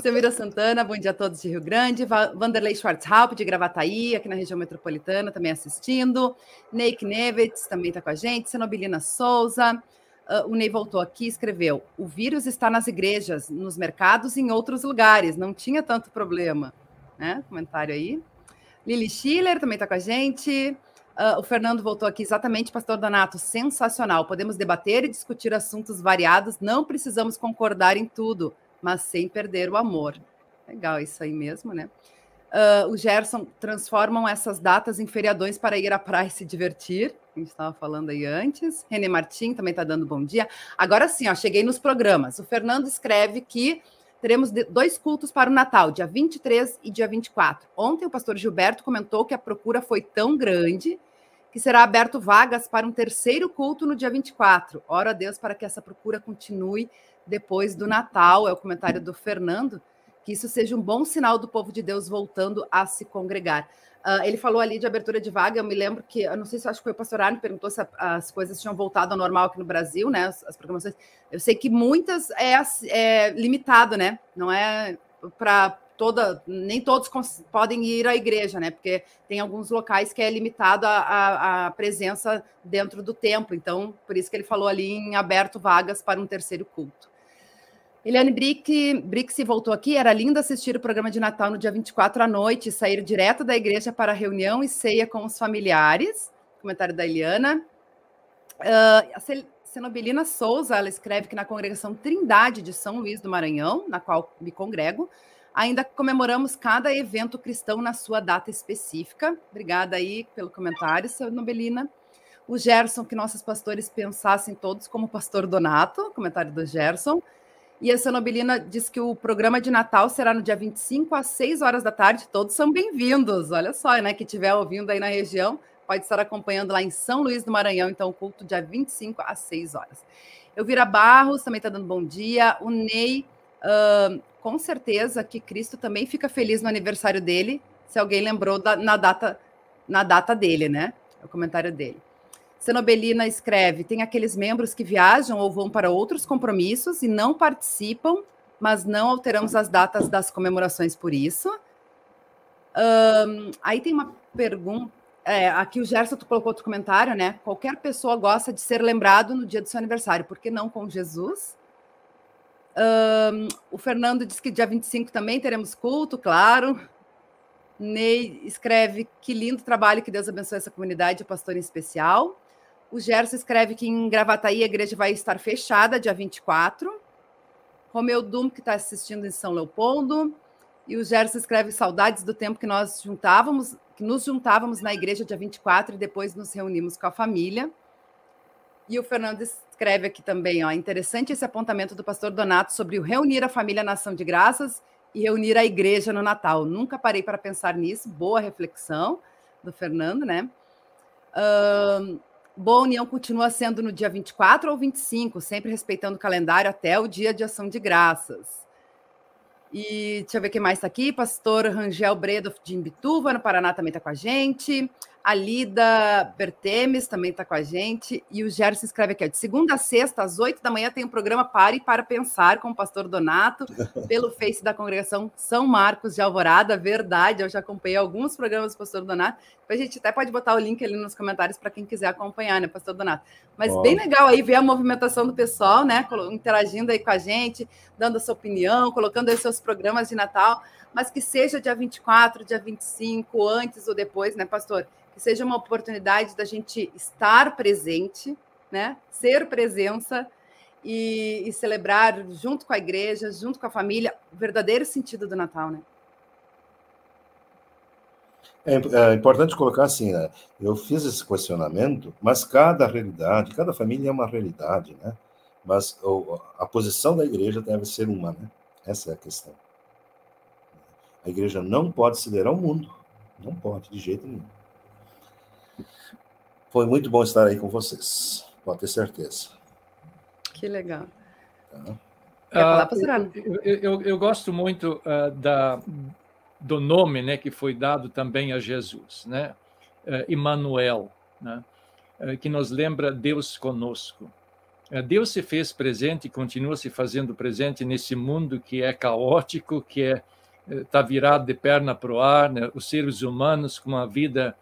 Selmira 0.00 0.30
Santana, 0.30 0.84
bom 0.84 0.96
dia 0.96 1.10
a 1.10 1.14
todos 1.14 1.42
de 1.42 1.48
Rio 1.48 1.60
Grande. 1.60 2.04
Vanderlei 2.04 2.74
Schwarzhaupt, 2.74 3.34
de 3.34 3.44
Gravataí, 3.44 4.16
aqui 4.16 4.28
na 4.28 4.34
região 4.34 4.58
metropolitana, 4.58 5.30
também 5.30 5.52
assistindo. 5.52 6.34
Neik 6.72 7.04
Nevitz 7.04 7.66
também 7.66 7.88
está 7.88 8.00
com 8.00 8.10
a 8.10 8.14
gente. 8.14 8.50
Senobilina 8.50 9.00
Souza. 9.00 9.82
Uh, 10.28 10.48
o 10.48 10.54
Ney 10.54 10.68
voltou 10.68 11.00
aqui 11.00 11.24
e 11.24 11.28
escreveu: 11.28 11.82
o 11.98 12.06
vírus 12.06 12.46
está 12.46 12.70
nas 12.70 12.86
igrejas, 12.86 13.50
nos 13.50 13.76
mercados 13.76 14.36
e 14.36 14.40
em 14.40 14.50
outros 14.50 14.84
lugares. 14.84 15.36
Não 15.36 15.52
tinha 15.52 15.82
tanto 15.82 16.10
problema. 16.10 16.72
Né? 17.18 17.44
Comentário 17.48 17.94
aí. 17.94 18.22
Lili 18.86 19.10
Schiller 19.10 19.60
também 19.60 19.76
está 19.76 19.86
com 19.86 19.94
a 19.94 19.98
gente. 19.98 20.76
Uh, 21.20 21.38
o 21.38 21.42
Fernando 21.42 21.82
voltou 21.82 22.08
aqui, 22.08 22.22
exatamente, 22.22 22.72
Pastor 22.72 22.96
Donato, 22.96 23.38
sensacional. 23.38 24.24
Podemos 24.24 24.56
debater 24.56 25.04
e 25.04 25.08
discutir 25.08 25.52
assuntos 25.52 26.00
variados, 26.00 26.58
não 26.58 26.82
precisamos 26.82 27.36
concordar 27.36 27.94
em 27.98 28.06
tudo, 28.06 28.54
mas 28.80 29.02
sem 29.02 29.28
perder 29.28 29.68
o 29.68 29.76
amor. 29.76 30.18
Legal 30.66 30.98
isso 30.98 31.22
aí 31.22 31.30
mesmo, 31.30 31.74
né? 31.74 31.90
Uh, 32.50 32.88
o 32.88 32.96
Gerson 32.96 33.46
transformam 33.60 34.26
essas 34.26 34.58
datas 34.58 34.98
em 34.98 35.06
feriadões 35.06 35.58
para 35.58 35.76
ir 35.76 35.92
à 35.92 35.98
praia 35.98 36.28
e 36.28 36.30
se 36.30 36.42
divertir. 36.42 37.14
A 37.36 37.38
gente 37.38 37.48
estava 37.48 37.74
falando 37.74 38.08
aí 38.08 38.24
antes. 38.24 38.86
René 38.90 39.06
Martim 39.06 39.52
também 39.52 39.72
está 39.72 39.84
dando 39.84 40.06
bom 40.06 40.24
dia. 40.24 40.48
Agora 40.78 41.06
sim, 41.06 41.28
ó, 41.28 41.34
cheguei 41.34 41.62
nos 41.62 41.78
programas. 41.78 42.38
O 42.38 42.44
Fernando 42.44 42.86
escreve 42.86 43.42
que 43.42 43.82
teremos 44.22 44.50
dois 44.70 44.96
cultos 44.96 45.30
para 45.30 45.50
o 45.50 45.52
Natal, 45.52 45.92
dia 45.92 46.06
23 46.06 46.80
e 46.82 46.90
dia 46.90 47.06
24. 47.06 47.68
Ontem 47.76 48.06
o 48.06 48.10
pastor 48.10 48.38
Gilberto 48.38 48.82
comentou 48.82 49.26
que 49.26 49.34
a 49.34 49.38
procura 49.38 49.82
foi 49.82 50.00
tão 50.00 50.34
grande 50.34 50.98
que 51.52 51.58
será 51.58 51.82
aberto 51.82 52.20
vagas 52.20 52.68
para 52.68 52.86
um 52.86 52.92
terceiro 52.92 53.48
culto 53.48 53.86
no 53.86 53.96
dia 53.96 54.10
24. 54.10 54.82
Ora 54.86 55.10
a 55.10 55.12
Deus 55.12 55.38
para 55.38 55.54
que 55.54 55.64
essa 55.64 55.82
procura 55.82 56.20
continue 56.20 56.88
depois 57.26 57.74
do 57.74 57.86
Natal, 57.86 58.48
é 58.48 58.52
o 58.52 58.56
comentário 58.56 59.00
do 59.00 59.12
Fernando, 59.12 59.80
que 60.24 60.32
isso 60.32 60.48
seja 60.48 60.76
um 60.76 60.80
bom 60.80 61.04
sinal 61.04 61.38
do 61.38 61.48
povo 61.48 61.72
de 61.72 61.82
Deus 61.82 62.08
voltando 62.08 62.66
a 62.70 62.86
se 62.86 63.04
congregar. 63.04 63.68
Uh, 64.04 64.24
ele 64.24 64.38
falou 64.38 64.60
ali 64.62 64.78
de 64.78 64.86
abertura 64.86 65.20
de 65.20 65.30
vaga, 65.30 65.60
eu 65.60 65.64
me 65.64 65.74
lembro 65.74 66.02
que, 66.02 66.22
eu 66.22 66.36
não 66.36 66.46
sei 66.46 66.58
se 66.58 66.66
acho 66.66 66.80
que 66.80 66.84
foi 66.84 66.92
o 66.92 66.94
pastor 66.94 67.20
Arne 67.20 67.38
perguntou 67.38 67.70
se 67.70 67.82
a, 67.82 67.88
as 67.98 68.30
coisas 68.30 68.58
tinham 68.60 68.74
voltado 68.74 69.12
ao 69.12 69.18
normal 69.18 69.46
aqui 69.46 69.58
no 69.58 69.64
Brasil, 69.64 70.08
né, 70.08 70.26
as, 70.26 70.42
as 70.44 70.56
programações. 70.56 70.94
Eu 71.30 71.38
sei 71.38 71.54
que 71.54 71.68
muitas 71.68 72.30
é, 72.30 72.54
é 72.84 73.30
limitado, 73.30 73.98
né, 73.98 74.18
não 74.34 74.50
é 74.50 74.96
para 75.36 75.78
toda, 76.00 76.42
nem 76.46 76.80
todos 76.80 77.10
podem 77.52 77.84
ir 77.84 78.08
à 78.08 78.16
igreja, 78.16 78.58
né? 78.58 78.70
Porque 78.70 79.04
tem 79.28 79.38
alguns 79.38 79.68
locais 79.68 80.14
que 80.14 80.22
é 80.22 80.30
limitado 80.30 80.86
a, 80.86 80.98
a, 80.98 81.66
a, 81.66 81.70
presença 81.72 82.42
dentro 82.64 83.02
do 83.02 83.12
templo. 83.12 83.54
Então, 83.54 83.92
por 84.06 84.16
isso 84.16 84.30
que 84.30 84.36
ele 84.38 84.42
falou 84.42 84.66
ali 84.66 84.92
em 84.92 85.14
aberto 85.14 85.60
vagas 85.60 86.00
para 86.00 86.18
um 86.18 86.26
terceiro 86.26 86.64
culto. 86.64 87.10
Eliane 88.02 88.30
Brick, 88.30 89.02
Brixi 89.04 89.44
voltou 89.44 89.74
aqui. 89.74 89.94
Era 89.94 90.10
lindo 90.10 90.38
assistir 90.38 90.74
o 90.74 90.80
programa 90.80 91.10
de 91.10 91.20
Natal 91.20 91.50
no 91.50 91.58
dia 91.58 91.70
24 91.70 92.22
à 92.22 92.26
noite, 92.26 92.72
sair 92.72 93.02
direto 93.02 93.44
da 93.44 93.54
igreja 93.54 93.92
para 93.92 94.14
reunião 94.14 94.64
e 94.64 94.68
ceia 94.68 95.06
com 95.06 95.26
os 95.26 95.36
familiares. 95.36 96.32
Comentário 96.62 96.96
da 96.96 97.04
Eliana. 97.04 97.62
Uh, 98.58 99.10
a 99.14 99.20
Cenobilina 99.66 100.24
Souza, 100.24 100.76
ela 100.76 100.88
escreve 100.88 101.28
que 101.28 101.36
na 101.36 101.44
congregação 101.44 101.94
Trindade 101.94 102.62
de 102.62 102.72
São 102.72 103.00
Luís 103.00 103.20
do 103.20 103.28
Maranhão, 103.28 103.84
na 103.86 104.00
qual 104.00 104.34
me 104.40 104.50
congrego, 104.50 105.10
Ainda 105.54 105.82
comemoramos 105.84 106.54
cada 106.54 106.94
evento 106.94 107.38
cristão 107.38 107.82
na 107.82 107.92
sua 107.92 108.20
data 108.20 108.50
específica. 108.50 109.36
Obrigada 109.50 109.96
aí 109.96 110.26
pelo 110.34 110.48
comentário, 110.48 111.08
seu 111.08 111.30
Nobelina. 111.30 111.88
O 112.46 112.56
Gerson, 112.56 113.04
que 113.04 113.14
nossos 113.14 113.42
pastores 113.42 113.88
pensassem 113.88 114.54
todos 114.54 114.88
como 114.88 115.08
pastor 115.08 115.46
Donato, 115.46 116.12
comentário 116.14 116.52
do 116.52 116.64
Gerson. 116.64 117.22
E 117.80 117.90
a 117.90 117.96
seu 117.96 118.12
Nobelina 118.12 118.60
diz 118.60 118.88
que 118.88 119.00
o 119.00 119.14
programa 119.14 119.60
de 119.60 119.70
Natal 119.70 120.08
será 120.10 120.34
no 120.34 120.42
dia 120.42 120.54
25 120.54 121.14
às 121.14 121.28
6 121.28 121.62
horas 121.62 121.82
da 121.82 121.90
tarde. 121.90 122.28
Todos 122.28 122.54
são 122.54 122.70
bem-vindos. 122.70 123.50
Olha 123.50 123.72
só, 123.72 123.96
né? 123.98 124.12
Que 124.12 124.24
estiver 124.24 124.54
ouvindo 124.54 124.90
aí 124.90 125.00
na 125.00 125.06
região, 125.06 125.58
pode 125.86 126.02
estar 126.02 126.20
acompanhando 126.20 126.72
lá 126.72 126.82
em 126.82 126.90
São 126.90 127.22
Luís 127.22 127.42
do 127.42 127.50
Maranhão, 127.50 127.88
então, 127.88 128.08
o 128.08 128.12
culto 128.12 128.44
dia 128.44 128.60
25 128.60 129.22
às 129.24 129.38
6 129.40 129.74
horas. 129.74 130.04
Elvira 130.54 130.84
Barros 130.84 131.42
também 131.42 131.58
está 131.58 131.68
dando 131.68 131.86
bom 131.86 132.04
dia. 132.04 132.56
O 132.60 132.68
Ney 132.68 133.24
uh, 133.64 134.22
com 134.40 134.58
certeza 134.58 135.22
que 135.22 135.40
Cristo 135.40 135.76
também 135.76 136.06
fica 136.06 136.28
feliz 136.28 136.62
no 136.62 136.68
aniversário 136.68 137.20
dele, 137.20 137.60
se 137.86 137.98
alguém 137.98 138.22
lembrou 138.22 138.58
da, 138.58 138.76
na, 138.76 138.96
data, 138.96 139.38
na 139.86 140.02
data 140.02 140.34
dele, 140.34 140.68
né? 140.68 140.92
É 141.22 141.24
o 141.24 141.28
comentário 141.28 141.72
dele. 141.72 142.00
Senobelina 142.58 143.26
escreve: 143.26 143.82
tem 143.82 144.02
aqueles 144.02 144.36
membros 144.36 144.74
que 144.74 144.84
viajam 144.84 145.38
ou 145.38 145.50
vão 145.50 145.68
para 145.68 145.90
outros 145.90 146.26
compromissos 146.26 147.02
e 147.02 147.08
não 147.08 147.34
participam, 147.34 148.22
mas 148.60 148.84
não 148.84 149.08
alteramos 149.08 149.56
as 149.56 149.68
datas 149.68 150.08
das 150.08 150.30
comemorações 150.30 150.94
por 150.94 151.12
isso. 151.12 151.48
Um, 152.76 153.50
aí 153.62 153.80
tem 153.80 153.92
uma 153.92 154.14
pergunta. 154.36 154.92
É, 155.24 155.48
aqui 155.48 155.80
o 155.80 155.84
Gerson 155.84 156.16
colocou 156.16 156.50
outro 156.50 156.64
comentário, 156.64 157.14
né? 157.14 157.38
Qualquer 157.44 157.76
pessoa 157.76 158.16
gosta 158.16 158.52
de 158.52 158.60
ser 158.60 158.82
lembrado 158.82 159.34
no 159.34 159.46
dia 159.46 159.60
do 159.60 159.68
seu 159.68 159.78
aniversário, 159.78 160.24
por 160.24 160.38
que 160.38 160.50
não 160.50 160.68
com 160.68 160.88
Jesus? 160.88 161.56
Um, 162.80 163.48
o 163.70 163.76
Fernando 163.76 164.24
diz 164.24 164.40
que 164.40 164.50
dia 164.50 164.66
25 164.66 165.12
também 165.12 165.38
teremos 165.38 165.74
culto, 165.74 166.16
claro. 166.16 166.80
Ney 167.78 168.40
escreve 168.44 169.06
que 169.20 169.34
lindo 169.34 169.62
trabalho, 169.62 170.02
que 170.02 170.10
Deus 170.10 170.28
abençoe 170.28 170.56
essa 170.56 170.70
comunidade, 170.70 171.22
o 171.22 171.26
pastor 171.26 171.56
em 171.56 171.60
especial. 171.60 172.40
O 172.90 172.98
Gerson 172.98 173.36
escreve 173.36 173.74
que 173.74 173.86
em 173.86 174.08
Gravataí 174.08 174.62
a 174.62 174.66
igreja 174.66 174.96
vai 174.96 175.12
estar 175.12 175.38
fechada 175.38 176.00
dia 176.00 176.14
24. 176.14 177.00
Romeu 177.92 178.22
Dum, 178.22 178.48
que 178.48 178.60
está 178.60 178.74
assistindo 178.74 179.26
em 179.26 179.30
São 179.30 179.52
Leopoldo. 179.52 180.34
E 180.88 180.96
o 180.96 181.04
Gerson 181.04 181.38
escreve 181.38 181.70
saudades 181.72 182.22
do 182.22 182.34
tempo 182.34 182.58
que 182.58 182.66
nós 182.66 183.02
juntávamos, 183.02 183.76
que 183.94 184.02
nos 184.02 184.24
juntávamos 184.24 184.80
na 184.80 184.92
igreja 184.94 185.24
dia 185.24 185.36
24 185.36 185.94
e 185.94 185.98
depois 185.98 186.34
nos 186.34 186.52
reunimos 186.52 186.96
com 186.96 187.06
a 187.06 187.12
família. 187.12 187.70
E 188.90 188.98
o 188.98 189.04
Fernando 189.04 189.40
escreve 189.40 190.08
aqui 190.08 190.20
também, 190.20 190.64
ó, 190.64 190.72
interessante 190.72 191.32
esse 191.32 191.44
apontamento 191.44 191.94
do 191.94 192.02
pastor 192.02 192.32
Donato 192.32 192.72
sobre 192.72 192.98
o 192.98 193.02
reunir 193.02 193.44
a 193.44 193.48
família 193.48 193.84
na 193.84 193.92
ação 193.92 194.16
de 194.16 194.24
graças 194.24 194.82
e 195.14 195.20
reunir 195.20 195.56
a 195.56 195.64
igreja 195.64 196.12
no 196.12 196.20
Natal. 196.20 196.64
Nunca 196.64 196.98
parei 196.98 197.22
para 197.22 197.38
pensar 197.38 197.76
nisso. 197.76 198.08
Boa 198.08 198.40
reflexão 198.40 199.20
do 199.62 199.72
Fernando, 199.72 200.26
né? 200.26 200.50
Uh, 201.32 202.18
boa 202.56 202.82
união 202.82 203.06
continua 203.06 203.48
sendo 203.48 203.80
no 203.80 203.92
dia 203.92 204.08
24 204.08 204.68
ou 204.68 204.76
25, 204.76 205.40
sempre 205.40 205.70
respeitando 205.70 206.16
o 206.16 206.18
calendário 206.20 206.68
até 206.68 206.98
o 206.98 207.06
dia 207.06 207.32
de 207.32 207.44
ação 207.44 207.68
de 207.68 207.78
graças. 207.78 208.66
E 209.72 210.22
deixa 210.22 210.38
eu 210.38 210.42
ver 210.42 210.50
quem 210.50 210.60
mais 210.60 210.78
está 210.78 210.88
aqui. 210.88 211.12
Pastor 211.12 211.66
Rangel 211.66 212.16
Bredo 212.16 212.52
de 212.64 212.74
Imbituva, 212.74 213.32
no 213.32 213.38
Paraná, 213.38 213.72
também 213.72 213.90
está 213.90 214.00
com 214.00 214.08
a 214.08 214.14
gente. 214.14 214.90
A 215.22 215.34
Lida 215.34 216.34
Bertemes 216.36 217.06
também 217.06 217.30
está 217.30 217.44
com 217.44 217.52
a 217.52 217.62
gente. 217.62 218.24
E 218.30 218.42
o 218.42 218.50
Gerson 218.50 218.86
escreve 218.86 219.12
aqui: 219.12 219.24
ó, 219.24 219.28
de 219.28 219.36
segunda 219.36 219.74
a 219.74 219.78
sexta, 219.78 220.22
às 220.22 220.38
oito 220.38 220.62
da 220.62 220.70
manhã, 220.70 220.90
tem 220.90 221.04
o 221.04 221.06
um 221.06 221.10
programa 221.10 221.44
Pare 221.44 221.78
para 221.80 222.02
Pensar 222.02 222.58
com 222.58 222.70
o 222.70 222.74
pastor 222.74 223.06
Donato, 223.06 223.66
pelo 224.08 224.30
Face 224.30 224.64
da 224.64 224.72
congregação 224.72 225.30
São 225.36 225.66
Marcos 225.66 226.14
de 226.14 226.22
Alvorada. 226.22 226.76
Verdade, 226.76 227.42
eu 227.42 227.48
já 227.50 227.58
acompanhei 227.58 227.96
alguns 227.96 228.34
programas 228.34 228.74
do 228.74 228.78
pastor 228.78 229.04
Donato. 229.04 229.38
Depois 229.60 229.78
a 229.78 229.84
gente 229.84 229.98
até 229.98 230.10
pode 230.10 230.32
botar 230.32 230.54
o 230.54 230.58
link 230.58 230.82
ali 230.82 230.96
nos 230.96 231.14
comentários 231.14 231.58
para 231.58 231.70
quem 231.70 231.84
quiser 231.84 232.06
acompanhar, 232.06 232.60
né, 232.60 232.66
pastor 232.66 232.94
Donato? 232.94 233.24
Mas 233.58 233.76
bem 233.82 233.94
legal 233.94 234.26
aí 234.26 234.40
ver 234.40 234.54
a 234.54 234.62
movimentação 234.62 235.26
do 235.26 235.34
pessoal, 235.34 235.84
né? 235.84 236.08
Interagindo 236.30 236.90
aí 236.90 236.98
com 236.98 237.10
a 237.10 237.18
gente, 237.18 237.68
dando 237.98 238.16
a 238.16 238.20
sua 238.20 238.32
opinião, 238.32 238.90
colocando 238.90 239.28
aí 239.28 239.36
seus 239.36 239.60
programas 239.60 240.08
de 240.08 240.14
Natal, 240.14 240.62
mas 240.94 241.10
que 241.10 241.20
seja 241.20 241.60
dia 241.60 241.74
24, 241.74 242.44
dia 242.44 242.58
25, 242.58 243.46
antes 243.46 243.86
ou 243.86 243.94
depois, 243.94 244.34
né, 244.34 244.46
pastor? 244.46 244.86
Seja 245.20 245.44
uma 245.44 245.56
oportunidade 245.56 246.34
da 246.34 246.46
gente 246.46 246.90
estar 246.94 247.54
presente, 247.54 248.36
né? 248.72 248.96
Ser 249.10 249.46
presença 249.48 250.26
e, 250.82 251.42
e, 251.46 251.52
celebrar 251.52 252.24
junto 252.30 252.64
com 252.64 252.72
a 252.72 252.78
igreja, 252.78 253.30
junto 253.30 253.58
com 253.58 253.66
a 253.66 253.70
família, 253.70 254.14
o 254.32 254.36
verdadeiro 254.36 254.84
sentido 254.86 255.28
do 255.28 255.36
Natal, 255.36 255.70
né? 255.70 255.82
É, 258.64 258.74
é 258.74 259.14
importante 259.14 259.54
colocar 259.54 259.84
assim, 259.84 260.12
né? 260.12 260.30
Eu 260.58 260.74
fiz 260.74 261.04
esse 261.04 261.24
questionamento, 261.24 262.14
mas 262.22 262.42
cada 262.42 262.86
realidade, 262.86 263.54
cada 263.54 263.74
família 263.74 264.08
é 264.08 264.12
uma 264.12 264.26
realidade, 264.26 264.96
né? 265.02 265.14
Mas 265.62 265.98
a 266.58 266.64
posição 266.64 267.14
da 267.14 267.26
igreja 267.26 267.60
deve 267.60 267.84
ser 267.84 268.08
uma, 268.08 268.32
né? 268.32 268.50
Essa 268.86 269.10
é 269.10 269.12
a 269.12 269.18
questão. 269.18 269.52
A 271.26 271.28
igreja 271.28 271.62
não 271.62 271.92
pode 271.92 272.18
liderar 272.24 272.54
o 272.54 272.56
mundo, 272.56 272.90
não 273.38 273.54
pode 273.54 273.90
de 273.90 273.98
jeito 273.98 274.26
nenhum. 274.26 274.59
Foi 276.70 276.86
muito 276.86 277.10
bom 277.10 277.22
estar 277.22 277.46
aí 277.46 277.58
com 277.58 277.68
vocês, 277.68 278.46
pode 278.64 278.80
ter 278.80 278.88
certeza. 278.88 279.48
Que 280.54 280.68
legal. 280.68 281.06
Tá. 281.70 281.92
Uh, 282.52 283.30
eu, 283.62 283.80
eu, 283.80 284.02
eu, 284.02 284.18
gosto 284.18 284.52
muito 284.52 285.00
uh, 285.06 285.30
da, 285.30 285.80
do 286.58 286.80
nome 286.80 287.22
né, 287.22 287.36
que 287.36 287.50
foi 287.50 287.72
dado 287.72 288.08
também 288.08 288.52
a 288.52 288.58
Jesus, 288.58 289.24
né? 289.26 289.54
Uh, 290.04 290.32
Emmanuel, 290.32 291.10
né? 291.40 291.64
Uh, 292.18 292.36
que 292.36 292.48
nos 292.48 292.70
lembra 292.70 293.12
Deus 293.12 293.56
conosco. 293.56 294.30
Deus 295.06 295.30
se 295.30 295.40
fez 295.40 295.72
presente 295.72 296.24
e 296.24 296.28
continua 296.28 296.76
se 296.76 296.90
fazendo 296.90 297.32
presente 297.32 297.84
nesse 297.84 298.16
mundo 298.16 298.58
que 298.58 298.82
é 298.82 298.92
caótico, 298.92 299.80
que 299.80 300.02
é 300.02 300.22
está 300.68 301.02
virado 301.02 301.46
de 301.46 301.54
perna 301.54 301.94
para 301.94 302.12
o 302.12 302.20
ar, 302.20 302.50
né? 302.50 302.70
os 302.74 302.88
seres 302.88 303.22
humanos 303.22 303.78
com 303.78 303.90
uma 303.90 304.06
vida 304.06 304.54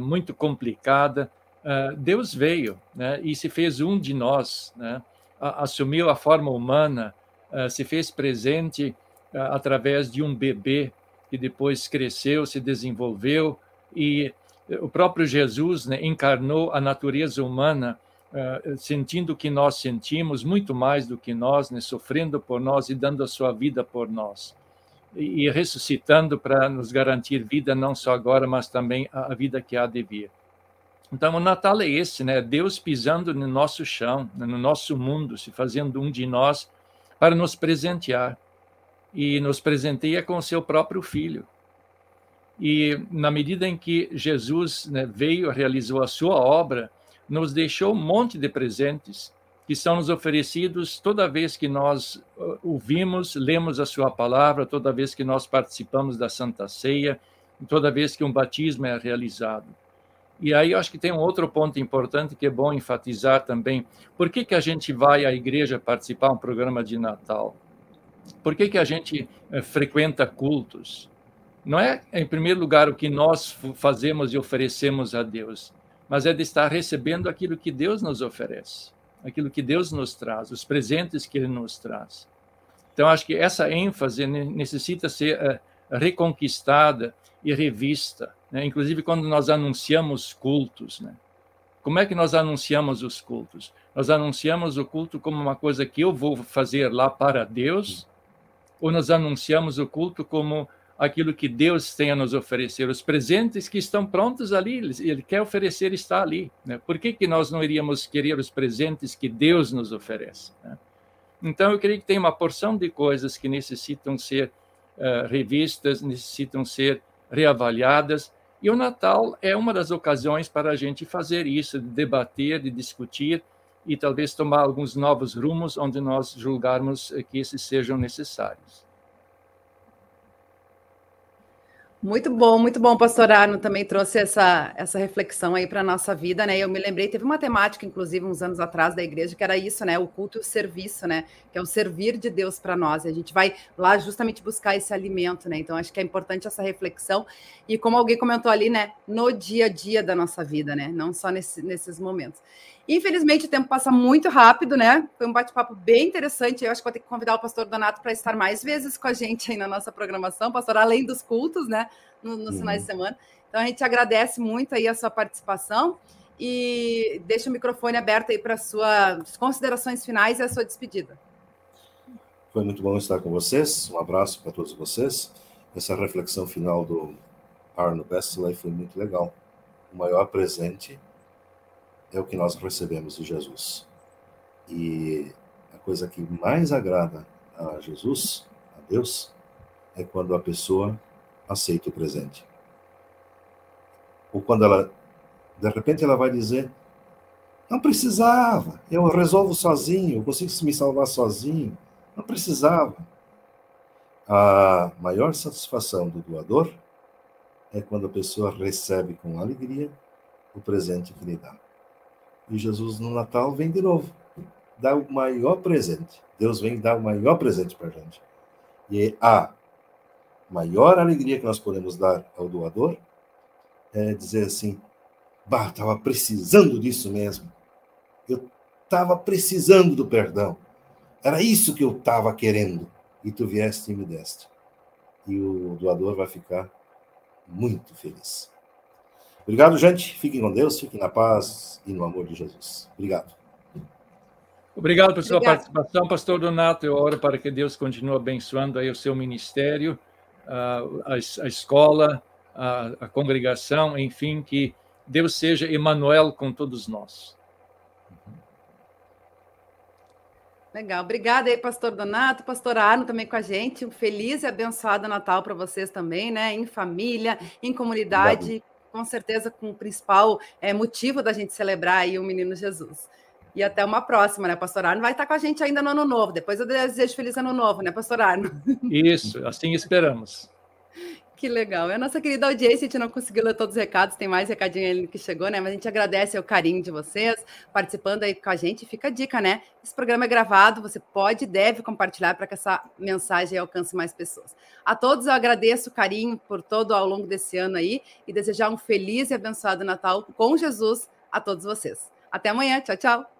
muito 0.00 0.34
complicada, 0.34 1.30
ah, 1.66 1.92
Deus 1.96 2.32
veio 2.32 2.80
né, 2.94 3.20
e 3.24 3.34
se 3.34 3.48
fez 3.48 3.80
um 3.80 3.98
de 3.98 4.14
nós, 4.14 4.72
né, 4.76 5.02
assumiu 5.40 6.08
a 6.08 6.14
forma 6.14 6.48
humana, 6.48 7.12
uh, 7.52 7.68
se 7.68 7.82
fez 7.82 8.08
presente 8.08 8.94
através 9.34 10.10
de 10.10 10.22
um 10.22 10.32
bebê 10.32 10.92
que 11.28 11.36
depois 11.36 11.88
cresceu, 11.88 12.46
se 12.46 12.60
desenvolveu 12.60 13.58
e 13.94 14.32
o 14.80 14.88
próprio 14.88 15.26
Jesus 15.26 15.86
né, 15.86 15.98
encarnou 16.00 16.70
a 16.72 16.80
natureza 16.80 17.42
humana, 17.42 17.98
sentindo 18.78 19.32
o 19.32 19.36
que 19.36 19.50
nós 19.50 19.76
sentimos, 19.76 20.44
muito 20.44 20.74
mais 20.74 21.06
do 21.06 21.18
que 21.18 21.34
nós, 21.34 21.70
né, 21.70 21.80
sofrendo 21.80 22.40
por 22.40 22.60
nós 22.60 22.88
e 22.88 22.94
dando 22.94 23.22
a 23.22 23.28
sua 23.28 23.52
vida 23.52 23.82
por 23.82 24.08
nós. 24.08 24.54
E, 25.16 25.48
ressuscitando 25.50 26.38
para 26.38 26.68
nos 26.68 26.92
garantir 26.92 27.42
vida, 27.42 27.74
não 27.74 27.94
só 27.94 28.12
agora, 28.12 28.46
mas 28.46 28.68
também 28.68 29.08
a 29.10 29.34
vida 29.34 29.62
que 29.62 29.76
há 29.76 29.86
de 29.86 30.02
vir. 30.02 30.30
Então, 31.12 31.34
o 31.34 31.40
Natal 31.40 31.80
é 31.80 31.88
esse, 31.88 32.22
né? 32.22 32.42
Deus 32.42 32.78
pisando 32.78 33.32
no 33.32 33.46
nosso 33.46 33.84
chão, 33.84 34.30
no 34.36 34.58
nosso 34.58 34.96
mundo, 34.96 35.38
se 35.38 35.50
fazendo 35.50 36.00
um 36.00 36.10
de 36.10 36.26
nós 36.26 36.70
para 37.18 37.34
nos 37.34 37.54
presentear. 37.54 38.36
E 39.14 39.40
nos 39.40 39.60
presenteia 39.60 40.22
com 40.22 40.36
o 40.36 40.42
seu 40.42 40.60
próprio 40.60 41.00
filho. 41.00 41.46
E 42.60 43.00
na 43.10 43.30
medida 43.30 43.66
em 43.66 43.76
que 43.76 44.08
Jesus 44.12 44.86
né, 44.86 45.06
veio, 45.06 45.50
realizou 45.50 46.02
a 46.02 46.06
sua 46.06 46.34
obra, 46.34 46.90
nos 47.28 47.52
deixou 47.52 47.92
um 47.92 47.96
monte 47.96 48.38
de 48.38 48.48
presentes 48.48 49.32
que 49.66 49.74
são 49.74 49.96
nos 49.96 50.08
oferecidos 50.08 51.00
toda 51.00 51.28
vez 51.28 51.56
que 51.56 51.68
nós 51.68 52.16
uh, 52.36 52.58
ouvimos, 52.62 53.34
lemos 53.34 53.80
a 53.80 53.86
sua 53.86 54.10
palavra, 54.10 54.64
toda 54.64 54.92
vez 54.92 55.14
que 55.14 55.24
nós 55.24 55.46
participamos 55.46 56.16
da 56.16 56.28
Santa 56.28 56.68
Ceia, 56.68 57.20
toda 57.68 57.90
vez 57.90 58.16
que 58.16 58.22
um 58.22 58.32
batismo 58.32 58.86
é 58.86 58.96
realizado. 58.96 59.66
E 60.40 60.52
aí 60.52 60.72
eu 60.72 60.78
acho 60.78 60.90
que 60.90 60.98
tem 60.98 61.12
um 61.12 61.18
outro 61.18 61.48
ponto 61.48 61.78
importante 61.78 62.36
que 62.36 62.46
é 62.46 62.50
bom 62.50 62.72
enfatizar 62.72 63.44
também. 63.44 63.86
Por 64.16 64.28
que, 64.28 64.44
que 64.44 64.54
a 64.54 64.60
gente 64.60 64.92
vai 64.92 65.24
à 65.24 65.32
igreja 65.32 65.78
participar 65.78 66.30
um 66.30 66.36
programa 66.36 66.84
de 66.84 66.98
Natal? 66.98 67.56
Por 68.42 68.54
que, 68.54 68.68
que 68.68 68.78
a 68.78 68.84
gente 68.84 69.28
eh, 69.50 69.62
frequenta 69.62 70.26
cultos? 70.26 71.08
Não 71.64 71.80
é, 71.80 72.02
em 72.12 72.26
primeiro 72.26 72.60
lugar, 72.60 72.88
o 72.88 72.94
que 72.94 73.08
nós 73.08 73.58
fazemos 73.74 74.32
e 74.32 74.38
oferecemos 74.38 75.14
a 75.14 75.22
Deus, 75.22 75.72
mas 76.08 76.26
é 76.26 76.32
de 76.32 76.42
estar 76.42 76.68
recebendo 76.68 77.28
aquilo 77.28 77.56
que 77.56 77.72
Deus 77.72 78.02
nos 78.02 78.20
oferece, 78.22 78.92
aquilo 79.26 79.50
que 79.50 79.60
Deus 79.60 79.90
nos 79.90 80.14
traz, 80.14 80.52
os 80.52 80.64
presentes 80.64 81.26
que 81.26 81.36
Ele 81.36 81.48
nos 81.48 81.78
traz. 81.78 82.28
Então, 82.94 83.08
acho 83.08 83.26
que 83.26 83.34
essa 83.34 83.70
ênfase 83.70 84.26
necessita 84.26 85.08
ser 85.08 85.38
uh, 85.38 85.96
reconquistada 85.96 87.12
e 87.44 87.52
revista, 87.52 88.32
né? 88.50 88.64
inclusive 88.64 89.02
quando 89.02 89.28
nós 89.28 89.50
anunciamos 89.50 90.32
cultos. 90.32 91.00
Né? 91.00 91.14
Como 91.82 91.98
é 91.98 92.06
que 92.06 92.14
nós 92.14 92.34
anunciamos 92.34 93.02
os 93.02 93.20
cultos? 93.20 93.72
Nós 93.94 94.08
anunciamos 94.08 94.78
o 94.78 94.84
culto 94.84 95.18
como 95.18 95.42
uma 95.42 95.56
coisa 95.56 95.84
que 95.84 96.02
eu 96.02 96.12
vou 96.12 96.36
fazer 96.36 96.92
lá 96.92 97.10
para 97.10 97.44
Deus, 97.44 98.06
ou 98.80 98.92
nós 98.92 99.10
anunciamos 99.10 99.78
o 99.78 99.86
culto 99.86 100.24
como 100.24 100.68
aquilo 100.98 101.34
que 101.34 101.48
Deus 101.48 101.94
tem 101.94 102.10
a 102.10 102.16
nos 102.16 102.32
oferecer, 102.32 102.88
os 102.88 103.02
presentes 103.02 103.68
que 103.68 103.78
estão 103.78 104.06
prontos 104.06 104.52
ali, 104.52 104.78
Ele 105.00 105.22
quer 105.22 105.42
oferecer 105.42 105.92
está 105.92 106.22
ali. 106.22 106.50
Né? 106.64 106.80
Por 106.86 106.98
que, 106.98 107.12
que 107.12 107.26
nós 107.26 107.50
não 107.50 107.62
iríamos 107.62 108.06
querer 108.06 108.38
os 108.38 108.50
presentes 108.50 109.14
que 109.14 109.28
Deus 109.28 109.72
nos 109.72 109.92
oferece? 109.92 110.52
Né? 110.64 110.78
Então, 111.42 111.70
eu 111.72 111.78
creio 111.78 112.00
que 112.00 112.06
tem 112.06 112.18
uma 112.18 112.32
porção 112.32 112.76
de 112.76 112.88
coisas 112.88 113.36
que 113.36 113.48
necessitam 113.48 114.16
ser 114.16 114.50
uh, 114.96 115.26
revistas, 115.28 116.00
necessitam 116.00 116.64
ser 116.64 117.02
reavaliadas, 117.30 118.32
e 118.62 118.70
o 118.70 118.76
Natal 118.76 119.36
é 119.42 119.54
uma 119.54 119.74
das 119.74 119.90
ocasiões 119.90 120.48
para 120.48 120.70
a 120.70 120.76
gente 120.76 121.04
fazer 121.04 121.46
isso, 121.46 121.78
de 121.78 121.88
debater, 121.88 122.60
de 122.60 122.70
discutir 122.70 123.44
e 123.86 123.96
talvez 123.96 124.34
tomar 124.34 124.60
alguns 124.60 124.96
novos 124.96 125.34
rumos 125.34 125.76
onde 125.76 126.00
nós 126.00 126.32
julgarmos 126.32 127.12
que 127.30 127.38
esses 127.38 127.62
sejam 127.62 127.98
necessários. 127.98 128.85
Muito 132.06 132.30
bom, 132.30 132.56
muito 132.56 132.78
bom, 132.78 132.96
pastor 132.96 133.32
Arno 133.32 133.58
também 133.58 133.84
trouxe 133.84 134.20
essa, 134.20 134.72
essa 134.76 134.96
reflexão 134.96 135.56
aí 135.56 135.66
para 135.66 135.80
a 135.80 135.82
nossa 135.82 136.14
vida, 136.14 136.46
né? 136.46 136.56
Eu 136.56 136.68
me 136.68 136.78
lembrei, 136.78 137.08
teve 137.08 137.24
uma 137.24 137.36
temática, 137.36 137.84
inclusive, 137.84 138.24
uns 138.24 138.40
anos 138.42 138.60
atrás 138.60 138.94
da 138.94 139.02
igreja, 139.02 139.34
que 139.34 139.42
era 139.42 139.56
isso, 139.56 139.84
né? 139.84 139.98
O 139.98 140.06
culto 140.06 140.38
e 140.38 140.40
o 140.40 140.44
serviço, 140.44 141.04
né? 141.08 141.24
Que 141.50 141.58
é 141.58 141.60
o 141.60 141.66
servir 141.66 142.16
de 142.16 142.30
Deus 142.30 142.60
para 142.60 142.76
nós. 142.76 143.04
E 143.04 143.08
a 143.08 143.12
gente 143.12 143.34
vai 143.34 143.56
lá 143.76 143.98
justamente 143.98 144.40
buscar 144.40 144.76
esse 144.76 144.94
alimento, 144.94 145.48
né? 145.48 145.58
Então, 145.58 145.76
acho 145.76 145.92
que 145.92 145.98
é 145.98 146.02
importante 146.04 146.46
essa 146.46 146.62
reflexão. 146.62 147.26
E 147.68 147.76
como 147.76 147.96
alguém 147.96 148.16
comentou 148.16 148.52
ali, 148.52 148.70
né? 148.70 148.92
No 149.08 149.32
dia 149.32 149.64
a 149.66 149.68
dia 149.68 150.00
da 150.00 150.14
nossa 150.14 150.44
vida, 150.44 150.76
né? 150.76 150.86
Não 150.86 151.12
só 151.12 151.30
nesse, 151.30 151.60
nesses 151.60 151.98
momentos. 151.98 152.40
Infelizmente, 152.88 153.46
o 153.46 153.48
tempo 153.48 153.68
passa 153.68 153.90
muito 153.90 154.28
rápido, 154.28 154.76
né? 154.76 155.08
Foi 155.18 155.26
um 155.26 155.32
bate-papo 155.32 155.74
bem 155.74 156.06
interessante. 156.06 156.64
Eu 156.64 156.70
acho 156.70 156.80
que 156.80 156.84
vou 156.84 156.92
ter 156.92 157.00
que 157.00 157.08
convidar 157.08 157.34
o 157.34 157.38
pastor 157.38 157.64
Donato 157.64 158.00
para 158.00 158.12
estar 158.12 158.36
mais 158.36 158.62
vezes 158.62 158.96
com 158.96 159.08
a 159.08 159.12
gente 159.12 159.50
aí 159.50 159.56
na 159.56 159.66
nossa 159.66 159.90
programação, 159.90 160.52
pastor, 160.52 160.76
além 160.76 161.04
dos 161.04 161.20
cultos, 161.20 161.66
né? 161.66 161.90
Nos, 162.22 162.38
nos 162.38 162.50
uhum. 162.50 162.58
finais 162.60 162.82
de 162.82 162.86
semana. 162.86 163.18
Então, 163.48 163.60
a 163.60 163.66
gente 163.66 163.82
agradece 163.82 164.40
muito 164.40 164.74
aí 164.74 164.86
a 164.86 164.94
sua 164.94 165.10
participação 165.10 165.98
e 166.38 167.20
deixa 167.26 167.50
o 167.50 167.52
microfone 167.52 167.96
aberto 167.96 168.30
aí 168.30 168.38
para 168.38 168.56
suas 168.56 169.36
considerações 169.36 170.04
finais 170.04 170.38
e 170.38 170.42
a 170.42 170.48
sua 170.48 170.64
despedida. 170.64 171.18
Foi 172.52 172.64
muito 172.64 172.82
bom 172.82 172.96
estar 172.96 173.20
com 173.20 173.30
vocês. 173.30 173.90
Um 173.90 173.98
abraço 173.98 174.40
para 174.42 174.52
todos 174.52 174.72
vocês. 174.72 175.32
Essa 175.74 175.94
reflexão 175.94 176.46
final 176.46 176.84
do 176.84 177.14
Arno 177.76 178.04
Bestley 178.04 178.54
foi 178.54 178.70
muito 178.70 178.98
legal. 178.98 179.34
O 179.92 179.96
maior 179.96 180.26
presente 180.26 180.98
é 182.12 182.20
o 182.20 182.24
que 182.24 182.36
nós 182.36 182.54
recebemos 182.54 183.16
de 183.16 183.24
Jesus. 183.24 183.86
E 184.68 185.32
a 185.74 185.78
coisa 185.78 186.08
que 186.08 186.20
mais 186.40 186.72
agrada 186.72 187.26
a 187.56 187.80
Jesus, 187.80 188.46
a 188.76 188.80
Deus, 188.88 189.32
é 189.96 190.04
quando 190.04 190.34
a 190.34 190.40
pessoa 190.40 190.98
aceita 191.48 191.88
o 191.88 191.92
presente. 191.92 192.44
Ou 194.32 194.40
quando 194.40 194.64
ela, 194.64 194.90
de 195.58 195.68
repente, 195.70 196.04
ela 196.04 196.16
vai 196.16 196.30
dizer: 196.30 196.70
Não 197.70 197.80
precisava, 197.80 198.80
eu 198.90 199.04
resolvo 199.06 199.54
sozinho, 199.54 200.18
eu 200.18 200.24
consigo 200.24 200.50
me 200.64 200.74
salvar 200.74 201.06
sozinho, 201.06 201.76
não 202.16 202.24
precisava. 202.24 202.96
A 204.28 204.90
maior 205.00 205.32
satisfação 205.34 206.08
do 206.08 206.18
doador 206.18 206.72
é 207.72 207.80
quando 207.80 208.06
a 208.06 208.10
pessoa 208.10 208.50
recebe 208.50 209.14
com 209.14 209.38
alegria 209.38 209.88
o 210.54 210.60
presente 210.60 211.12
que 211.12 211.24
lhe 211.24 211.36
dá. 211.36 211.54
E 212.50 212.58
Jesus 212.58 213.00
no 213.00 213.10
Natal 213.10 213.52
vem 213.52 213.70
de 213.70 213.82
novo, 213.82 214.12
dá 214.78 214.94
o 214.94 215.10
maior 215.12 215.56
presente. 215.56 216.22
Deus 216.38 216.60
vem 216.60 216.78
dar 216.78 216.96
o 216.96 217.02
maior 217.02 217.36
presente 217.36 217.74
para 217.74 217.88
a 217.88 217.90
gente. 217.90 218.22
E 218.90 219.16
a 219.20 219.52
maior 220.50 220.98
alegria 220.98 221.38
que 221.38 221.44
nós 221.44 221.58
podemos 221.58 221.96
dar 221.96 222.24
ao 222.36 222.48
doador 222.48 222.96
é 223.92 224.14
dizer 224.14 224.46
assim: 224.46 224.80
Bah, 225.44 225.68
estava 225.68 225.98
precisando 225.98 226.78
disso 226.78 227.10
mesmo. 227.10 227.50
Eu 228.28 228.48
estava 228.84 229.16
precisando 229.16 229.96
do 229.96 230.06
perdão. 230.06 230.56
Era 231.22 231.42
isso 231.42 231.74
que 231.74 231.82
eu 231.82 231.96
estava 231.96 232.32
querendo. 232.34 232.90
E 233.24 233.32
tu 233.32 233.46
vieste 233.46 233.90
e 233.90 233.96
me 233.96 234.04
deste. 234.04 234.48
E 235.26 235.40
o 235.40 235.76
doador 235.80 236.14
vai 236.14 236.26
ficar 236.26 236.70
muito 237.48 237.94
feliz. 237.94 238.50
Obrigado, 239.46 239.78
gente. 239.78 240.18
Fiquem 240.18 240.40
com 240.40 240.52
Deus, 240.52 240.80
fiquem 240.80 240.98
na 240.98 241.08
paz 241.08 241.80
e 241.86 241.92
no 241.92 242.04
amor 242.04 242.26
de 242.26 242.34
Jesus. 242.34 242.90
Obrigado. 242.98 243.32
Obrigado 244.74 245.14
por 245.14 245.22
sua 245.22 245.36
Obrigado. 245.36 245.56
participação, 245.58 246.08
pastor 246.08 246.40
Donato. 246.40 246.84
Eu 246.84 246.96
oro 246.96 247.18
para 247.18 247.38
que 247.38 247.48
Deus 247.48 247.76
continue 247.76 248.16
abençoando 248.16 248.76
aí 248.76 248.90
o 248.90 248.94
seu 248.94 249.14
ministério, 249.14 249.96
a, 250.48 250.82
a 251.14 251.46
escola, 251.46 252.20
a, 252.52 252.92
a, 253.00 253.08
congregação, 253.08 253.96
enfim, 253.96 254.42
que 254.42 254.74
Deus 255.06 255.36
seja 255.36 255.72
Emmanuel 255.72 256.32
com 256.32 256.52
todos 256.52 256.88
nós. 256.88 257.36
Legal, 260.74 261.04
obrigada 261.04 261.48
aí, 261.48 261.56
pastor 261.56 261.92
Donato, 261.92 262.42
pastor 262.42 262.76
Arno 262.76 263.06
também 263.06 263.26
com 263.26 263.36
a 263.36 263.40
gente. 263.40 263.86
Um 263.86 263.92
feliz 263.92 264.42
e 264.42 264.46
abençoado 264.46 265.06
Natal 265.06 265.42
para 265.42 265.54
vocês 265.54 265.88
também, 265.88 266.32
né? 266.32 266.52
Em 266.52 266.66
família, 266.66 267.38
em 267.62 267.72
comunidade. 267.72 268.44
Obrigado 268.44 268.75
com 268.96 269.04
certeza 269.04 269.50
com 269.50 269.70
o 269.70 269.74
principal 269.74 270.40
é, 270.60 270.72
motivo 270.72 271.22
da 271.22 271.32
gente 271.32 271.52
celebrar 271.52 271.98
aí 271.98 272.18
o 272.18 272.22
Menino 272.22 272.56
Jesus. 272.56 273.08
E 273.54 273.62
até 273.62 273.84
uma 273.84 274.02
próxima, 274.02 274.48
né, 274.48 274.56
Pastor 274.56 274.84
Arno? 274.84 275.00
Vai 275.00 275.12
estar 275.12 275.26
com 275.26 275.32
a 275.32 275.38
gente 275.38 275.62
ainda 275.62 275.82
no 275.82 275.90
Ano 275.90 276.04
Novo. 276.04 276.32
Depois 276.32 276.60
eu 276.60 276.66
desejo 276.66 277.14
feliz 277.14 277.36
Ano 277.36 277.52
Novo, 277.52 277.82
né, 277.82 277.90
Pastor 277.90 278.20
Arno? 278.20 278.50
Isso, 278.90 279.46
assim 279.46 279.72
esperamos. 279.72 280.50
Que 281.36 281.50
legal. 281.50 281.90
É 281.90 281.96
a 281.96 281.98
nossa 281.98 282.18
querida 282.18 282.46
audiência, 282.46 282.78
a 282.78 282.80
gente 282.80 282.98
não 282.98 283.10
conseguiu 283.10 283.44
ler 283.44 283.52
todos 283.52 283.76
os 283.76 283.78
recados, 283.78 284.16
tem 284.16 284.26
mais 284.26 284.48
recadinho 284.48 284.86
aí 284.86 285.06
que 285.06 285.18
chegou, 285.18 285.50
né? 285.50 285.60
Mas 285.60 285.68
a 285.68 285.72
gente 285.72 285.86
agradece 285.86 286.38
o 286.38 286.42
carinho 286.42 286.82
de 286.82 286.90
vocês 286.90 287.36
participando 287.74 288.22
aí 288.22 288.34
com 288.34 288.48
a 288.48 288.56
gente. 288.56 288.86
Fica 288.86 289.08
a 289.08 289.10
dica, 289.10 289.38
né? 289.38 289.60
Esse 289.84 289.94
programa 289.94 290.24
é 290.24 290.28
gravado, 290.28 290.80
você 290.80 290.98
pode 290.98 291.44
e 291.44 291.46
deve 291.46 291.82
compartilhar 291.82 292.34
para 292.34 292.46
que 292.46 292.54
essa 292.54 292.82
mensagem 292.98 293.58
alcance 293.58 293.94
mais 293.94 294.14
pessoas. 294.14 294.56
A 294.82 294.96
todos 294.96 295.26
eu 295.26 295.32
agradeço 295.32 295.90
o 295.90 295.92
carinho 295.92 296.38
por 296.48 296.62
todo 296.62 296.94
ao 296.94 297.06
longo 297.06 297.26
desse 297.26 297.58
ano 297.58 297.76
aí 297.76 298.00
e 298.26 298.32
desejar 298.32 298.70
um 298.70 298.78
feliz 298.78 299.30
e 299.30 299.34
abençoado 299.34 299.84
Natal 299.84 300.22
com 300.22 300.56
Jesus 300.56 301.06
a 301.30 301.38
todos 301.38 301.64
vocês. 301.64 302.10
Até 302.32 302.48
amanhã. 302.48 302.80
Tchau, 302.80 302.96
tchau. 302.96 303.35